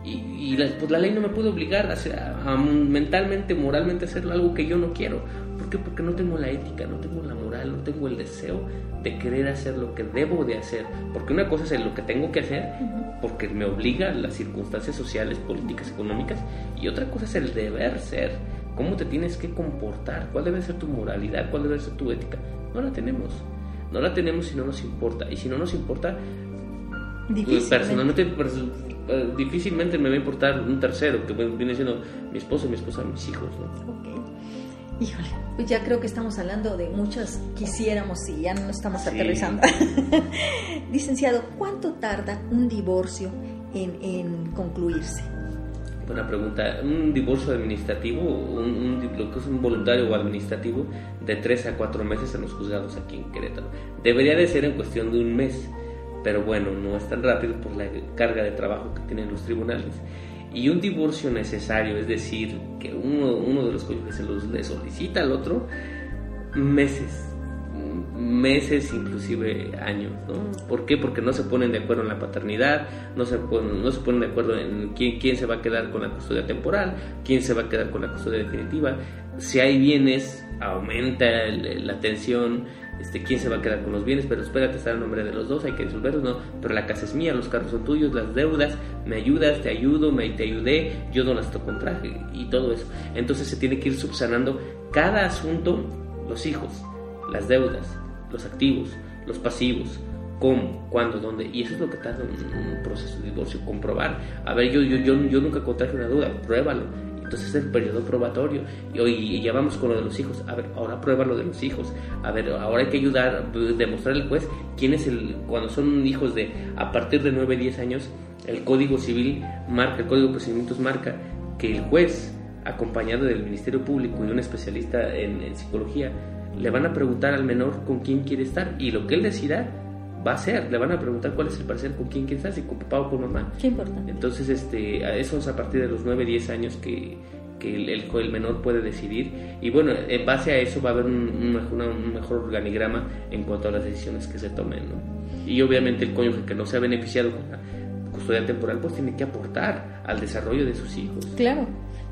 Y, 0.05 0.57
la, 0.57 0.69
pues 0.79 0.89
la 0.89 1.01
ley 1.01 1.11
no 1.11 1.21
me 1.21 1.31
puede 1.31 1.49
obligar 1.49 1.91
a, 1.91 2.53
a, 2.53 2.57
mentalmente, 2.57 3.57
moralmente 3.57 4.05
hacer 4.05 4.31
algo 4.31 4.55
que 4.55 4.65
yo 4.65 4.77
no 4.77 4.93
quiero. 4.93 5.25
¿Por 5.67 5.71
qué? 5.71 5.79
Porque 5.79 6.03
no 6.05 6.13
tengo 6.13 6.39
la 6.39 6.49
ética, 6.49 6.87
no 6.87 6.97
tengo 6.99 7.25
la 7.25 7.35
moral, 7.35 7.73
no 7.73 7.83
tengo 7.83 8.07
el 8.07 8.17
deseo 8.17 8.61
de 9.03 9.19
querer 9.19 9.49
hacer 9.49 9.77
lo 9.77 9.97
que 9.97 10.05
debo 10.05 10.45
de 10.45 10.57
hacer. 10.57 10.87
Porque 11.13 11.33
una 11.33 11.49
cosa 11.49 11.75
es 11.75 11.85
lo 11.85 11.93
que 11.93 12.03
tengo 12.03 12.31
que 12.31 12.39
hacer, 12.39 12.67
porque 13.21 13.49
me 13.49 13.65
obliga 13.65 14.13
las 14.13 14.35
circunstancias 14.35 14.95
sociales, 14.95 15.39
políticas, 15.39 15.91
económicas, 15.91 16.39
y 16.81 16.87
otra 16.87 17.11
cosa 17.11 17.25
es 17.25 17.35
el 17.35 17.53
deber 17.53 17.99
ser. 17.99 18.31
¿Cómo 18.77 18.95
te 18.95 19.07
tienes 19.07 19.37
que 19.37 19.51
comportar? 19.51 20.29
¿Cuál 20.33 20.45
debe 20.45 20.63
ser 20.63 20.77
tu 20.77 20.87
moralidad? 20.87 21.51
¿Cuál 21.51 21.65
debe 21.65 21.81
ser 21.81 21.95
tu 21.95 22.13
ética? 22.13 22.39
No 22.73 22.81
la 22.81 22.93
tenemos. 22.93 23.43
No 23.91 24.01
la 24.01 24.15
tenemos 24.15 24.47
si 24.47 24.55
no 24.55 24.65
nos 24.67 24.81
importa. 24.85 25.29
Y 25.29 25.37
si 25.37 25.49
no 25.49 25.59
nos 25.59 25.75
importa, 25.75 26.17
pues, 27.45 27.65
personalmente 27.65 28.23
eh, 29.09 29.33
difícilmente 29.37 29.99
me 29.99 30.11
va 30.11 30.15
a 30.15 30.19
importar 30.19 30.61
un 30.61 30.79
tercero, 30.79 31.27
que 31.27 31.33
viene 31.33 31.75
siendo 31.75 32.03
mi 32.31 32.39
esposo, 32.39 32.69
mi 32.69 32.77
esposa, 32.77 33.03
mis 33.03 33.29
hijos. 33.29 33.51
¿no? 33.59 34.36
Híjole, 34.99 35.29
pues 35.57 35.69
ya 35.69 35.85
creo 35.85 36.01
que 36.01 36.07
estamos 36.07 36.39
hablando 36.39 36.75
de 36.77 36.89
muchas 36.89 37.39
quisiéramos 37.55 38.19
y 38.31 38.43
ya 38.43 38.55
no 38.55 38.71
estamos 38.71 39.07
aterrizando. 39.07 39.61
Licenciado, 40.93 41.43
¿cuánto 41.59 41.95
tarda 41.95 42.41
un 42.51 42.67
divorcio 42.67 43.31
en, 43.75 44.53
concluirse? 44.53 45.23
Buena 46.07 46.27
pregunta. 46.27 46.81
Un 46.83 47.13
divorcio 47.13 47.53
administrativo, 47.53 48.23
un, 48.23 49.07
lo 49.19 49.31
que 49.31 49.39
es 49.39 49.47
un 49.47 49.61
voluntario 49.61 50.09
o 50.09 50.15
administrativo, 50.15 50.87
de 51.27 51.37
tres 51.37 51.67
a 51.67 51.77
cuatro 51.77 52.03
meses 52.03 52.35
en 52.35 52.43
los 52.43 52.55
juzgados 52.55 52.97
aquí 52.97 53.17
en 53.17 53.31
Querétaro. 53.33 53.67
Debería 54.03 54.35
de 54.35 54.47
ser 54.47 54.65
en 54.65 54.77
cuestión 54.77 55.13
de 55.13 55.19
un 55.19 55.37
mes, 55.37 55.69
pero 56.25 56.43
bueno, 56.43 56.71
no 56.71 56.97
es 56.97 57.07
tan 57.07 57.23
rápido 57.23 57.55
por 57.61 57.77
la 57.77 57.87
carga 58.15 58.43
de 58.43 58.53
trabajo 58.53 58.95
que 58.95 59.01
tienen 59.03 59.31
los 59.31 59.43
tribunales 59.43 59.93
y 60.57 60.71
un 60.71 60.81
divorcio 60.81 61.31
necesario, 61.31 61.99
es 61.99 62.09
decir, 62.09 62.59
que 62.81 62.95
uno, 62.95 63.37
uno 63.37 63.67
de 63.67 63.73
los 63.73 63.85
cónyuges 63.85 64.19
le 64.51 64.65
solicita 64.65 65.21
al 65.21 65.33
otro, 65.33 65.69
meses, 66.55 67.29
meses, 68.17 68.91
inclusive 68.95 69.77
años, 69.79 70.13
¿no? 70.27 70.51
¿Por 70.67 70.87
qué? 70.87 70.97
Porque 70.97 71.21
no 71.21 71.35
se 71.35 71.43
ponen 71.43 71.73
de 71.73 71.79
acuerdo 71.81 72.03
en 72.03 72.09
la 72.09 72.19
paternidad, 72.19 72.89
no 73.17 73.27
se 73.27 73.37
ponen, 73.37 73.83
no 73.83 73.93
se 73.93 74.01
ponen 74.01 74.23
de 74.23 74.27
acuerdo 74.29 74.59
en 74.59 74.95
quién, 74.95 75.19
quién 75.19 75.37
se 75.37 75.45
va 75.45 75.57
a 75.57 75.63
quedar 75.63 75.91
con 75.91 76.01
la 76.01 76.09
custodia 76.09 76.47
temporal, 76.47 76.97
quién 77.23 77.43
se 77.43 77.53
va 77.53 77.63
a 77.63 77.69
quedar 77.69 77.91
con 77.91 78.01
la 78.01 78.13
custodia 78.13 78.39
definitiva. 78.39 78.97
Si 79.37 79.61
hay 79.61 79.79
bienes, 79.79 80.43
aumenta 80.61 81.27
la 81.49 82.01
tensión, 82.01 82.65
este, 83.01 83.23
quién 83.23 83.39
se 83.39 83.49
va 83.49 83.57
a 83.57 83.63
quedar 83.63 83.83
con 83.83 83.93
los 83.93 84.05
bienes, 84.05 84.27
pero 84.27 84.43
espérate, 84.43 84.79
está 84.79 84.91
el 84.91 85.01
nombre 85.01 85.23
de 85.23 85.33
los 85.33 85.49
dos, 85.49 85.65
hay 85.65 85.73
que 85.73 85.85
resolverlos, 85.85 86.23
no, 86.23 86.39
pero 86.61 86.75
la 86.75 86.87
casa 86.87 87.05
es 87.05 87.15
mía, 87.15 87.35
los 87.35 87.49
carros 87.49 87.71
son 87.71 87.85
tuyos, 87.85 88.15
las 88.15 88.35
deudas, 88.35 88.77
me 89.05 89.17
ayudas, 89.17 89.61
te 89.61 89.71
ayudo, 89.71 90.13
me, 90.13 90.31
te 90.31 90.45
ayudé, 90.45 90.93
yo 91.13 91.25
no 91.25 91.35
las 91.35 91.51
toco 91.51 91.77
traje 91.79 92.17
y 92.33 92.47
todo 92.47 92.73
eso. 92.73 92.87
Entonces 93.15 93.47
se 93.49 93.57
tiene 93.57 93.79
que 93.79 93.91
ir 93.91 93.97
subsanando 93.97 94.61
cada 94.93 95.27
asunto, 95.27 95.85
los 96.29 96.47
hijos, 96.47 96.83
las 97.33 97.49
deudas, 97.49 97.99
los 98.31 98.45
activos, 98.45 98.91
los 99.27 99.39
pasivos, 99.39 100.01
cómo, 100.41 100.89
cuándo, 100.91 101.19
dónde, 101.19 101.49
y 101.53 101.63
eso 101.63 101.75
es 101.75 101.81
lo 101.81 101.91
que 101.91 101.97
tarda 101.99 102.25
un, 102.25 102.77
un 102.77 102.83
proceso 102.83 103.19
de 103.19 103.31
divorcio, 103.31 103.61
comprobar. 103.65 104.19
A 104.45 104.55
ver, 104.55 104.71
yo, 104.73 104.81
yo, 104.81 104.97
yo, 104.97 105.15
yo 105.29 105.41
nunca 105.41 105.63
contraje 105.63 105.95
una 105.95 106.09
duda, 106.09 106.31
pruébalo 106.47 107.06
entonces 107.27 107.49
es 107.51 107.55
el 107.57 107.71
periodo 107.71 108.01
probatorio. 108.01 108.63
Y 108.95 109.01
hoy 109.01 109.43
ya 109.43 109.53
vamos 109.53 109.77
con 109.77 109.91
lo 109.91 109.97
de 109.97 110.03
los 110.03 110.19
hijos. 110.19 110.43
A 110.47 110.55
ver, 110.55 110.67
ahora 110.75 111.01
prueba 111.01 111.25
lo 111.25 111.37
de 111.37 111.45
los 111.45 111.63
hijos. 111.63 111.93
A 112.23 112.31
ver, 112.31 112.51
ahora 112.51 112.83
hay 112.83 112.89
que 112.89 112.99
ayudar, 112.99 113.53
demostrar 113.53 114.15
al 114.15 114.29
juez 114.29 114.49
quién 114.77 114.95
es 114.95 115.07
el. 115.07 115.37
Cuando 115.47 115.69
son 115.69 116.07
hijos 116.07 116.35
de 116.35 116.51
a 116.77 116.91
partir 116.93 117.23
de 117.23 117.33
9, 117.33 117.57
10 117.57 117.79
años, 117.81 118.09
el 118.47 118.65
Código 118.65 118.99
Civil 118.99 119.45
marca, 119.69 120.03
el 120.03 120.07
Código 120.07 120.29
de 120.29 120.33
Procedimientos 120.35 120.79
marca 120.79 121.17
que 121.59 121.77
el 121.77 121.83
juez, 121.83 122.33
acompañado 122.65 123.25
del 123.25 123.43
Ministerio 123.43 123.85
Público 123.85 124.25
y 124.25 124.31
un 124.31 124.39
especialista 124.39 125.15
en, 125.17 125.43
en 125.43 125.57
psicología, 125.57 126.13
le 126.59 126.71
van 126.71 126.87
a 126.87 126.93
preguntar 126.93 127.35
al 127.35 127.45
menor 127.45 127.85
con 127.85 128.01
quién 128.01 128.21
quiere 128.21 128.45
estar 128.45 128.77
y 128.79 128.91
lo 128.91 129.07
que 129.07 129.17
él 129.17 129.23
decida 129.23 129.86
va 130.27 130.33
a 130.33 130.39
ser, 130.39 130.71
le 130.71 130.79
van 130.79 130.93
a 130.93 130.99
preguntar 130.99 131.33
cuál 131.35 131.49
es 131.49 131.59
el 131.59 131.67
parecer, 131.67 131.95
con 131.95 132.09
quién 132.09 132.27
quieres 132.27 132.45
estar, 132.45 132.53
si 132.53 132.67
con 132.67 132.79
papá 132.79 133.01
o 133.01 133.11
con 133.11 133.21
mamá. 133.21 133.53
Qué 133.61 133.69
importante. 133.69 134.11
Entonces, 134.11 134.49
este, 134.49 135.21
eso 135.21 135.39
es 135.39 135.47
a 135.47 135.55
partir 135.55 135.83
de 135.83 135.89
los 135.89 136.05
9, 136.05 136.25
10 136.25 136.51
años 136.51 136.77
que, 136.77 137.17
que 137.59 137.77
el, 137.77 137.89
el, 137.89 138.33
menor 138.33 138.61
puede 138.63 138.81
decidir. 138.81 139.31
Y 139.61 139.71
bueno, 139.71 139.93
en 140.09 140.27
base 140.27 140.53
a 140.53 140.59
eso 140.59 140.83
va 140.83 140.91
a 140.91 140.93
haber 140.95 141.07
un, 141.07 141.29
un, 141.73 142.15
mejor 142.15 142.39
organigrama 142.39 143.07
en 143.31 143.45
cuanto 143.45 143.69
a 143.69 143.71
las 143.71 143.85
decisiones 143.85 144.27
que 144.27 144.39
se 144.39 144.51
tomen. 144.51 144.81
¿no? 144.89 145.47
Y 145.47 145.63
obviamente 145.63 146.05
el 146.05 146.15
cónyuge 146.15 146.45
que 146.45 146.55
no 146.55 146.67
se 146.67 146.77
ha 146.77 146.81
beneficiado 146.81 147.31
con 147.31 147.51
la 147.51 147.59
custodia 148.11 148.45
temporal, 148.45 148.79
pues 148.81 148.95
tiene 148.95 149.15
que 149.15 149.25
aportar 149.25 150.03
al 150.05 150.19
desarrollo 150.19 150.65
de 150.65 150.75
sus 150.75 150.97
hijos. 150.97 151.25
Claro. 151.37 151.67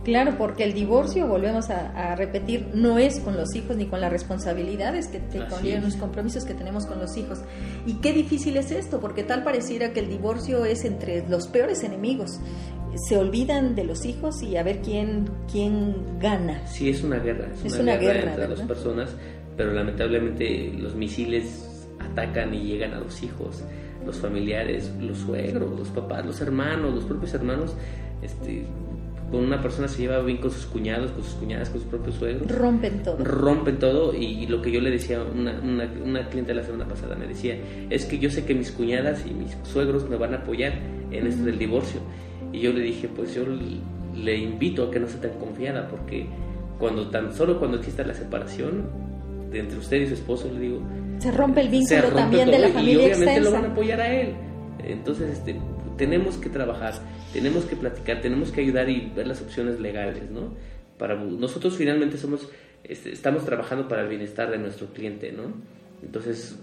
Claro, 0.05 0.37
porque 0.37 0.65
el 0.65 0.75
divorcio, 0.75 1.27
volvemos 1.27 1.71
a, 1.71 2.15
repetir, 2.15 2.69
no 2.75 2.99
es 2.99 3.21
con 3.21 3.37
los 3.37 3.55
hijos 3.55 3.77
ni 3.77 3.87
con 3.87 4.01
las 4.01 4.13
responsabilidades 4.13 5.09
que 5.09 5.19
te 5.19 5.47
conllevan 5.47 5.83
los 5.83 5.97
compromisos 5.97 6.45
que 6.45 6.53
tenemos 6.53 6.87
con 6.87 6.99
los 6.99 7.17
hijos. 7.17 7.41
Y 7.87 7.95
qué 7.95 8.13
difícil 8.13 8.57
es 8.59 8.71
esto, 8.71 9.01
porque 9.01 9.23
tal 9.23 9.43
pareciera 9.43 9.93
que 9.93 10.01
el 10.01 10.09
divorcio 10.09 10.67
es 10.67 10.85
entre 10.85 11.27
los 11.29 11.49
peores 11.49 11.83
enemigos. 11.85 12.39
Se 12.95 13.17
olvidan 13.17 13.75
de 13.75 13.85
los 13.85 14.05
hijos 14.05 14.43
y 14.43 14.57
a 14.57 14.63
ver 14.63 14.81
quién, 14.83 15.29
quién 15.51 16.19
gana. 16.21 16.67
Sí, 16.67 16.91
es 16.91 17.03
una 17.03 17.19
guerra. 17.19 17.49
Es, 17.65 17.79
una, 17.79 17.97
guerra, 17.97 18.31
entre 18.31 18.49
las 18.49 18.61
personas, 18.61 19.17
pero 19.57 19.73
lamentablemente 19.73 20.71
los 20.77 20.95
misiles 20.95 21.89
atacan 21.99 22.55
y 22.55 22.63
llegan 22.63 22.93
a 22.93 23.01
los 23.01 23.23
hijos, 23.23 23.65
los 24.05 24.19
familiares, 24.19 24.93
los 25.01 25.19
suegros, 25.19 25.79
los 25.79 25.89
papás, 25.89 26.27
los 26.27 26.41
hermanos, 26.43 26.95
los 26.95 27.05
propios 27.05 27.33
hermanos. 27.33 27.75
Este, 28.23 28.65
con 29.35 29.43
una 29.43 29.61
persona 29.61 29.89
se 29.89 30.03
lleva 30.03 30.20
bien 30.20 30.39
con 30.39 30.53
sus 30.53 30.64
cuñados, 30.66 31.11
con 31.11 31.24
sus 31.24 31.35
cuñadas, 31.35 31.68
con 31.68 31.80
sus 31.80 31.91
propios 31.91 32.14
suegros. 32.14 32.49
Rompen 32.57 33.03
todo. 33.03 33.16
Rompen 33.16 33.80
todo 33.80 34.14
y, 34.14 34.47
lo 34.47 34.62
que 34.62 34.70
yo 34.70 34.80
le 34.80 34.93
decía, 34.93 35.24
una, 35.24 35.59
una, 35.61 35.93
una 36.05 36.28
cliente 36.28 36.55
la 36.55 36.62
semana 36.62 36.87
pasada 36.87 37.16
me 37.16 37.26
decía, 37.26 37.59
es 37.91 38.05
que 38.05 38.20
yo 38.20 38.30
sé 38.30 38.45
que 38.45 38.55
mis 38.55 38.70
cuñadas 38.70 39.26
y 39.26 39.35
mis 39.35 39.57
suegros 39.64 40.09
me 40.09 40.14
van 40.14 40.35
a 40.35 40.37
apoyar 40.37 40.74
en 41.11 41.26
esto 41.26 41.43
del 41.43 41.59
divorcio. 41.59 42.01
Y 42.53 42.61
yo 42.61 42.72
le 42.72 42.82
dije, 42.82 43.09
pues 43.09 43.35
yo 43.35 43.43
le 44.14 44.37
invito 44.37 44.85
a 44.85 44.91
que 44.93 45.01
no 45.01 45.09
sea 45.09 45.20
tan 45.20 45.32
confiada 45.32 45.89
porque 45.89 46.26
cuando 46.78 47.09
tan 47.11 47.35
solo 47.35 47.59
cuando 47.59 47.78
exista 47.78 48.05
la 48.05 48.14
separación 48.14 48.85
de 49.51 49.59
entre 49.59 49.78
usted 49.78 50.03
y 50.03 50.07
su 50.07 50.14
esposo, 50.14 50.49
le 50.53 50.61
digo... 50.61 50.80
Se 51.18 51.32
rompe 51.32 51.62
el 51.62 51.70
vínculo 51.70 52.09
también 52.14 52.53
de 52.53 52.59
la 52.61 52.68
familia 52.68 52.93
Y 52.93 52.97
obviamente 53.07 53.41
lo 53.41 53.51
van 53.51 53.64
a 53.64 53.68
apoyar 53.68 54.01
a 54.01 54.14
él. 54.14 54.35
Entonces, 54.78 55.30
este, 55.30 55.59
tenemos 55.97 56.36
que 56.36 56.49
trabajar, 56.49 56.95
tenemos 57.32 57.64
que 57.64 57.76
platicar, 57.76 58.20
tenemos 58.20 58.51
que 58.51 58.61
ayudar 58.61 58.88
y 58.88 59.12
ver 59.14 59.26
las 59.26 59.40
opciones 59.42 59.80
legales, 59.80 60.30
¿no? 60.30 60.55
Para 60.99 61.16
nosotros 61.16 61.76
finalmente 61.76 62.18
somos 62.18 62.49
este, 62.84 63.12
estamos 63.12 63.47
trabajando 63.47 63.88
para 63.88 64.03
el 64.03 64.09
bienestar 64.09 64.51
de 64.51 64.59
nuestro 64.59 64.88
cliente, 64.88 65.32
¿no? 65.32 65.45
Entonces, 66.03 66.59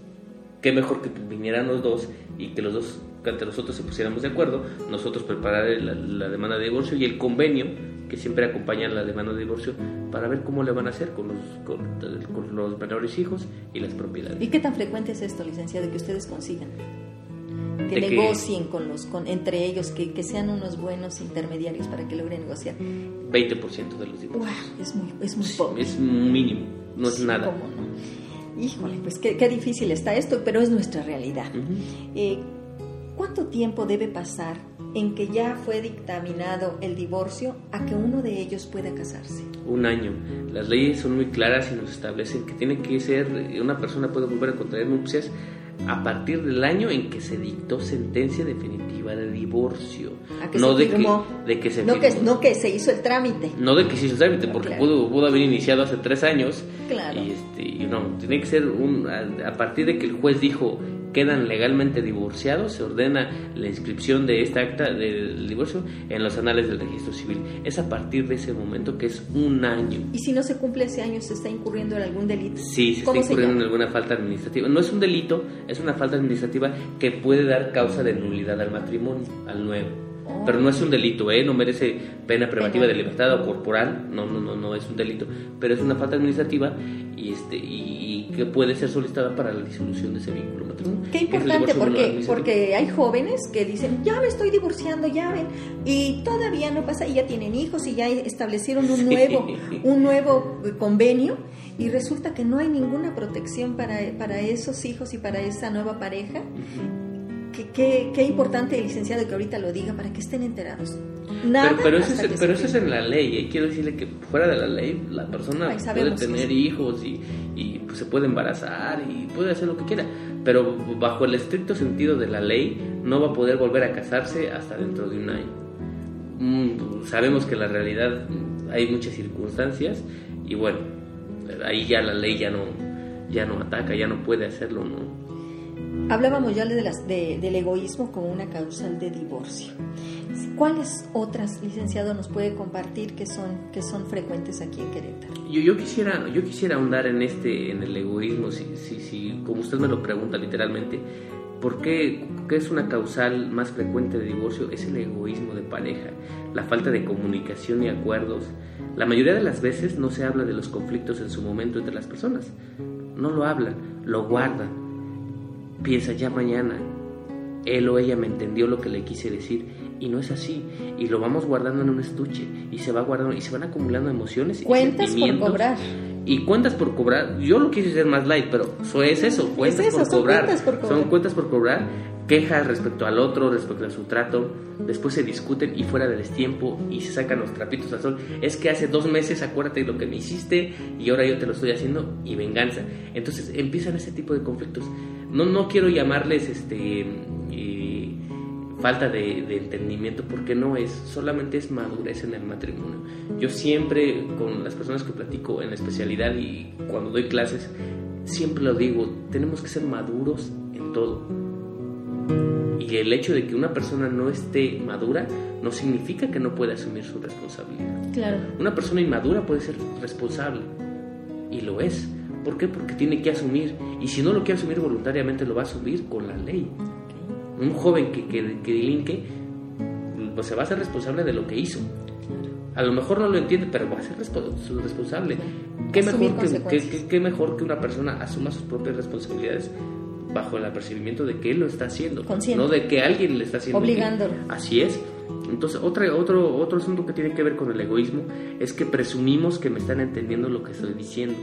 qué 0.60 0.72
mejor 0.72 1.02
que 1.02 1.10
vinieran 1.28 1.66
los 1.66 1.82
dos 1.82 2.08
y 2.38 2.48
que 2.48 2.62
los 2.62 2.72
dos 2.72 3.00
ante 3.26 3.44
nosotros 3.44 3.76
se 3.76 3.82
pusiéramos 3.82 4.22
de 4.22 4.28
acuerdo, 4.28 4.64
nosotros 4.90 5.24
preparar 5.24 5.68
la, 5.68 6.28
demanda 6.28 6.58
de 6.58 6.64
divorcio 6.64 6.96
y 6.96 7.04
el 7.04 7.18
convenio 7.18 7.66
que 8.08 8.16
siempre 8.16 8.44
acompaña 8.44 8.88
la 8.88 9.04
demanda 9.04 9.32
de 9.32 9.40
divorcio 9.40 9.74
para 10.10 10.28
ver 10.28 10.42
cómo 10.42 10.62
le 10.62 10.70
van 10.72 10.86
a 10.86 10.90
hacer 10.90 11.10
con 11.10 11.28
los, 11.28 11.38
con 11.64 12.54
los 12.54 12.78
menores 12.78 13.18
hijos 13.18 13.46
y 13.74 13.80
las 13.80 13.94
propiedades. 13.94 14.40
¿Y 14.40 14.48
qué 14.48 14.60
tan 14.60 14.74
frecuente 14.74 15.12
es 15.12 15.22
esto, 15.22 15.44
licenciado, 15.44 15.90
que 15.90 15.96
ustedes 15.96 16.26
consigan? 16.26 16.68
Que 17.94 18.00
negocien 18.00 18.64
con 18.64 18.88
los 18.88 19.06
con 19.06 19.26
entre 19.26 19.64
ellos 19.64 19.90
que, 19.90 20.12
que, 20.12 20.22
sean 20.22 20.50
unos 20.50 20.80
buenos 20.80 21.20
intermediarios 21.20 21.86
para 21.86 22.06
que 22.06 22.16
logren 22.16 22.42
negociar 22.42 22.76
20% 22.78 23.96
de 23.98 24.06
los 24.06 24.20
divorcios 24.20 24.56
es 24.80 24.94
muy 24.94 25.12
es 25.20 25.36
muy 25.36 25.48
poco 25.56 25.76
es 25.78 25.98
mínimo 25.98 26.66
no 26.96 27.08
es 27.08 27.20
nada 27.20 27.46
¿cómo 27.46 27.64
no? 27.68 28.62
híjole 28.62 28.98
pues 29.02 29.18
qué, 29.18 29.36
qué, 29.36 29.48
difícil 29.48 29.90
está 29.90 30.14
esto 30.14 30.42
pero 30.44 30.60
es 30.60 30.70
nuestra 30.70 31.02
realidad 31.02 31.50
eh, 32.14 32.38
¿cuánto 33.16 33.46
tiempo 33.46 33.86
debe 33.86 34.08
pasar 34.08 34.56
en 34.94 35.14
que 35.14 35.28
ya 35.28 35.56
fue 35.56 35.80
dictaminado 35.80 36.78
el 36.80 36.94
divorcio 36.94 37.56
a 37.72 37.84
que 37.86 37.94
uno 37.94 38.22
de 38.22 38.40
ellos 38.40 38.66
pueda 38.66 38.94
casarse? 38.94 39.42
Un 39.66 39.86
año. 39.86 40.12
Las 40.52 40.68
leyes 40.68 41.00
son 41.00 41.16
muy 41.16 41.26
claras 41.26 41.70
y 41.72 41.76
nos 41.76 41.90
establecen 41.90 42.44
que 42.44 42.52
tiene 42.54 42.78
que 42.78 43.00
ser, 43.00 43.28
una 43.60 43.78
persona 43.78 44.12
puede 44.12 44.26
volver 44.26 44.50
a 44.50 44.56
contraer 44.56 44.86
nupcias 44.86 45.30
a 45.88 46.02
partir 46.02 46.42
del 46.42 46.62
año 46.64 46.90
en 46.90 47.10
que 47.10 47.20
se 47.20 47.36
dictó 47.36 47.80
sentencia 47.80 48.44
definitiva 48.44 49.14
de 49.14 49.30
divorcio. 49.30 50.12
no 50.54 50.74
de 50.74 50.88
que, 50.88 51.06
de 51.46 51.60
que 51.60 51.70
se 51.70 51.84
no 51.84 51.98
que, 51.98 52.10
no 52.22 52.40
que 52.40 52.54
se 52.54 52.68
hizo 52.68 52.90
el 52.90 53.02
trámite. 53.02 53.50
No 53.58 53.74
de 53.74 53.88
que 53.88 53.96
se 53.96 54.06
hizo 54.06 54.14
el 54.14 54.18
trámite, 54.18 54.48
porque 54.48 54.76
pudo, 54.76 55.08
pudo 55.08 55.26
haber 55.26 55.42
iniciado 55.42 55.82
hace 55.82 55.96
tres 55.96 56.22
años. 56.22 56.62
Claro. 56.88 57.20
Y, 57.20 57.30
este, 57.30 57.62
y 57.62 57.86
no, 57.86 58.16
tiene 58.18 58.40
que 58.40 58.46
ser 58.46 58.66
un, 58.66 59.08
a 59.10 59.52
partir 59.54 59.86
de 59.86 59.98
que 59.98 60.06
el 60.06 60.12
juez 60.12 60.40
dijo 60.40 60.78
quedan 61.12 61.48
legalmente 61.48 62.02
divorciados, 62.02 62.72
se 62.72 62.82
ordena 62.82 63.30
la 63.54 63.68
inscripción 63.68 64.26
de 64.26 64.42
esta 64.42 64.60
acta 64.60 64.92
del 64.92 65.46
divorcio 65.48 65.82
en 66.08 66.22
los 66.22 66.36
anales 66.38 66.68
del 66.68 66.80
registro 66.80 67.12
civil. 67.12 67.38
Es 67.64 67.78
a 67.78 67.88
partir 67.88 68.26
de 68.28 68.36
ese 68.36 68.52
momento 68.52 68.98
que 68.98 69.06
es 69.06 69.22
un 69.34 69.64
año. 69.64 70.00
¿Y 70.12 70.18
si 70.18 70.32
no 70.32 70.42
se 70.42 70.56
cumple 70.56 70.84
ese 70.84 71.02
año, 71.02 71.20
se 71.20 71.34
está 71.34 71.48
incurriendo 71.48 71.96
en 71.96 72.02
algún 72.02 72.26
delito? 72.26 72.56
Sí, 72.56 72.94
se 72.94 73.00
está 73.00 73.16
incurriendo 73.16 73.56
en 73.56 73.62
alguna 73.62 73.88
falta 73.88 74.14
administrativa. 74.14 74.68
No 74.68 74.80
es 74.80 74.92
un 74.92 75.00
delito, 75.00 75.44
es 75.68 75.80
una 75.80 75.94
falta 75.94 76.16
administrativa 76.16 76.72
que 76.98 77.10
puede 77.10 77.44
dar 77.44 77.72
causa 77.72 78.02
de 78.02 78.14
nulidad 78.14 78.60
al 78.60 78.70
matrimonio, 78.70 79.26
al 79.46 79.64
nuevo. 79.64 79.88
Oh. 80.24 80.44
Pero 80.46 80.60
no 80.60 80.68
es 80.68 80.80
un 80.80 80.90
delito, 80.90 81.30
¿eh? 81.30 81.44
No 81.44 81.54
merece 81.54 81.96
pena 82.26 82.48
privativa 82.48 82.86
de 82.86 82.94
libertad 82.94 83.32
o 83.34 83.44
corporal. 83.44 84.08
No, 84.10 84.26
no, 84.26 84.40
no, 84.40 84.54
no 84.54 84.74
es 84.74 84.88
un 84.88 84.96
delito. 84.96 85.26
Pero 85.58 85.74
es 85.74 85.80
una 85.80 85.96
falta 85.96 86.16
administrativa 86.16 86.76
y 87.16 87.32
este 87.32 87.56
y, 87.56 88.11
que 88.34 88.46
puede 88.46 88.74
ser 88.74 88.88
solicitada 88.88 89.34
para 89.36 89.52
la 89.52 89.62
disolución 89.62 90.14
de 90.14 90.20
ese 90.20 90.32
vínculo 90.32 90.66
matrimonial. 90.66 91.10
Qué 91.10 91.18
importante, 91.18 91.74
porque, 91.74 92.24
porque 92.26 92.74
hay 92.74 92.88
jóvenes 92.88 93.40
que 93.52 93.64
dicen, 93.64 94.02
ya 94.04 94.20
me 94.20 94.26
estoy 94.26 94.50
divorciando, 94.50 95.06
ya 95.06 95.30
ven, 95.30 95.48
y 95.84 96.22
todavía 96.24 96.70
no 96.70 96.84
pasa, 96.84 97.06
y 97.06 97.14
ya 97.14 97.26
tienen 97.26 97.54
hijos 97.54 97.86
y 97.86 97.94
ya 97.94 98.08
establecieron 98.08 98.90
un 98.90 99.04
nuevo, 99.04 99.46
un 99.84 100.02
nuevo 100.02 100.60
convenio, 100.78 101.36
y 101.78 101.88
resulta 101.88 102.34
que 102.34 102.44
no 102.44 102.58
hay 102.58 102.68
ninguna 102.68 103.14
protección 103.14 103.76
para, 103.76 103.98
para 104.18 104.40
esos 104.40 104.84
hijos 104.84 105.12
y 105.14 105.18
para 105.18 105.40
esa 105.40 105.70
nueva 105.70 105.98
pareja. 105.98 106.42
Qué, 107.52 108.24
importante, 108.26 108.80
licenciado, 108.80 109.26
que 109.26 109.32
ahorita 109.32 109.58
lo 109.58 109.72
diga 109.72 109.92
para 109.92 110.12
que 110.12 110.20
estén 110.20 110.42
enterados. 110.42 110.96
Nada 111.44 111.76
pero, 111.82 111.98
eso, 111.98 112.12
es, 112.12 112.38
pero 112.38 112.52
eso 112.52 112.66
es 112.66 112.74
en 112.74 112.90
la 112.90 113.00
ley. 113.00 113.38
Y 113.38 113.48
quiero 113.48 113.68
decirle 113.68 113.96
que 113.96 114.06
fuera 114.30 114.48
de 114.48 114.56
la 114.56 114.66
ley, 114.66 115.06
la 115.10 115.26
persona 115.26 115.76
puede 115.92 116.14
tener 116.16 116.50
hijos 116.50 117.04
y, 117.04 117.20
y 117.56 117.78
pues, 117.80 117.98
se 117.98 118.04
puede 118.06 118.26
embarazar 118.26 119.02
y 119.08 119.26
puede 119.26 119.52
hacer 119.52 119.68
lo 119.68 119.76
que 119.76 119.84
quiera. 119.84 120.04
Pero 120.44 120.76
bajo 120.98 121.24
el 121.24 121.34
estricto 121.34 121.74
sentido 121.74 122.16
de 122.16 122.26
la 122.26 122.40
ley, 122.40 122.76
no 123.02 123.20
va 123.20 123.28
a 123.28 123.32
poder 123.32 123.56
volver 123.56 123.84
a 123.84 123.92
casarse 123.92 124.50
hasta 124.50 124.76
dentro 124.76 125.08
de 125.08 125.18
un 125.18 125.30
año. 125.30 125.62
Mm, 126.38 127.04
sabemos 127.06 127.46
que 127.46 127.54
en 127.54 127.60
la 127.60 127.68
realidad 127.68 128.26
hay 128.72 128.90
muchas 128.90 129.14
circunstancias 129.14 130.02
y 130.44 130.54
bueno, 130.54 130.78
ahí 131.64 131.86
ya 131.86 132.02
la 132.02 132.14
ley 132.14 132.38
ya 132.38 132.50
no, 132.50 132.64
ya 133.30 133.44
no 133.44 133.60
ataca, 133.60 133.94
ya 133.94 134.06
no 134.06 134.22
puede 134.22 134.46
hacerlo, 134.46 134.84
¿no? 134.84 135.21
Hablábamos 136.08 136.54
ya 136.54 136.64
de 136.64 136.82
las, 136.82 137.06
del 137.06 137.54
egoísmo 137.54 138.12
como 138.12 138.30
una 138.30 138.46
causal 138.46 138.98
de 138.98 139.10
divorcio. 139.10 139.72
¿Cuáles 140.56 141.08
otras, 141.12 141.62
licenciado, 141.62 142.14
nos 142.14 142.28
puede 142.28 142.54
compartir 142.54 143.14
que 143.14 143.26
son, 143.26 143.70
que 143.72 143.82
son 143.82 144.06
frecuentes 144.06 144.60
aquí 144.60 144.80
en 144.80 144.90
Querétaro? 144.90 145.34
Yo, 145.50 145.60
yo, 145.60 145.76
quisiera, 145.76 146.28
yo 146.28 146.44
quisiera 146.44 146.76
ahondar 146.76 147.06
en 147.06 147.22
este, 147.22 147.70
en 147.70 147.82
el 147.82 147.96
egoísmo, 147.96 148.50
si, 148.50 148.76
si, 148.76 149.00
si, 149.00 149.42
como 149.44 149.60
usted 149.60 149.78
me 149.78 149.88
lo 149.88 150.02
pregunta 150.02 150.36
literalmente, 150.36 151.00
¿por 151.60 151.80
qué, 151.80 152.26
qué 152.48 152.56
es 152.56 152.70
una 152.70 152.88
causal 152.88 153.50
más 153.50 153.70
frecuente 153.70 154.18
de 154.18 154.26
divorcio? 154.26 154.70
Es 154.70 154.84
el 154.84 154.96
egoísmo 154.96 155.54
de 155.54 155.62
pareja, 155.62 156.10
la 156.54 156.64
falta 156.64 156.90
de 156.90 157.04
comunicación 157.04 157.82
y 157.82 157.88
acuerdos. 157.88 158.44
La 158.96 159.06
mayoría 159.06 159.34
de 159.34 159.42
las 159.42 159.62
veces 159.62 159.98
no 159.98 160.10
se 160.10 160.24
habla 160.24 160.44
de 160.44 160.52
los 160.52 160.68
conflictos 160.68 161.20
en 161.20 161.30
su 161.30 161.40
momento 161.40 161.78
entre 161.78 161.94
las 161.94 162.06
personas. 162.06 162.52
No 163.16 163.30
lo 163.30 163.44
hablan, 163.44 163.76
lo 164.04 164.28
guardan. 164.28 164.81
Piensa 165.82 166.12
ya 166.12 166.30
mañana, 166.30 166.76
él 167.64 167.88
o 167.88 167.98
ella 167.98 168.16
me 168.16 168.26
entendió 168.26 168.66
lo 168.66 168.80
que 168.80 168.88
le 168.88 169.02
quise 169.02 169.30
decir 169.30 169.66
y 170.00 170.08
no 170.08 170.18
es 170.18 170.30
así 170.30 170.64
y 170.98 171.06
lo 171.06 171.20
vamos 171.20 171.44
guardando 171.44 171.82
en 171.82 171.90
un 171.90 172.00
estuche 172.00 172.44
y 172.70 172.78
se 172.78 172.92
va 172.92 173.02
guardando 173.02 173.34
y 173.34 173.40
se 173.40 173.52
van 173.52 173.62
acumulando 173.62 174.10
emociones 174.10 174.62
cuentas 174.62 175.14
y 175.16 175.32
por 175.32 175.50
cobrar. 175.50 175.78
Y 176.24 176.44
cuentas 176.44 176.74
por 176.74 176.94
cobrar. 176.94 177.40
Yo 177.40 177.58
lo 177.58 177.72
quise 177.72 177.90
hacer 177.90 178.06
más 178.06 178.26
light 178.26 178.46
pero 178.50 178.76
eso 178.80 179.02
es 179.02 179.22
eso 179.22 179.50
cuentas, 179.56 179.86
por, 179.92 180.08
cobrar. 180.08 180.44
cuentas 180.44 180.62
por 180.62 180.78
cobrar. 180.78 180.98
son 180.98 181.08
cuentas 181.08 181.34
por 181.34 181.50
cobrar 181.50 181.88
quejas 182.26 182.66
respecto 182.66 183.06
al 183.06 183.18
otro 183.18 183.50
respecto 183.50 183.84
a 183.84 183.90
su 183.90 184.04
trato 184.04 184.50
después 184.86 185.14
se 185.14 185.22
discuten 185.22 185.78
y 185.78 185.84
fuera 185.84 186.06
del 186.06 186.22
tiempo 186.28 186.80
y 186.90 187.00
se 187.00 187.12
sacan 187.12 187.40
los 187.40 187.52
trapitos 187.52 187.92
al 187.92 188.00
sol. 188.00 188.18
Es 188.40 188.56
que 188.56 188.70
hace 188.70 188.88
dos 188.88 189.06
meses 189.06 189.42
acuérdate 189.42 189.80
de 189.84 189.92
lo 189.92 189.98
que 189.98 190.06
me 190.06 190.16
hiciste 190.16 190.72
y 190.98 191.10
ahora 191.10 191.26
yo 191.26 191.38
te 191.38 191.46
lo 191.46 191.52
estoy 191.52 191.72
haciendo 191.72 192.18
y 192.24 192.34
venganza. 192.34 192.82
Entonces 193.14 193.52
empiezan 193.54 193.96
ese 193.96 194.12
tipo 194.12 194.34
de 194.34 194.42
conflictos 194.42 194.84
no 195.32 195.46
no 195.46 195.68
quiero 195.68 195.88
llamarles 195.88 196.48
este 196.48 197.06
falta 198.82 199.08
de, 199.08 199.38
entendimiento 199.56 200.24
porque 200.24 200.54
no 200.54 200.76
es, 200.76 200.90
solamente 200.90 201.56
es 201.56 201.70
madurez 201.70 202.24
en 202.24 202.34
el 202.34 202.42
matrimonio. 202.42 202.98
Yo 203.38 203.48
siempre 203.48 204.26
con 204.36 204.64
las 204.64 204.74
personas 204.74 205.04
que 205.04 205.12
platico 205.12 205.62
en 205.62 205.68
la 205.68 205.76
especialidad 205.76 206.34
y 206.34 206.74
cuando 206.90 207.10
doy 207.10 207.28
clases, 207.28 207.70
siempre 208.24 208.64
lo 208.64 208.74
digo, 208.74 209.08
tenemos 209.30 209.62
que 209.62 209.68
ser 209.68 209.84
maduros 209.84 210.50
en 210.74 210.92
todo. 210.92 211.22
Y 212.80 212.96
el 212.96 213.12
hecho 213.12 213.32
de 213.32 213.46
que 213.46 213.54
una 213.54 213.72
persona 213.72 214.08
no 214.08 214.28
esté 214.28 214.82
madura 214.84 215.26
no 215.62 215.70
significa 215.70 216.30
que 216.30 216.40
no 216.40 216.54
pueda 216.54 216.74
asumir 216.74 217.04
su 217.04 217.20
responsabilidad. 217.20 218.12
Claro. 218.12 218.38
Una 218.58 218.74
persona 218.74 219.00
inmadura 219.00 219.46
puede 219.46 219.60
ser 219.60 219.76
responsable 220.00 220.60
y 221.50 221.60
lo 221.60 221.80
es. 221.80 222.08
¿Por 222.44 222.58
qué? 222.58 222.68
Porque 222.68 222.94
tiene 222.94 223.22
que 223.22 223.30
asumir. 223.30 223.74
Y 224.00 224.08
si 224.08 224.22
no 224.22 224.32
lo 224.32 224.42
quiere 224.42 224.58
asumir 224.58 224.80
voluntariamente, 224.80 225.44
lo 225.44 225.54
va 225.54 225.62
a 225.62 225.64
asumir 225.64 226.06
con 226.08 226.26
la 226.26 226.36
ley 226.36 226.70
un 227.62 227.72
joven 227.74 228.10
que, 228.12 228.26
que, 228.26 228.72
delinque, 228.72 229.22
pues 230.34 230.46
se 230.46 230.54
va 230.54 230.64
a 230.64 230.66
ser 230.66 230.78
responsable 230.78 231.22
de 231.22 231.32
lo 231.32 231.46
que 231.46 231.56
hizo. 231.56 231.78
A 232.74 232.82
lo 232.82 232.92
mejor 232.92 233.20
no 233.20 233.28
lo 233.28 233.38
entiende, 233.38 233.68
pero 233.70 233.88
va 233.88 233.98
a 233.98 234.02
ser 234.02 234.16
responsable. 234.18 235.36
¿Qué 235.92 236.02
mejor 236.02 236.68
que, 236.68 237.06
qué, 237.08 237.20
mejor 237.20 237.56
que 237.56 237.64
una 237.64 237.78
persona 237.78 238.14
asuma 238.14 238.50
sus 238.50 238.62
propias 238.62 238.96
responsabilidades 238.96 239.70
bajo 240.32 240.56
el 240.56 240.64
apercibimiento 240.64 241.24
de 241.24 241.38
que 241.38 241.50
él 241.50 241.60
lo 241.60 241.66
está 241.66 241.86
haciendo, 241.86 242.24
no 242.56 242.68
de 242.68 242.86
que 242.88 243.02
alguien 243.02 243.36
le 243.36 243.44
está 243.44 243.58
haciendo. 243.58 243.78
Obligándolo. 243.78 244.32
Así 244.48 244.80
es. 244.80 244.98
Entonces, 245.52 245.80
otra, 245.82 246.14
otro, 246.14 246.56
otro 246.56 246.78
asunto 246.78 247.04
que 247.04 247.12
tiene 247.12 247.34
que 247.34 247.42
ver 247.42 247.56
con 247.56 247.70
el 247.70 247.80
egoísmo 247.80 248.24
es 248.58 248.72
que 248.72 248.86
presumimos 248.86 249.58
que 249.58 249.68
me 249.68 249.78
están 249.78 250.00
entendiendo 250.00 250.48
lo 250.48 250.62
que 250.62 250.72
estoy 250.72 250.94
diciendo. 250.94 251.36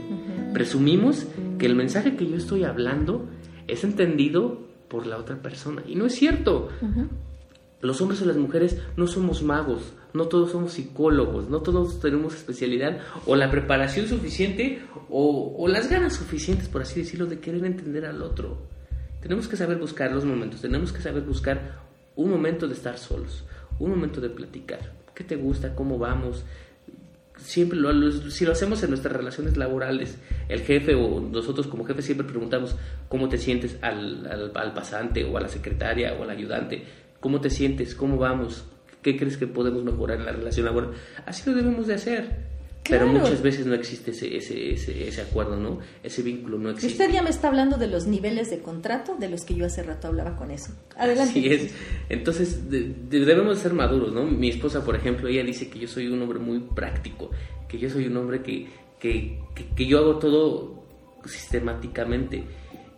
Presumimos 0.52 1.26
que 1.58 1.66
el 1.66 1.76
mensaje 1.76 2.16
que 2.16 2.26
yo 2.26 2.36
estoy 2.36 2.64
hablando 2.64 3.26
es 3.68 3.84
entendido 3.84 4.66
por 4.88 5.06
la 5.06 5.16
otra 5.16 5.40
persona. 5.40 5.82
Y 5.86 5.94
no 5.94 6.06
es 6.06 6.14
cierto. 6.14 6.68
Los 7.80 8.00
hombres 8.00 8.20
o 8.20 8.26
las 8.26 8.36
mujeres 8.36 8.78
no 8.96 9.06
somos 9.06 9.42
magos, 9.42 9.94
no 10.12 10.26
todos 10.26 10.50
somos 10.50 10.72
psicólogos, 10.72 11.48
no 11.48 11.60
todos 11.60 12.00
tenemos 12.00 12.34
especialidad 12.34 12.98
o 13.26 13.36
la 13.36 13.50
preparación 13.50 14.06
suficiente 14.06 14.82
o, 15.08 15.54
o, 15.56 15.68
las 15.68 15.88
ganas 15.88 16.14
suficientes, 16.14 16.68
por 16.68 16.82
así 16.82 17.00
decirlo, 17.00 17.24
de 17.24 17.38
querer 17.38 17.64
entender 17.64 18.04
al 18.04 18.20
otro. 18.22 18.58
Tenemos 19.22 19.48
que 19.48 19.56
saber 19.56 19.78
buscar 19.78 20.12
los 20.12 20.26
momentos, 20.26 20.60
tenemos 20.60 20.92
que 20.92 21.00
saber 21.00 21.22
buscar 21.22 21.80
un 22.16 22.30
momento 22.30 22.68
de 22.68 22.74
estar 22.74 22.98
solos, 22.98 23.44
un 23.80 23.90
momento 23.90 24.20
de 24.20 24.30
platicar. 24.30 24.78
¿Qué 25.14 25.24
te 25.24 25.36
gusta? 25.36 25.74
¿Cómo 25.74 25.98
vamos? 25.98 26.44
siempre 27.42 27.78
lo, 27.78 28.12
si 28.30 28.44
lo 28.44 28.52
hacemos 28.52 28.82
en 28.82 28.90
nuestras 28.90 29.16
relaciones 29.16 29.56
laborales, 29.56 30.18
el 30.48 30.60
jefe 30.60 30.94
o 30.94 31.20
nosotros 31.20 31.66
como 31.66 31.84
jefe 31.84 32.02
siempre 32.02 32.26
preguntamos 32.26 32.76
cómo 33.08 33.28
te 33.28 33.38
sientes 33.38 33.78
al, 33.82 34.52
al, 34.54 34.74
pasante 34.74 35.24
o 35.24 35.36
a 35.36 35.40
la 35.40 35.48
secretaria 35.48 36.14
o 36.14 36.22
al 36.22 36.30
ayudante, 36.30 36.84
cómo 37.18 37.40
te 37.40 37.50
sientes, 37.50 37.94
cómo 37.94 38.18
vamos, 38.18 38.64
qué 39.02 39.16
crees 39.16 39.36
que 39.36 39.46
podemos 39.46 39.84
mejorar 39.84 40.18
en 40.18 40.26
la 40.26 40.32
relación 40.32 40.66
laboral. 40.66 40.90
Así 41.26 41.48
lo 41.48 41.56
debemos 41.56 41.86
de 41.86 41.94
hacer. 41.94 42.59
Pero 42.88 43.06
muchas 43.06 43.42
veces 43.42 43.66
no 43.66 43.74
existe 43.74 44.10
ese, 44.10 44.36
ese, 44.36 44.72
ese, 44.72 45.06
ese, 45.06 45.20
acuerdo, 45.20 45.56
¿no? 45.56 45.78
Ese 46.02 46.22
vínculo 46.22 46.58
no 46.58 46.70
existe. 46.70 47.02
Usted 47.02 47.14
ya 47.14 47.22
me 47.22 47.30
está 47.30 47.48
hablando 47.48 47.76
de 47.76 47.86
los 47.86 48.06
niveles 48.06 48.50
de 48.50 48.60
contrato 48.60 49.16
de 49.16 49.28
los 49.28 49.44
que 49.44 49.54
yo 49.54 49.66
hace 49.66 49.82
rato 49.82 50.08
hablaba 50.08 50.36
con 50.36 50.50
eso. 50.50 50.72
Adelante. 50.96 51.38
Así 51.38 51.48
es. 51.48 51.74
Entonces, 52.08 52.68
debemos 52.70 53.58
ser 53.58 53.74
maduros, 53.74 54.12
¿no? 54.12 54.24
Mi 54.24 54.48
esposa, 54.48 54.84
por 54.84 54.96
ejemplo, 54.96 55.28
ella 55.28 55.42
dice 55.44 55.68
que 55.68 55.78
yo 55.78 55.88
soy 55.88 56.08
un 56.08 56.20
hombre 56.22 56.38
muy 56.38 56.60
práctico, 56.60 57.30
que 57.68 57.78
yo 57.78 57.90
soy 57.90 58.06
un 58.06 58.16
hombre 58.16 58.42
que, 58.42 58.66
que, 58.98 59.38
que, 59.76 59.86
yo 59.86 59.98
hago 59.98 60.16
todo 60.16 60.82
sistemáticamente. 61.24 62.44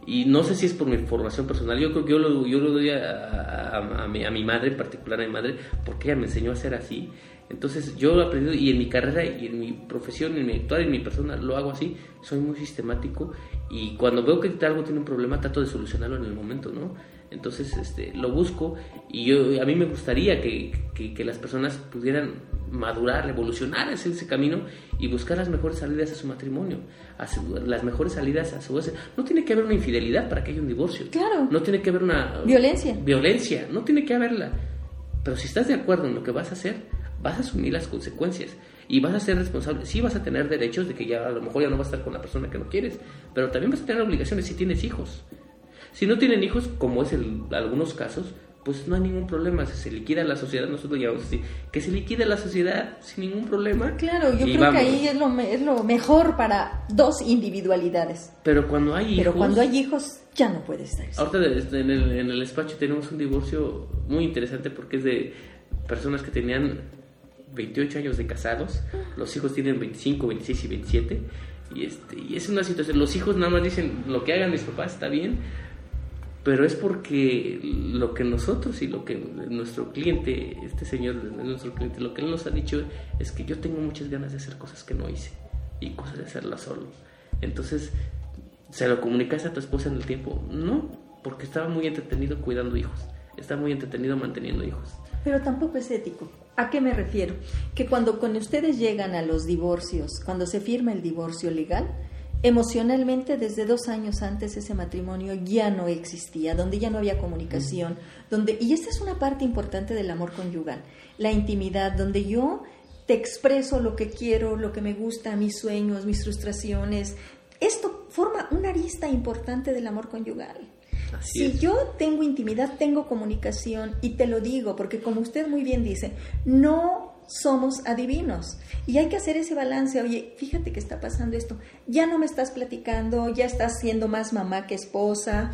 Y 0.07 0.25
no 0.25 0.43
sé 0.43 0.55
si 0.55 0.67
es 0.67 0.73
por 0.73 0.87
mi 0.87 0.99
formación 0.99 1.47
personal, 1.47 1.79
yo 1.79 1.93
creo 1.93 2.05
que 2.05 2.13
yo 2.13 2.19
lo, 2.19 2.47
yo 2.47 2.59
lo 2.59 2.71
doy 2.71 2.91
a, 2.91 3.77
a, 3.77 4.09
mi, 4.09 4.25
a 4.25 4.31
mi 4.31 4.45
madre, 4.45 4.69
en 4.69 4.77
particular 4.77 5.21
a 5.21 5.25
mi 5.25 5.33
madre, 5.33 5.57
porque 5.85 6.09
ella 6.09 6.17
me 6.17 6.27
enseñó 6.27 6.53
a 6.53 6.57
ser 6.57 6.75
así 6.75 7.11
entonces 7.53 7.97
yo 7.97 8.21
he 8.21 8.25
aprendido 8.25 8.55
y 8.55 8.71
en 8.71 8.79
mi 8.79 8.89
carrera 8.89 9.25
y 9.25 9.47
en 9.47 9.61
mi 9.61 9.73
profesión, 9.73 10.37
en 10.39 10.47
mi 10.47 10.55
actual, 10.55 10.83
en 10.83 10.91
mi 10.91 11.01
persona, 11.01 11.37
lo 11.37 11.57
hago 11.57 11.71
así, 11.71 11.97
soy 12.23 12.41
muy 12.41 12.57
sistemático 12.57 13.33
y 13.71 13.95
cuando 13.97 14.25
veo 14.25 14.41
que 14.41 14.55
algo 14.65 14.83
tiene 14.83 15.01
un 15.01 15.05
problema 15.05 15.39
trato 15.39 15.61
de 15.61 15.67
solucionarlo 15.67 16.17
en 16.17 16.25
el 16.25 16.33
momento, 16.33 16.73
¿no? 16.73 16.95
Entonces 17.31 17.77
este, 17.77 18.13
lo 18.15 18.31
busco 18.31 18.77
y 19.11 19.27
yo, 19.27 19.61
a 19.61 19.65
mí 19.67 19.75
me 19.75 19.85
gustaría 19.85 20.41
que, 20.41 20.73
que, 20.95 21.25
las 21.25 21.39
personas 21.39 21.77
pudieran 21.77 22.35
madurar, 22.71 23.29
evolucionar 23.29 23.93
ese, 23.93 24.11
ese 24.11 24.27
camino 24.27 24.63
y 24.99 25.09
buscar 25.09 25.37
las 25.37 25.49
mejores 25.49 25.79
salidas 25.79 26.11
a 26.13 26.15
su 26.15 26.27
matrimonio, 26.27 26.79
las 27.67 27.85
mejores 27.85 28.15
salidas 28.15 28.53
a 28.55 28.61
su... 28.61 28.75
No 29.17 29.25
tiene 29.25 29.45
que 29.45 29.53
haber 29.53 29.67
una 29.67 29.75
infidelidad 29.75 30.29
para 30.29 30.43
que 30.43 30.53
haya 30.53 30.61
un 30.61 30.69
divorcio. 30.69 31.07
Claro. 31.11 31.49
No 31.51 31.63
tiene 31.63 31.81
que 31.81 31.91
haber 31.91 32.03
una... 32.03 32.43
Violencia. 32.45 32.97
Violencia, 33.03 33.67
no 33.71 33.83
tiene 33.83 34.05
que 34.05 34.15
haberla. 34.15 34.53
Pero 35.25 35.37
si 35.37 35.47
estás 35.47 35.69
de 35.69 35.75
acuerdo 35.75 36.07
en 36.07 36.15
lo 36.15 36.23
que 36.23 36.33
vas 36.33 36.51
a 36.51 36.53
hacer, 36.53 36.77
vas 37.23 37.39
a 37.39 37.41
asumir 37.41 37.73
las 37.73 37.87
consecuencias 37.87 38.51
y 38.89 39.01
vas 39.01 39.15
a 39.15 39.21
ser 39.21 39.39
responsable. 39.39 39.87
Sí 39.87 40.01
vas 40.01 40.15
a 40.17 40.23
tener 40.23 40.49
derechos 40.49 40.89
de 40.89 40.95
que 40.95 41.07
ya 41.07 41.27
a 41.27 41.31
lo 41.31 41.41
mejor 41.41 41.63
ya 41.63 41.69
no 41.69 41.77
vas 41.77 41.87
a 41.87 41.91
estar 41.91 42.05
con 42.05 42.13
la 42.13 42.21
persona 42.21 42.51
que 42.51 42.59
no 42.59 42.69
quieres, 42.69 42.99
pero 43.35 43.51
también 43.51 43.71
vas 43.71 43.81
a 43.83 43.87
tener 43.87 44.03
obligaciones 44.03 44.47
si 44.47 44.55
tienes 44.55 44.85
hijos. 44.85 45.23
Si 45.93 46.07
no 46.07 46.19
tienen 46.19 46.43
hijos, 46.43 46.69
como 46.79 47.03
es 47.03 47.13
en 47.13 47.47
algunos 47.53 47.95
casos, 47.95 48.35
pues 48.65 48.87
no 48.87 48.95
hay 48.95 49.01
ningún 49.01 49.27
problema, 49.27 49.67
se 49.67 49.91
liquida 49.91 50.23
la 50.25 50.37
sociedad, 50.37 50.69
nosotros 50.69 51.01
llamamos 51.01 51.25
así, 51.25 51.41
que 51.73 51.81
se 51.81 51.91
liquide 51.91 52.25
la 52.25 52.37
sociedad 52.37 52.99
sin 53.01 53.25
ningún 53.25 53.47
problema. 53.47 53.97
Claro, 53.97 54.33
yo 54.39 54.45
creo 54.45 54.71
que 54.71 54.79
ahí 54.79 55.09
es 55.09 55.17
lo, 55.17 55.41
es 55.41 55.61
lo 55.63 55.83
mejor 55.83 56.37
para 56.37 56.85
dos 56.89 57.21
individualidades. 57.23 58.33
Pero 58.45 58.69
cuando 58.69 58.95
hay 58.95 59.07
hijos... 59.07 59.19
Pero 59.19 59.35
cuando 59.35 59.61
hay 59.61 59.77
hijos 59.77 60.21
ya 60.35 60.49
no 60.49 60.63
puede 60.63 60.85
estar. 60.85 61.07
Ahorita 61.17 61.39
en 61.79 61.91
el, 61.91 62.13
en 62.13 62.31
el 62.31 62.41
despacho 62.41 62.77
tenemos 62.79 63.11
un 63.11 63.19
divorcio 63.19 63.89
muy 64.09 64.25
interesante 64.25 64.71
porque 64.71 64.99
es 64.99 65.05
de 65.05 65.35
personas 65.89 66.23
que 66.23 66.31
tenían 66.31 67.02
28 67.55 67.99
años 67.99 68.17
de 68.17 68.27
casados, 68.27 68.81
los 69.17 69.37
hijos 69.37 69.55
tienen 69.55 69.79
25, 69.79 70.27
26 70.27 70.65
y 70.65 70.69
27, 70.69 71.21
y, 71.75 71.85
este, 71.87 72.19
y 72.19 72.37
es 72.37 72.49
una 72.49 72.65
situación, 72.65 72.99
los 72.99 73.15
hijos 73.17 73.37
nada 73.37 73.51
más 73.51 73.63
dicen, 73.63 74.05
lo 74.07 74.25
que 74.25 74.33
hagan 74.33 74.51
mis 74.51 74.63
papás 74.63 74.95
está 74.95 75.09
bien, 75.09 75.39
pero 76.45 76.65
es 76.65 76.75
porque 76.75 77.61
lo 77.63 78.15
que 78.15 78.25
nosotros 78.25 78.83
y 78.83 78.89
lo 78.89 79.05
que 79.05 79.15
nuestro 79.15 79.93
cliente, 79.93 80.59
este 80.65 80.85
señor, 80.85 81.15
nuestro 81.15 81.73
cliente, 81.73 82.01
lo 82.01 82.15
que 82.15 82.23
él 82.23 82.31
nos 82.31 82.47
ha 82.47 82.51
dicho 82.51 82.85
es 83.21 83.31
que 83.31 83.45
yo 83.45 83.59
tengo 83.61 83.79
muchas 83.81 84.11
ganas 84.11 84.33
de 84.33 84.39
hacer 84.39 84.59
cosas 84.59 84.83
que 84.83 84.95
no 84.95 85.09
hice 85.09 85.31
y 85.81 85.91
cosas 85.91 86.19
de 86.19 86.25
hacerlas 86.25 86.63
solo. 86.63 86.87
Entonces, 87.41 87.93
¿se 88.71 88.89
lo 88.89 89.01
comunicaste 89.01 89.49
a 89.49 89.53
tu 89.53 89.61
esposa 89.61 89.89
en 89.89 89.97
el 89.97 90.05
tiempo? 90.05 90.45
No, 90.51 90.91
porque 91.23 91.45
estaba 91.45 91.69
muy 91.69 91.87
entretenido 91.87 92.41
cuidando 92.41 92.77
hijos, 92.77 92.99
estaba 93.37 93.61
muy 93.61 93.71
entretenido 93.71 94.17
manteniendo 94.17 94.65
hijos. 94.65 94.95
Pero 95.23 95.41
tampoco 95.43 95.79
es 95.79 95.91
ético. 95.93 96.29
¿A 96.57 96.69
qué 96.69 96.81
me 96.81 96.93
refiero? 96.93 97.37
Que 97.75 97.87
cuando 97.87 98.19
con 98.19 98.37
ustedes 98.37 98.79
llegan 98.79 99.15
a 99.15 99.23
los 99.23 99.47
divorcios, 99.47 100.21
cuando 100.25 100.47
se 100.47 100.61
firma 100.61 100.93
el 100.93 101.01
divorcio 101.01 101.51
legal, 101.51 101.89
emocionalmente 102.43 103.39
desde 103.39 103.65
dos 103.65 103.89
años 103.89 104.21
antes 104.21 104.57
ese 104.57 104.75
matrimonio 104.75 105.33
ya 105.33 105.71
no 105.71 105.89
existía, 105.89 106.55
donde 106.55 106.79
ya 106.79 106.91
no 106.91 106.99
había 106.99 107.19
comunicación, 107.19 107.97
donde 108.31 108.59
y 108.61 108.75
esta 108.75 108.91
es 108.91 109.01
una 109.01 109.19
parte 109.19 109.45
importante 109.45 109.95
del 109.95 110.11
amor 110.11 110.33
conyugal, 110.33 110.83
la 111.19 111.31
intimidad, 111.31 111.93
donde 111.93 112.25
yo 112.25 112.65
te 113.07 113.15
expreso 113.15 113.81
lo 113.81 113.97
que 113.97 114.11
quiero, 114.11 114.57
lo 114.57 114.73
que 114.73 114.83
me 114.83 114.95
gusta, 114.95 115.37
mis 115.37 115.59
sueños, 115.59 116.05
mis 116.05 116.23
frustraciones. 116.23 117.17
Esto 117.61 118.07
forma 118.11 118.49
una 118.51 118.71
arista 118.71 119.09
importante 119.09 119.73
del 119.73 119.87
amor 119.87 120.09
conyugal. 120.09 120.72
Si 121.21 121.59
yo 121.59 121.95
tengo 121.99 122.23
intimidad, 122.23 122.77
tengo 122.79 123.07
comunicación 123.09 123.97
y 124.01 124.11
te 124.11 124.27
lo 124.27 124.41
digo, 124.41 124.77
porque 124.77 125.01
como 125.01 125.21
usted 125.21 125.47
muy 125.47 125.63
bien 125.63 125.85
dice, 125.85 126.13
no 126.45 127.13
somos 127.29 127.87
adivinos 127.87 128.59
y 128.87 128.99
hay 128.99 129.09
que 129.09 129.17
hacer 129.17 129.37
ese 129.37 129.55
balance. 129.55 130.01
Oye, 130.01 130.35
fíjate 130.37 130.73
que 130.73 130.81
está 130.81 131.01
pasando 131.01 131.37
esto. 131.37 131.57
Ya 131.87 132.07
no 132.07 132.19
me 132.19 132.27
estás 132.27 132.51
platicando, 132.51 133.29
ya 133.29 133.47
estás 133.47 133.81
siendo 133.81 134.09
más 134.09 134.33
mamá 134.33 134.67
que 134.67 134.75
esposa, 134.75 135.53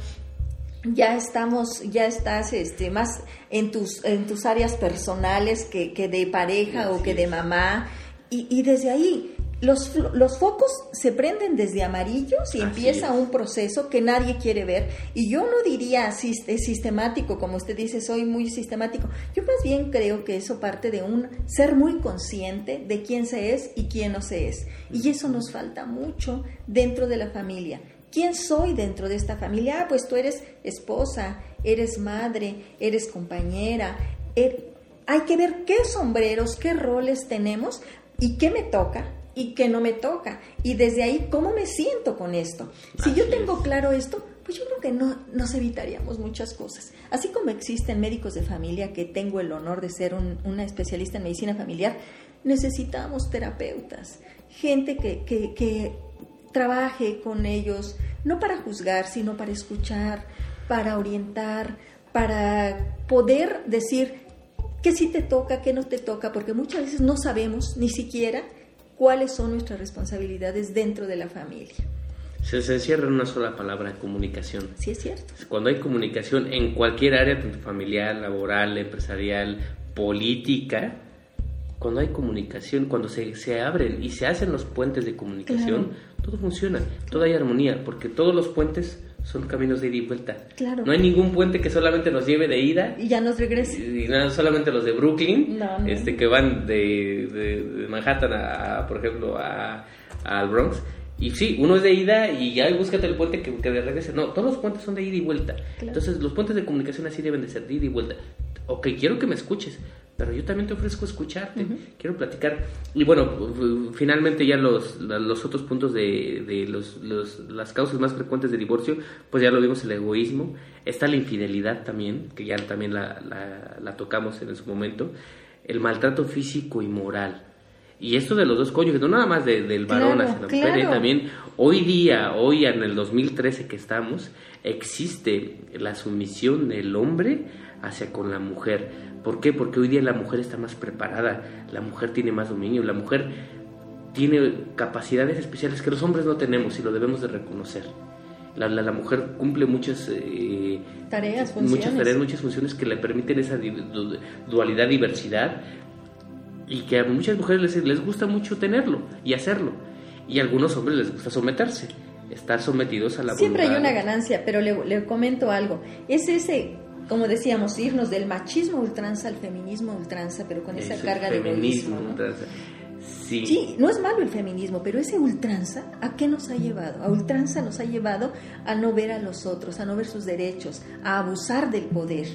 ya 0.85 1.17
estamos, 1.17 1.83
ya 1.91 2.07
estás 2.07 2.53
este, 2.53 2.91
más 2.91 3.21
en 3.51 3.71
tus, 3.71 4.05
en 4.05 4.27
tus 4.27 4.47
áreas 4.47 4.75
personales 4.75 5.65
que, 5.65 5.93
que 5.93 6.09
de 6.09 6.27
pareja 6.27 6.91
o 6.91 7.03
que 7.03 7.15
de 7.15 7.27
mamá. 7.27 7.89
Y, 8.31 8.47
y 8.51 8.63
desde 8.63 8.91
ahí 8.91 9.35
los, 9.61 9.97
los, 9.97 10.39
focos 10.39 10.71
se 10.93 11.11
prenden 11.11 11.57
desde 11.57 11.83
amarillos 11.83 12.55
y 12.55 12.61
empieza 12.61 13.13
un 13.13 13.31
proceso 13.31 13.89
que 13.89 14.01
nadie 14.01 14.37
quiere 14.37 14.65
ver. 14.65 14.89
Y 15.15 15.29
yo 15.29 15.43
no 15.43 15.63
diría 15.65 16.13
sistemático, 16.13 17.39
como 17.41 17.57
usted 17.57 17.77
dice, 17.77 18.01
soy 18.01 18.25
muy 18.25 18.51
sistemático. 18.51 19.09
Yo 19.35 19.43
más 19.43 19.57
bien 19.65 19.91
creo 19.91 20.25
que 20.25 20.37
eso 20.37 20.61
parte 20.61 20.93
de 20.93 21.03
un 21.03 21.29
ser 21.47 21.75
muy 21.75 21.99
consciente 21.99 22.85
de 22.87 23.03
quién 23.03 23.27
se 23.27 23.53
es 23.53 23.71
y 23.75 23.89
quién 23.89 24.13
no 24.13 24.23
se 24.23 24.49
es. 24.49 24.67
Y 24.93 25.09
eso 25.09 25.29
nos 25.29 25.51
falta 25.51 25.87
mucho 25.87 26.45
dentro 26.69 27.09
de 27.09 27.17
la 27.17 27.31
familia. 27.31 27.81
¿Quién 28.13 28.37
soy 28.37 28.75
dentro 28.75 29.09
de 29.09 29.17
esta 29.17 29.37
familia? 29.37 29.81
Ah, 29.81 29.87
pues 29.89 30.07
tú 30.07 30.15
eres 30.15 30.43
esposa, 30.63 31.43
eres 31.65 31.99
madre, 31.99 32.77
eres 32.79 33.09
compañera. 33.09 33.99
Er, 34.37 34.73
hay 35.07 35.23
que 35.23 35.37
ver 35.37 35.65
qué 35.65 35.85
sombreros, 35.85 36.55
qué 36.55 36.75
roles 36.75 37.27
tenemos 37.27 37.83
y 38.21 38.39
qué 38.39 38.51
me 38.51 38.63
toca 38.63 39.18
y 39.39 39.55
que 39.55 39.68
no 39.68 39.80
me 39.80 39.93
toca. 39.93 40.41
Y 40.64 40.74
desde 40.74 41.05
ahí, 41.05 41.28
¿cómo 41.30 41.53
me 41.53 41.64
siento 41.64 42.18
con 42.18 42.34
esto? 42.34 42.72
Si 43.05 43.14
yo 43.14 43.28
tengo 43.28 43.62
claro 43.62 43.93
esto, 43.93 44.26
pues 44.43 44.59
yo 44.59 44.64
creo 44.64 44.80
que 44.80 44.91
no 44.91 45.16
nos 45.32 45.55
evitaríamos 45.55 46.18
muchas 46.18 46.55
cosas. 46.55 46.93
Así 47.11 47.28
como 47.28 47.51
existen 47.51 48.01
médicos 48.01 48.34
de 48.34 48.43
familia, 48.43 48.93
que 48.93 49.05
tengo 49.05 49.39
el 49.39 49.53
honor 49.53 49.80
de 49.80 49.91
ser 49.91 50.14
una 50.14 50.64
especialista 50.64 51.18
en 51.18 51.22
medicina 51.22 51.55
familiar, 51.55 51.97
necesitamos 52.43 53.30
terapeutas, 53.30 54.18
gente 54.51 54.97
que, 54.97 55.22
que, 55.24 55.55
que 55.55 55.93
trabaje 56.53 57.20
con 57.20 57.47
ellos, 57.47 57.95
no 58.24 58.41
para 58.41 58.61
juzgar, 58.62 59.07
sino 59.07 59.36
para 59.36 59.53
escuchar, 59.53 60.26
para 60.66 60.99
orientar, 60.99 61.78
para 62.12 62.97
poder 63.07 63.64
decir 63.66 64.22
qué 64.82 64.91
sí 64.91 65.07
te 65.12 65.22
toca, 65.22 65.62
qué 65.62 65.72
no 65.72 65.84
te 65.84 65.99
toca, 65.99 66.32
porque 66.32 66.55
muchas 66.55 66.86
veces 66.86 67.01
no 67.01 67.16
sabemos 67.16 67.76
ni 67.76 67.89
siquiera 67.89 68.43
cuáles 68.99 69.33
son 69.33 69.53
nuestras 69.53 69.79
responsabilidades 69.79 70.75
dentro 70.75 71.07
de 71.07 71.17
la 71.17 71.29
familia. 71.29 71.77
Se, 72.43 72.61
se 72.63 72.75
encierra 72.75 73.07
en 73.07 73.15
una 73.15 73.27
sola 73.27 73.57
palabra, 73.57 73.95
comunicación. 73.95 74.69
Sí, 74.77 74.91
es 74.91 74.99
cierto. 74.99 75.35
Cuando 75.49 75.71
hay 75.71 75.77
comunicación 75.77 76.53
en 76.53 76.75
cualquier 76.75 77.15
área, 77.15 77.41
tanto 77.41 77.59
familiar, 77.59 78.17
laboral, 78.17 78.77
empresarial, 78.77 79.59
política, 79.95 80.97
cuando 81.79 82.01
hay 82.01 82.09
comunicación, 82.09 82.87
cuando 82.87 83.09
se, 83.09 83.37
se 83.37 83.61
abren 83.61 84.03
y 84.03 84.11
se 84.11 84.27
hacen 84.27 84.51
los 84.51 84.65
puentes 84.65 85.05
de 85.05 85.15
comunicación, 85.15 85.93
todo 86.23 86.37
funciona, 86.37 86.81
toda 87.09 87.27
hay 87.27 87.35
armonía, 87.35 87.85
porque 87.85 88.09
todos 88.09 88.35
los 88.35 88.49
puentes 88.49 89.01
son 89.31 89.47
caminos 89.47 89.83
de 89.83 89.89
ida 89.89 89.97
y 89.97 90.07
vuelta. 90.07 90.37
Claro. 90.57 90.85
No 90.87 90.93
hay 90.93 90.99
ningún 91.01 91.33
puente 91.33 91.61
que 91.61 91.68
solamente 91.68 92.11
nos 92.11 92.26
lleve 92.26 92.49
de 92.49 92.59
ida. 92.59 92.97
Y 92.99 93.09
ya 93.09 93.20
nos 93.20 93.39
regrese. 93.39 93.79
Y, 93.79 94.09
nada, 94.09 94.31
solamente 94.31 94.72
los 94.72 94.87
de 94.87 94.93
Brooklyn, 94.93 95.61
este 95.87 96.16
que 96.16 96.26
van 96.26 96.66
de, 96.66 97.29
de, 97.31 97.89
Manhattan 97.89 98.33
a, 98.33 98.87
por 98.87 98.97
ejemplo, 99.05 99.37
a, 99.37 99.85
al 100.24 100.49
Bronx. 100.49 100.83
Y 101.19 101.31
sí, 101.33 101.57
uno 101.59 101.77
es 101.77 101.83
de 101.83 101.93
ida 101.93 102.31
y 102.31 102.55
ya 102.55 102.73
búscate 102.75 103.07
el 103.07 103.16
puente 103.16 103.43
que, 103.43 103.57
que 103.57 103.71
de 103.71 103.81
regrese. 103.81 104.12
No, 104.12 104.27
todos 104.29 104.53
los 104.53 104.57
puentes 104.59 104.83
son 104.83 104.95
de 104.95 105.03
ida 105.03 105.16
y 105.16 105.21
vuelta. 105.21 105.57
Entonces, 105.81 106.21
los 106.21 106.33
puentes 106.33 106.55
de 106.55 106.64
comunicación 106.64 107.07
así 107.07 107.23
deben 107.23 107.43
de 107.43 107.49
ser 107.49 107.66
de 107.66 107.75
ida 107.75 107.87
y 107.87 107.89
vuelta. 107.89 108.14
Ok, 108.66 108.89
quiero 108.99 109.19
que 109.19 109.27
me 109.27 109.35
escuches, 109.35 109.79
pero 110.19 110.33
yo 110.33 110.45
también 110.45 110.66
te 110.66 110.75
ofrezco 110.75 111.07
escucharte, 111.07 111.64
quiero 111.97 112.16
platicar. 112.16 112.66
Y 112.93 113.05
bueno, 113.05 113.93
finalmente 113.95 114.45
ya 114.45 114.57
los, 114.57 115.01
los 115.01 115.45
otros 115.45 115.62
puntos 115.62 115.95
de, 115.95 116.45
de 116.47 116.66
los, 116.66 116.99
los, 117.03 117.39
las 117.49 117.73
causas 117.73 117.99
más 117.99 118.12
frecuentes 118.12 118.51
de 118.51 118.59
divorcio, 118.59 118.99
pues 119.31 119.43
ya 119.43 119.51
lo 119.51 119.61
vimos, 119.61 119.83
el 119.85 119.93
egoísmo, 119.93 120.55
está 120.85 121.07
la 121.07 121.16
infidelidad 121.16 121.85
también, 121.85 122.29
que 122.35 122.45
ya 122.45 122.57
también 122.57 122.93
la, 122.93 123.23
la, 123.81 123.97
tocamos 123.97 124.43
en 124.43 124.55
su 124.55 124.66
momento, 124.66 125.12
el 125.64 125.81
maltrato 125.81 126.25
físico 126.25 126.83
y 126.83 126.89
moral. 126.89 127.48
Y 128.01 128.17
esto 128.17 128.35
de 128.35 128.47
los 128.47 128.57
dos 128.57 128.71
cónyuges, 128.71 129.01
no 129.01 129.09
nada 129.09 129.27
más 129.27 129.45
del 129.45 129.87
varón 129.87 130.21
hacia 130.21 130.39
la 130.39 130.47
mujer, 130.47 130.91
también 130.91 131.31
hoy 131.57 131.81
día, 131.81 132.33
hoy 132.35 132.65
en 132.65 132.83
el 132.83 132.95
2013 132.95 133.67
que 133.67 133.77
estamos, 133.77 134.31
existe 134.63 135.57
la 135.77 135.95
sumisión 135.95 136.69
del 136.69 136.95
hombre 136.95 137.47
hacia 137.83 138.13
con 138.13 138.31
la 138.31 138.39
mujer 138.39 139.09
¿Por 139.23 139.41
qué? 139.41 139.53
Porque 139.53 139.81
hoy 139.81 139.89
día 139.89 140.03
la 140.03 140.13
mujer 140.13 140.41
está 140.41 140.57
más 140.57 140.75
preparada, 140.75 141.43
la 141.73 141.81
mujer 141.81 142.15
tiene 142.15 142.33
más 142.33 142.49
dominio, 142.49 142.83
la 142.83 142.93
mujer 142.93 143.29
tiene 144.15 144.53
capacidades 144.75 145.39
especiales 145.39 145.83
que 145.83 145.91
los 145.91 146.03
hombres 146.03 146.25
no 146.25 146.37
tenemos 146.37 146.79
y 146.79 146.83
lo 146.83 146.93
debemos 146.93 147.21
de 147.21 147.29
reconocer. 147.29 147.85
La, 148.57 148.69
la, 148.69 148.91
mujer 148.91 149.35
cumple 149.37 149.67
muchas 149.67 150.09
eh, 150.11 150.81
tareas, 151.11 151.53
funciones. 151.53 151.71
muchas 151.71 151.97
tareas, 151.97 152.17
muchas 152.17 152.41
funciones 152.41 152.75
que 152.75 152.87
le 152.87 152.97
permiten 152.97 153.39
esa 153.39 153.59
dualidad, 154.49 154.89
diversidad 154.89 155.61
y 156.69 156.83
que 156.83 156.99
a 156.99 157.05
muchas 157.05 157.37
mujeres 157.37 157.75
les, 157.75 157.85
les 157.85 158.05
gusta 158.05 158.27
mucho 158.27 158.57
tenerlo 158.59 159.03
y 159.25 159.35
hacerlo 159.35 159.73
y 160.29 160.39
a 160.41 160.43
algunos 160.43 160.77
hombres 160.77 160.99
les 160.99 161.12
gusta 161.12 161.31
someterse, 161.31 161.89
estar 162.31 162.61
sometidos 162.61 163.19
a 163.19 163.23
la 163.23 163.35
Siempre 163.35 163.62
hay 163.62 163.77
una 163.77 163.93
ganancia, 163.93 164.43
pero 164.45 164.61
le, 164.61 164.85
le 164.85 165.05
comento 165.05 165.51
algo, 165.51 165.83
es 166.07 166.29
ese 166.29 166.77
como 167.09 167.27
decíamos, 167.27 167.79
irnos 167.79 168.11
del 168.11 168.27
machismo 168.27 168.79
ultranza 168.79 169.29
al 169.29 169.37
feminismo 169.37 169.95
ultranza, 169.95 170.45
pero 170.47 170.62
con 170.62 170.79
esa 170.79 171.01
carga 171.01 171.31
de 171.31 171.39
egoísmo. 171.39 171.97
Sí. 173.27 173.47
sí. 173.47 173.77
no 173.79 173.89
es 173.89 174.01
malo 174.01 174.19
el 174.19 174.29
feminismo, 174.29 174.83
pero 174.83 174.99
ese 174.99 175.19
ultranza, 175.19 175.85
¿a 176.01 176.16
qué 176.16 176.29
nos 176.29 176.51
ha 176.51 176.57
llevado? 176.57 177.03
A 177.03 177.09
ultranza 177.09 177.62
nos 177.62 177.81
ha 177.81 177.85
llevado 177.85 178.33
a 178.66 178.75
no 178.75 178.93
ver 178.93 179.12
a 179.12 179.19
los 179.19 179.47
otros, 179.47 179.81
a 179.81 179.87
no 179.87 179.97
ver 179.97 180.07
sus 180.07 180.25
derechos, 180.25 180.83
a 181.05 181.19
abusar 181.21 181.71
del 181.71 181.85
poder. 181.85 182.27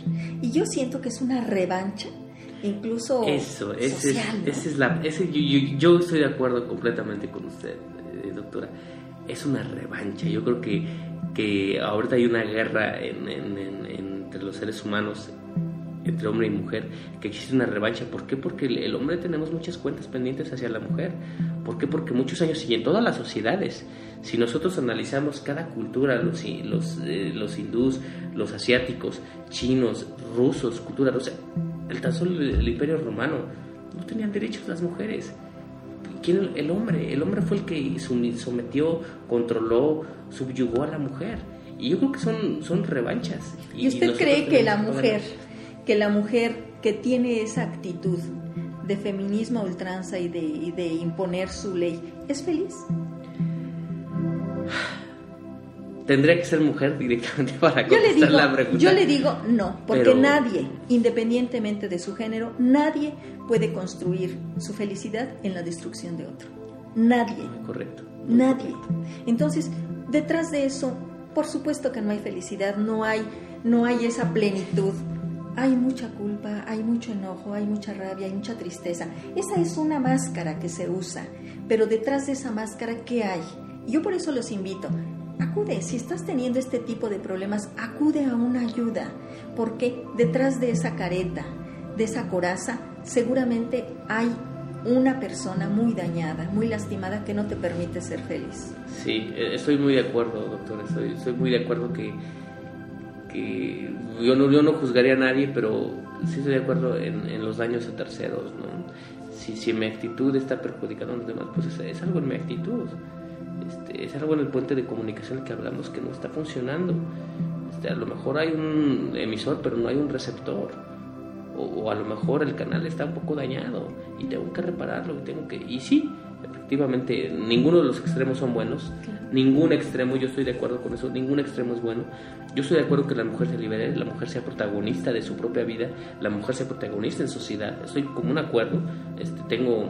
Y 0.42 0.52
yo 0.52 0.66
siento 0.66 1.02
que 1.02 1.10
es 1.10 1.22
una 1.22 1.42
revancha, 1.42 2.08
incluso 2.64 3.24
Eso, 3.28 3.74
ese 3.74 4.12
es 4.46 4.78
la, 4.78 5.02
ese, 5.04 5.32
yo, 5.32 5.78
yo, 5.78 6.00
estoy 6.00 6.20
de 6.20 6.26
acuerdo 6.26 6.68
completamente 6.68 7.30
con 7.30 7.46
usted, 7.46 7.76
eh, 8.24 8.32
doctora. 8.36 8.70
Es 9.28 9.46
una 9.46 9.64
revancha. 9.64 10.28
Yo 10.28 10.44
creo 10.44 10.60
que, 10.60 10.86
que 11.34 11.80
ahorita 11.80 12.16
hay 12.16 12.26
una 12.26 12.44
guerra 12.44 13.00
en, 13.00 13.30
en, 13.30 13.58
en 13.58 13.84
entre 14.34 14.48
los 14.48 14.56
seres 14.56 14.84
humanos, 14.84 15.30
entre 16.06 16.28
hombre 16.28 16.48
y 16.48 16.50
mujer, 16.50 16.90
que 17.22 17.28
existe 17.28 17.54
una 17.54 17.68
revancha. 17.68 18.06
¿Por 18.06 18.26
qué? 18.26 18.36
Porque 18.36 18.66
el 18.66 18.96
hombre 18.96 19.18
tenemos 19.18 19.52
muchas 19.52 19.78
cuentas 19.78 20.08
pendientes 20.08 20.52
hacia 20.52 20.70
la 20.70 20.80
mujer. 20.80 21.12
¿Por 21.64 21.78
qué? 21.78 21.86
Porque 21.86 22.14
muchos 22.14 22.42
años 22.42 22.68
y 22.68 22.74
en 22.74 22.84
todas 22.84 23.04
las 23.04 23.16
sociedades, 23.16 23.86
si 24.22 24.40
nosotros 24.40 24.78
analizamos 24.80 25.40
cada 25.40 25.68
cultura, 25.68 26.22
los, 26.22 26.44
los, 26.64 27.00
eh, 27.06 27.32
los 27.34 27.60
hindús, 27.60 28.00
los 28.34 28.52
asiáticos, 28.54 29.22
chinos, 29.50 30.08
rusos, 30.36 30.82
cultura 30.82 31.12
rusa, 31.12 31.34
el 31.94 32.02
tan 32.02 32.14
solo 32.14 32.42
el, 32.42 32.68
imperio 32.68 32.98
romano, 32.98 33.38
no 33.96 34.06
tenían 34.06 34.32
derechos 34.32 34.68
las 34.68 34.82
mujeres. 34.82 35.34
¿Quién? 36.22 36.52
El 36.56 36.72
hombre, 36.72 37.14
el 37.14 37.22
hombre 37.22 37.42
fue 37.42 37.58
el 37.58 37.66
que 37.66 38.00
sometió, 38.00 39.02
controló, 39.28 40.04
subyugó 40.30 40.84
a 40.84 40.88
la 40.88 40.98
mujer. 40.98 41.40
Y 41.80 41.90
yo 41.90 42.00
creo 42.00 42.12
que 42.14 42.20
son, 42.20 42.64
son 42.64 42.84
revanchas. 42.84 43.56
¿Y, 43.76 43.88
usted 43.88 44.16
cree 44.16 44.48
que 44.48 44.64
la 44.64 44.78
mujer, 44.78 45.22
que 45.86 45.96
la 45.96 46.10
mujer 46.10 46.64
que 46.82 46.94
tiene 46.94 47.42
esa 47.42 47.64
actitud 47.64 48.20
de 48.88 48.98
feminismo 48.98 49.60
a 49.60 49.64
ultranza 49.64 50.20
y 50.20 50.28
de, 50.28 50.74
de 50.76 50.88
imponer 50.88 51.50
su 51.50 51.76
ley, 51.76 52.00
es 52.28 52.44
feliz? 52.44 52.74
Tendría 56.06 56.36
que 56.36 56.46
ser 56.46 56.60
mujer 56.60 56.98
directamente 56.98 57.54
para 57.60 57.88
contestar 57.88 58.32
la 58.32 58.54
pregunta. 58.54 58.80
Yo 58.80 58.92
le 58.92 59.06
digo 59.06 59.38
no, 59.48 59.80
porque 59.88 60.14
nadie, 60.16 60.68
independientemente 60.90 61.88
de 61.88 62.00
su 62.00 62.16
género, 62.16 62.54
nadie 62.60 63.14
puede 63.48 63.74
construir 63.74 64.38
su 64.60 64.74
felicidad 64.74 65.30
en 65.44 65.54
la 65.54 65.64
destrucción 65.64 66.18
de 66.18 66.28
otro. 66.28 66.50
Nadie. 66.96 67.50
Correcto. 67.66 68.04
Nadie. 68.28 68.74
Entonces, 69.26 69.70
detrás 70.10 70.52
de 70.52 70.66
eso 70.66 70.96
por 71.34 71.46
supuesto 71.48 71.92
que 71.92 72.02
no 72.02 72.12
hay 72.12 72.20
felicidad, 72.20 72.78
no 72.78 73.04
hay, 73.04 73.24
no 73.64 73.86
hay 73.86 74.06
esa 74.06 74.32
plenitud. 74.34 74.94
Hay 75.56 75.76
mucha 75.76 76.10
culpa, 76.10 76.64
hay 76.68 76.84
mucho 76.84 77.12
enojo, 77.12 77.54
hay 77.54 77.66
mucha 77.66 77.94
rabia, 77.94 78.26
hay 78.26 78.34
mucha 78.34 78.56
tristeza. 78.58 79.08
Esa 79.36 79.60
es 79.60 79.78
una 79.78 80.00
máscara 80.00 80.60
que 80.60 80.70
se 80.70 80.90
usa, 80.90 81.26
pero 81.68 81.86
detrás 81.86 82.26
de 82.26 82.34
esa 82.34 82.52
máscara, 82.52 83.04
¿qué 83.06 83.24
hay? 83.24 83.42
Yo 83.88 84.02
por 84.02 84.14
eso 84.14 84.32
los 84.32 84.52
invito. 84.52 84.90
Acude, 85.44 85.82
si 85.82 85.98
estás 85.98 86.26
teniendo 86.26 86.58
este 86.58 86.80
tipo 86.80 87.10
de 87.10 87.20
problemas, 87.20 87.70
acude 87.78 88.24
a 88.26 88.36
una 88.36 88.62
ayuda, 88.62 89.12
porque 89.56 90.02
detrás 90.16 90.62
de 90.62 90.72
esa 90.72 90.96
careta, 90.96 91.46
de 91.98 92.06
esa 92.06 92.30
coraza, 92.30 92.80
seguramente 93.04 93.86
hay 94.08 94.32
una 94.86 95.20
persona 95.20 95.70
muy 95.70 95.94
dañada, 95.94 96.50
muy 96.52 96.68
lastimada 96.68 97.24
que 97.26 97.34
no 97.34 97.46
te 97.46 97.56
permite 97.56 98.02
ser 98.02 98.20
feliz. 98.20 98.74
Sí, 99.04 99.32
eh, 99.36 99.56
estoy 99.56 99.78
muy 99.78 99.96
de 99.96 100.02
acuerdo, 100.02 100.46
doctor, 100.46 100.84
estoy, 100.88 101.12
estoy 101.12 101.34
muy 101.34 101.52
de 101.52 101.64
acuerdo 101.64 101.92
que, 101.92 102.14
que 103.32 103.94
yo 104.22 104.36
no, 104.36 104.50
yo 104.50 104.62
no 104.62 104.74
juzgaría 104.74 105.14
a 105.14 105.18
nadie, 105.18 105.50
pero 105.54 105.92
sí 106.26 106.40
estoy 106.40 106.54
de 106.54 106.60
acuerdo 106.60 106.98
en, 106.98 107.44
los 107.44 107.58
daños 107.58 107.86
a 107.88 107.96
terceros, 107.96 108.54
¿no? 108.54 109.34
Si, 109.36 109.58
si 109.58 109.74
mi 109.74 109.88
actitud 109.88 110.34
está 110.36 110.62
perjudicando 110.62 111.16
a 111.16 111.18
los 111.18 111.28
demás, 111.28 111.48
pues 111.54 111.80
es, 111.80 112.02
algo 112.02 112.20
en 112.20 112.28
mi 112.30 112.36
actitud. 112.36 112.88
Este, 113.68 114.06
es 114.06 114.16
algo 114.16 114.34
en 114.34 114.42
el 114.42 114.48
puente 114.48 114.76
de 114.76 114.86
comunicación 114.86 115.44
que 115.44 115.54
hablamos 115.54 115.90
que 115.90 116.02
no 116.02 116.12
está 116.12 116.30
funcionando. 116.30 116.94
Este, 117.72 117.90
a 117.90 117.96
lo 117.96 118.06
mejor 118.06 118.38
hay 118.38 118.50
un 118.50 119.12
emisor, 119.16 119.60
pero 119.62 119.78
no 119.78 119.88
hay 119.88 119.96
un 119.96 120.10
receptor. 120.10 120.72
O, 121.56 121.92
a 121.92 121.96
lo 121.96 122.06
mejor 122.06 122.44
el 122.44 122.56
canal 122.56 122.86
está 122.86 123.06
un 123.06 123.14
poco 123.14 123.36
dañado 123.36 123.90
y 124.20 124.26
tengo 124.26 124.52
que 124.52 124.62
repararlo. 124.62 125.16
Y, 125.16 125.24
tengo 125.24 125.48
que, 125.48 125.56
y 125.56 125.80
sí, 125.80 126.10
efectivamente, 126.44 127.30
ninguno 127.30 127.78
de 127.78 127.84
los 127.84 128.00
extremos 128.00 128.40
son 128.40 128.54
buenos. 128.54 128.92
Ningún 129.32 129.72
extremo, 129.72 130.16
yo 130.16 130.28
estoy 130.28 130.44
de 130.44 130.52
acuerdo 130.52 130.82
con 130.82 130.94
eso, 130.94 131.10
ningún 131.10 131.40
extremo 131.40 131.74
es 131.74 131.82
bueno. 131.82 132.04
Yo 132.56 132.62
estoy 132.62 132.78
de 132.78 132.84
acuerdo 132.84 133.08
que 133.08 133.16
la 133.16 133.24
mujer 133.24 133.48
se 133.48 133.58
libere, 133.58 133.96
la 133.96 134.06
mujer 134.06 134.30
sea 134.30 134.44
protagonista 134.44 135.12
de 135.12 135.22
su 135.22 135.36
propia 135.36 135.64
vida, 135.64 135.88
la 136.22 136.30
mujer 136.30 136.56
sea 136.56 136.68
protagonista 136.68 137.24
en 137.24 137.30
sociedad. 137.30 137.78
Estoy 137.84 138.04
como 138.04 138.32
un 138.32 138.38
acuerdo. 138.38 138.80
Este, 139.18 139.42
tengo, 139.50 139.88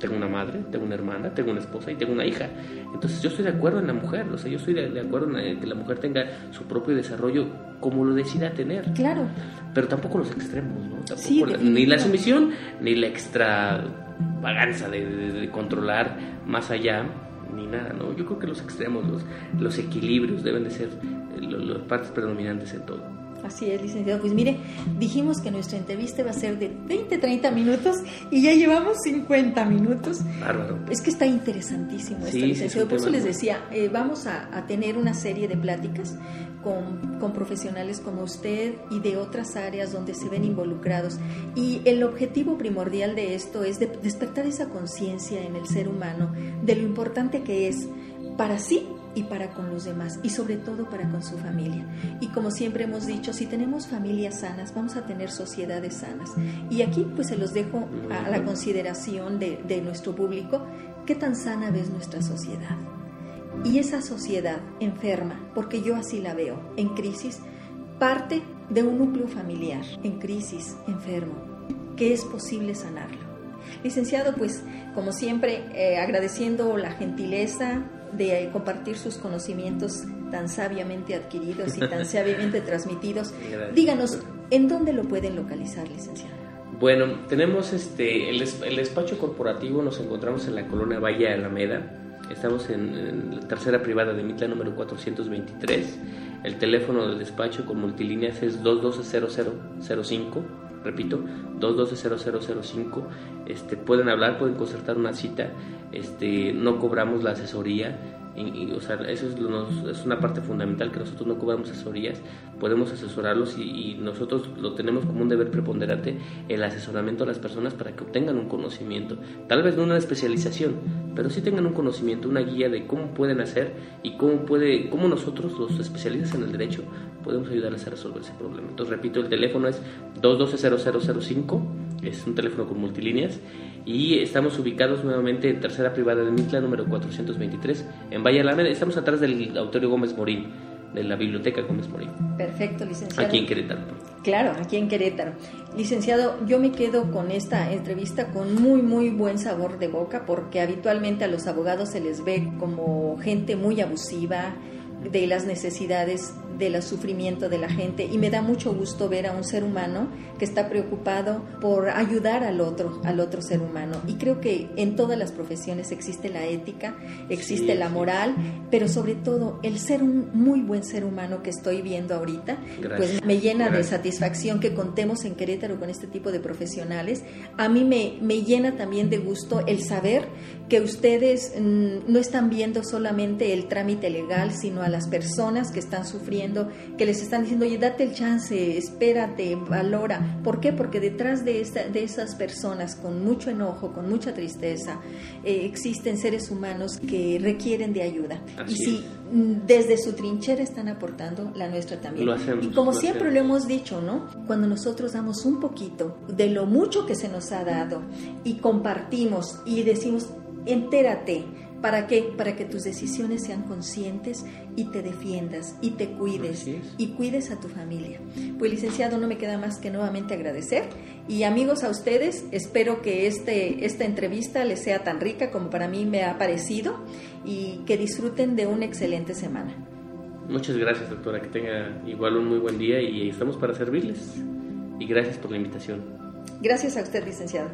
tengo 0.00 0.16
una 0.16 0.28
madre, 0.28 0.60
tengo 0.72 0.84
una 0.84 0.94
hermana, 0.96 1.30
tengo 1.32 1.52
una 1.52 1.60
esposa 1.60 1.92
y 1.92 1.94
tengo 1.94 2.12
una 2.12 2.26
hija. 2.26 2.48
Entonces 2.92 3.22
yo 3.22 3.28
estoy 3.28 3.44
de 3.44 3.50
acuerdo 3.50 3.78
en 3.78 3.86
la 3.86 3.92
mujer, 3.92 4.26
o 4.32 4.38
sea, 4.38 4.50
yo 4.50 4.58
estoy 4.58 4.74
de, 4.74 5.00
acuerdo 5.00 5.38
en 5.38 5.60
que 5.60 5.66
la 5.66 5.76
mujer 5.76 5.98
tenga 5.98 6.24
su 6.50 6.64
propio 6.64 6.96
desarrollo 6.96 7.46
como 7.78 8.04
lo 8.04 8.14
decida 8.14 8.50
tener. 8.50 8.92
Claro. 8.94 9.28
Pero 9.72 9.86
tampoco 9.86 10.18
los 10.18 10.30
extremos, 10.32 10.82
¿no? 10.84 10.96
Tampoco 11.04 11.58
ni 11.62 11.86
la 11.86 11.98
sumisión, 11.98 12.50
ni 12.80 12.96
la 12.96 13.06
extravaganza 13.06 14.88
de, 14.88 15.06
de 15.06 15.50
controlar 15.50 16.18
más 16.46 16.70
allá 16.70 17.04
ni 17.54 17.66
nada, 17.66 17.92
¿no? 17.92 18.16
Yo 18.16 18.26
creo 18.26 18.38
que 18.38 18.46
los 18.46 18.60
extremos, 18.60 19.06
los, 19.06 19.22
los 19.58 19.78
equilibrios 19.78 20.42
deben 20.42 20.64
de 20.64 20.70
ser 20.70 20.88
las 21.40 21.78
partes 21.82 22.10
predominantes 22.10 22.74
en 22.74 22.86
todo. 22.86 23.19
Así 23.44 23.70
es, 23.70 23.80
licenciado. 23.80 24.20
Pues 24.20 24.32
mire, 24.32 24.58
dijimos 24.98 25.40
que 25.40 25.50
nuestra 25.50 25.78
entrevista 25.78 26.22
va 26.22 26.30
a 26.30 26.34
ser 26.34 26.58
de 26.58 26.68
20, 26.68 27.18
30 27.18 27.50
minutos 27.50 27.96
y 28.30 28.42
ya 28.42 28.52
llevamos 28.54 28.98
50 29.02 29.64
minutos. 29.64 30.20
Bárbaro. 30.40 30.78
Es 30.90 31.00
que 31.00 31.10
está 31.10 31.26
interesantísimo 31.26 32.26
esto, 32.26 32.38
licenciado. 32.38 32.88
Por 32.88 32.98
eso 32.98 33.10
les 33.10 33.24
decía, 33.24 33.64
eh, 33.70 33.88
vamos 33.92 34.26
a, 34.26 34.56
a, 34.56 34.66
tener 34.66 34.96
una 34.96 35.14
serie 35.14 35.48
de 35.48 35.56
pláticas 35.56 36.16
con, 36.62 37.18
con, 37.18 37.32
profesionales 37.32 38.00
como 38.00 38.22
usted 38.22 38.74
y 38.90 39.00
de 39.00 39.16
otras 39.16 39.56
áreas 39.56 39.92
donde 39.92 40.14
se 40.14 40.28
ven 40.28 40.44
involucrados. 40.44 41.18
Y 41.54 41.80
el 41.84 42.02
objetivo 42.02 42.58
primordial 42.58 43.14
de 43.14 43.34
esto 43.34 43.64
es 43.64 43.78
de 43.78 43.86
despertar 43.86 44.46
esa 44.46 44.68
conciencia 44.68 45.42
en 45.42 45.56
el 45.56 45.66
ser 45.66 45.88
humano 45.88 46.32
de 46.62 46.76
lo 46.76 46.82
importante 46.82 47.42
que 47.42 47.68
es 47.68 47.88
para 48.40 48.58
sí 48.58 48.86
y 49.14 49.24
para 49.24 49.50
con 49.50 49.68
los 49.68 49.84
demás 49.84 50.18
y 50.22 50.30
sobre 50.30 50.56
todo 50.56 50.88
para 50.88 51.10
con 51.10 51.22
su 51.22 51.36
familia. 51.36 51.84
Y 52.22 52.28
como 52.28 52.50
siempre 52.50 52.84
hemos 52.84 53.04
dicho, 53.06 53.34
si 53.34 53.44
tenemos 53.44 53.86
familias 53.86 54.40
sanas, 54.40 54.74
vamos 54.74 54.96
a 54.96 55.04
tener 55.04 55.30
sociedades 55.30 55.96
sanas. 55.96 56.30
Y 56.70 56.80
aquí 56.80 57.06
pues 57.14 57.28
se 57.28 57.36
los 57.36 57.52
dejo 57.52 57.86
a 58.08 58.30
la 58.30 58.42
consideración 58.42 59.38
de, 59.38 59.82
nuestro 59.84 60.14
público, 60.14 60.64
qué 61.04 61.14
tan 61.14 61.36
sana 61.36 61.70
ves 61.70 61.90
nuestra 61.90 62.22
sociedad. 62.22 62.78
Y 63.62 63.78
esa 63.78 64.00
sociedad 64.00 64.60
enferma, 64.80 65.38
porque 65.54 65.82
yo 65.82 65.94
así 65.94 66.18
la 66.18 66.32
veo, 66.32 66.72
en 66.78 66.94
crisis, 66.94 67.40
parte 67.98 68.40
de 68.70 68.82
un 68.82 68.96
núcleo 68.96 69.28
familiar 69.28 69.84
en 70.02 70.18
crisis, 70.18 70.78
enfermo, 70.86 71.34
que 71.94 72.14
es 72.14 72.24
posible 72.24 72.74
sanarlo. 72.74 73.20
Licenciado, 73.84 74.34
pues 74.34 74.62
como 74.94 75.12
siempre, 75.12 75.62
eh, 75.74 75.98
agradeciendo 75.98 76.78
la 76.78 76.92
gentileza, 76.92 77.84
de 78.12 78.50
compartir 78.52 78.98
sus 78.98 79.16
conocimientos 79.16 80.04
tan 80.30 80.48
sabiamente 80.48 81.14
adquiridos 81.14 81.76
y 81.76 81.80
tan 81.80 82.04
sabiamente 82.06 82.60
transmitidos. 82.60 83.32
Díganos, 83.74 84.18
¿en 84.50 84.68
dónde 84.68 84.92
lo 84.92 85.04
pueden 85.04 85.36
localizar, 85.36 85.88
licenciado? 85.88 86.34
Bueno, 86.78 87.26
tenemos 87.28 87.72
este 87.72 88.30
el, 88.30 88.42
el 88.42 88.76
despacho 88.76 89.18
corporativo, 89.18 89.82
nos 89.82 90.00
encontramos 90.00 90.46
en 90.46 90.54
la 90.54 90.66
colonia 90.66 90.98
Valle 90.98 91.32
Alameda. 91.32 91.96
Estamos 92.30 92.70
en, 92.70 93.36
la 93.36 93.48
tercera 93.48 93.82
privada 93.82 94.12
de 94.12 94.22
Mitla 94.22 94.46
número 94.46 94.74
423. 94.76 95.98
El 96.44 96.58
teléfono 96.58 97.08
del 97.08 97.18
despacho 97.18 97.66
con 97.66 97.80
multilíneas 97.80 98.42
es 98.42 98.62
220005 98.62 100.69
repito, 100.84 101.20
212-0005, 101.58 103.02
este, 103.46 103.76
pueden 103.76 104.08
hablar, 104.08 104.38
pueden 104.38 104.54
concertar 104.56 104.96
una 104.96 105.12
cita, 105.12 105.50
este, 105.92 106.52
no 106.52 106.78
cobramos 106.78 107.22
la 107.22 107.32
asesoría, 107.32 108.19
y, 108.40 108.72
o 108.72 108.80
sea, 108.80 108.96
eso 109.08 109.26
es, 109.28 110.04
una 110.04 110.18
parte 110.18 110.40
fundamental 110.40 110.90
que 110.90 111.00
nosotros 111.00 111.26
no 111.26 111.38
cobramos 111.38 111.70
asesorías, 111.70 112.20
podemos 112.58 112.92
asesorarlos 112.92 113.56
y, 113.58 113.98
nosotros 114.00 114.48
lo 114.58 114.74
tenemos 114.74 115.04
como 115.04 115.22
un 115.22 115.28
deber 115.28 115.50
preponderante 115.50 116.16
el 116.48 116.62
asesoramiento 116.62 117.24
a 117.24 117.26
las 117.26 117.38
personas 117.38 117.74
para 117.74 117.92
que 117.94 118.02
obtengan 118.02 118.38
un 118.38 118.48
conocimiento, 118.48 119.16
tal 119.46 119.62
vez 119.62 119.76
no 119.76 119.82
una 119.82 119.98
especialización, 119.98 120.76
pero 121.14 121.28
sí 121.28 121.42
tengan 121.42 121.66
un 121.66 121.72
conocimiento, 121.72 122.28
una 122.28 122.40
guía 122.40 122.68
de 122.68 122.86
cómo 122.86 123.12
pueden 123.12 123.40
hacer 123.40 123.72
y 124.02 124.16
cómo 124.16 124.46
puede, 124.46 124.88
cómo 124.88 125.08
nosotros 125.08 125.58
los 125.58 125.78
especialistas 125.78 126.34
en 126.34 126.44
el 126.44 126.52
derecho 126.52 126.82
podemos 127.22 127.48
ayudarles 127.50 127.86
a 127.86 127.90
resolver 127.90 128.22
ese 128.22 128.32
problema. 128.32 128.68
Entonces 128.70 128.96
repito, 128.96 129.20
el 129.20 129.28
teléfono 129.28 129.68
es 129.68 129.80
212-0005, 130.20 131.60
es 132.02 132.26
un 132.26 132.34
teléfono 132.34 132.66
con 132.66 132.80
multilíneas 132.80 133.38
y 133.90 134.20
estamos 134.20 134.56
ubicados 134.58 135.02
nuevamente 135.02 135.50
en 135.50 135.58
tercera 135.58 135.92
privada 135.92 136.22
de 136.22 136.30
Mitla, 136.30 136.60
número 136.60 136.86
423, 136.86 137.84
en 138.12 138.22
Valle 138.22 138.40
Alameda. 138.40 138.68
Estamos 138.68 138.96
atrás 138.96 139.20
del 139.20 139.56
Autorio 139.58 139.90
Gómez 139.90 140.16
Morín, 140.16 140.46
de 140.94 141.02
la 141.02 141.16
Biblioteca 141.16 141.62
Gómez 141.62 141.88
Morín. 141.88 142.10
Perfecto, 142.36 142.84
licenciado. 142.84 143.26
Aquí 143.26 143.38
en 143.38 143.46
Querétaro. 143.46 143.80
Claro, 144.22 144.52
aquí 144.60 144.76
en 144.76 144.86
Querétaro. 144.86 145.32
Licenciado, 145.76 146.36
yo 146.46 146.60
me 146.60 146.70
quedo 146.70 147.10
con 147.10 147.32
esta 147.32 147.72
entrevista 147.72 148.28
con 148.28 148.54
muy, 148.54 148.80
muy 148.80 149.10
buen 149.10 149.38
sabor 149.38 149.80
de 149.80 149.88
boca, 149.88 150.24
porque 150.24 150.60
habitualmente 150.60 151.24
a 151.24 151.28
los 151.28 151.48
abogados 151.48 151.90
se 151.90 152.00
les 152.00 152.22
ve 152.22 152.48
como 152.60 153.18
gente 153.18 153.56
muy 153.56 153.80
abusiva 153.80 154.54
de 155.10 155.26
las 155.26 155.46
necesidades 155.46 156.32
del 156.60 156.80
sufrimiento 156.82 157.48
de 157.48 157.58
la 157.58 157.68
gente 157.68 158.04
y 158.04 158.18
me 158.18 158.30
da 158.30 158.42
mucho 158.42 158.72
gusto 158.72 159.08
ver 159.08 159.26
a 159.26 159.32
un 159.32 159.42
ser 159.42 159.64
humano 159.64 160.08
que 160.38 160.44
está 160.44 160.68
preocupado 160.68 161.42
por 161.60 161.88
ayudar 161.88 162.44
al 162.44 162.60
otro, 162.60 163.00
al 163.02 163.18
otro 163.18 163.42
ser 163.42 163.60
humano. 163.60 163.96
Y 164.06 164.14
creo 164.14 164.40
que 164.40 164.68
en 164.76 164.94
todas 164.94 165.18
las 165.18 165.32
profesiones 165.32 165.90
existe 165.90 166.28
la 166.28 166.44
ética, 166.44 166.94
existe 167.28 167.74
la 167.74 167.88
moral, 167.88 168.36
pero 168.70 168.88
sobre 168.88 169.14
todo 169.14 169.58
el 169.62 169.78
ser 169.78 170.02
un 170.02 170.30
muy 170.34 170.60
buen 170.60 170.84
ser 170.84 171.04
humano 171.04 171.42
que 171.42 171.50
estoy 171.50 171.82
viendo 171.82 172.14
ahorita, 172.14 172.58
pues 172.96 173.24
me 173.24 173.40
llena 173.40 173.70
de 173.70 173.82
satisfacción 173.82 174.60
que 174.60 174.74
contemos 174.74 175.24
en 175.24 175.34
Querétaro 175.34 175.80
con 175.80 175.88
este 175.88 176.06
tipo 176.06 176.30
de 176.30 176.40
profesionales. 176.40 177.24
A 177.56 177.68
mí 177.68 177.84
me, 177.84 178.18
me 178.20 178.42
llena 178.42 178.76
también 178.76 179.08
de 179.08 179.18
gusto 179.18 179.64
el 179.66 179.82
saber 179.82 180.28
que 180.68 180.80
ustedes 180.80 181.54
mm, 181.58 182.10
no 182.10 182.18
están 182.18 182.50
viendo 182.50 182.84
solamente 182.84 183.52
el 183.54 183.66
trámite 183.66 184.10
legal, 184.10 184.52
sino 184.52 184.82
a 184.82 184.89
las 184.90 185.08
personas 185.08 185.70
que 185.70 185.80
están 185.80 186.06
sufriendo 186.06 186.68
que 186.98 187.06
les 187.06 187.22
están 187.22 187.42
diciendo, 187.42 187.66
oye, 187.66 187.78
date 187.78 188.04
el 188.04 188.14
chance, 188.14 188.76
espérate, 188.76 189.56
valora. 189.56 190.40
¿Por 190.42 190.60
qué? 190.60 190.72
Porque 190.72 191.00
detrás 191.00 191.44
de, 191.44 191.60
esta, 191.60 191.88
de 191.88 192.02
esas 192.02 192.34
personas 192.34 192.96
con 192.96 193.24
mucho 193.24 193.50
enojo, 193.50 193.92
con 193.92 194.08
mucha 194.08 194.34
tristeza, 194.34 195.00
eh, 195.44 195.62
existen 195.64 196.18
seres 196.18 196.50
humanos 196.50 196.98
que 196.98 197.38
requieren 197.40 197.92
de 197.92 198.02
ayuda. 198.02 198.42
y 198.68 198.76
si 198.76 199.04
mm, 199.32 199.66
desde 199.66 199.96
su 199.98 200.12
trinchera 200.12 200.62
están 200.62 200.88
aportando, 200.88 201.52
la 201.54 201.68
nuestra 201.68 202.00
también. 202.00 202.28
y 202.62 202.68
como 202.68 202.92
siempre 202.92 203.30
lo 203.30 203.40
hemos 203.40 203.66
dicho, 203.66 204.00
¿no? 204.00 204.28
Cuando 204.46 204.66
nosotros 204.66 205.12
damos 205.12 205.44
un 205.44 205.60
poquito 205.60 206.18
de 206.28 206.50
lo 206.50 206.66
mucho 206.66 207.06
que 207.06 207.14
se 207.14 207.28
nos 207.28 207.52
ha 207.52 207.64
dado 207.64 208.02
y 208.44 208.54
compartimos 208.54 209.60
y 209.64 209.82
decimos, 209.82 210.28
entérate, 210.66 211.44
¿Para 211.80 212.06
qué? 212.06 212.32
Para 212.36 212.56
que 212.56 212.64
tus 212.64 212.82
decisiones 212.82 213.44
sean 213.44 213.62
conscientes 213.62 214.44
y 214.76 214.84
te 214.90 215.02
defiendas 215.02 215.76
y 215.80 215.92
te 215.92 216.10
cuides 216.10 216.66
y 216.98 217.08
cuides 217.08 217.50
a 217.50 217.58
tu 217.58 217.68
familia. 217.68 218.20
Pues 218.58 218.70
licenciado, 218.70 219.18
no 219.18 219.26
me 219.26 219.38
queda 219.38 219.56
más 219.56 219.78
que 219.78 219.90
nuevamente 219.90 220.34
agradecer 220.34 220.84
y 221.28 221.44
amigos 221.44 221.84
a 221.84 221.88
ustedes, 221.88 222.44
espero 222.50 223.02
que 223.02 223.26
este, 223.26 223.86
esta 223.86 224.04
entrevista 224.04 224.64
les 224.64 224.82
sea 224.82 225.04
tan 225.04 225.20
rica 225.20 225.50
como 225.50 225.70
para 225.70 225.88
mí 225.88 226.04
me 226.04 226.24
ha 226.24 226.38
parecido 226.38 226.98
y 227.44 227.80
que 227.86 227.96
disfruten 227.96 228.56
de 228.56 228.66
una 228.66 228.84
excelente 228.84 229.34
semana. 229.34 229.74
Muchas 230.48 230.76
gracias, 230.76 231.08
doctora, 231.08 231.40
que 231.40 231.48
tenga 231.48 232.02
igual 232.06 232.36
un 232.36 232.48
muy 232.48 232.58
buen 232.58 232.76
día 232.76 233.00
y 233.00 233.30
estamos 233.30 233.56
para 233.56 233.74
servirles. 233.74 234.42
Y 234.98 235.06
gracias 235.06 235.38
por 235.38 235.52
la 235.52 235.56
invitación. 235.56 236.00
Gracias 236.60 236.96
a 236.96 237.02
usted, 237.02 237.24
licenciado. 237.24 237.70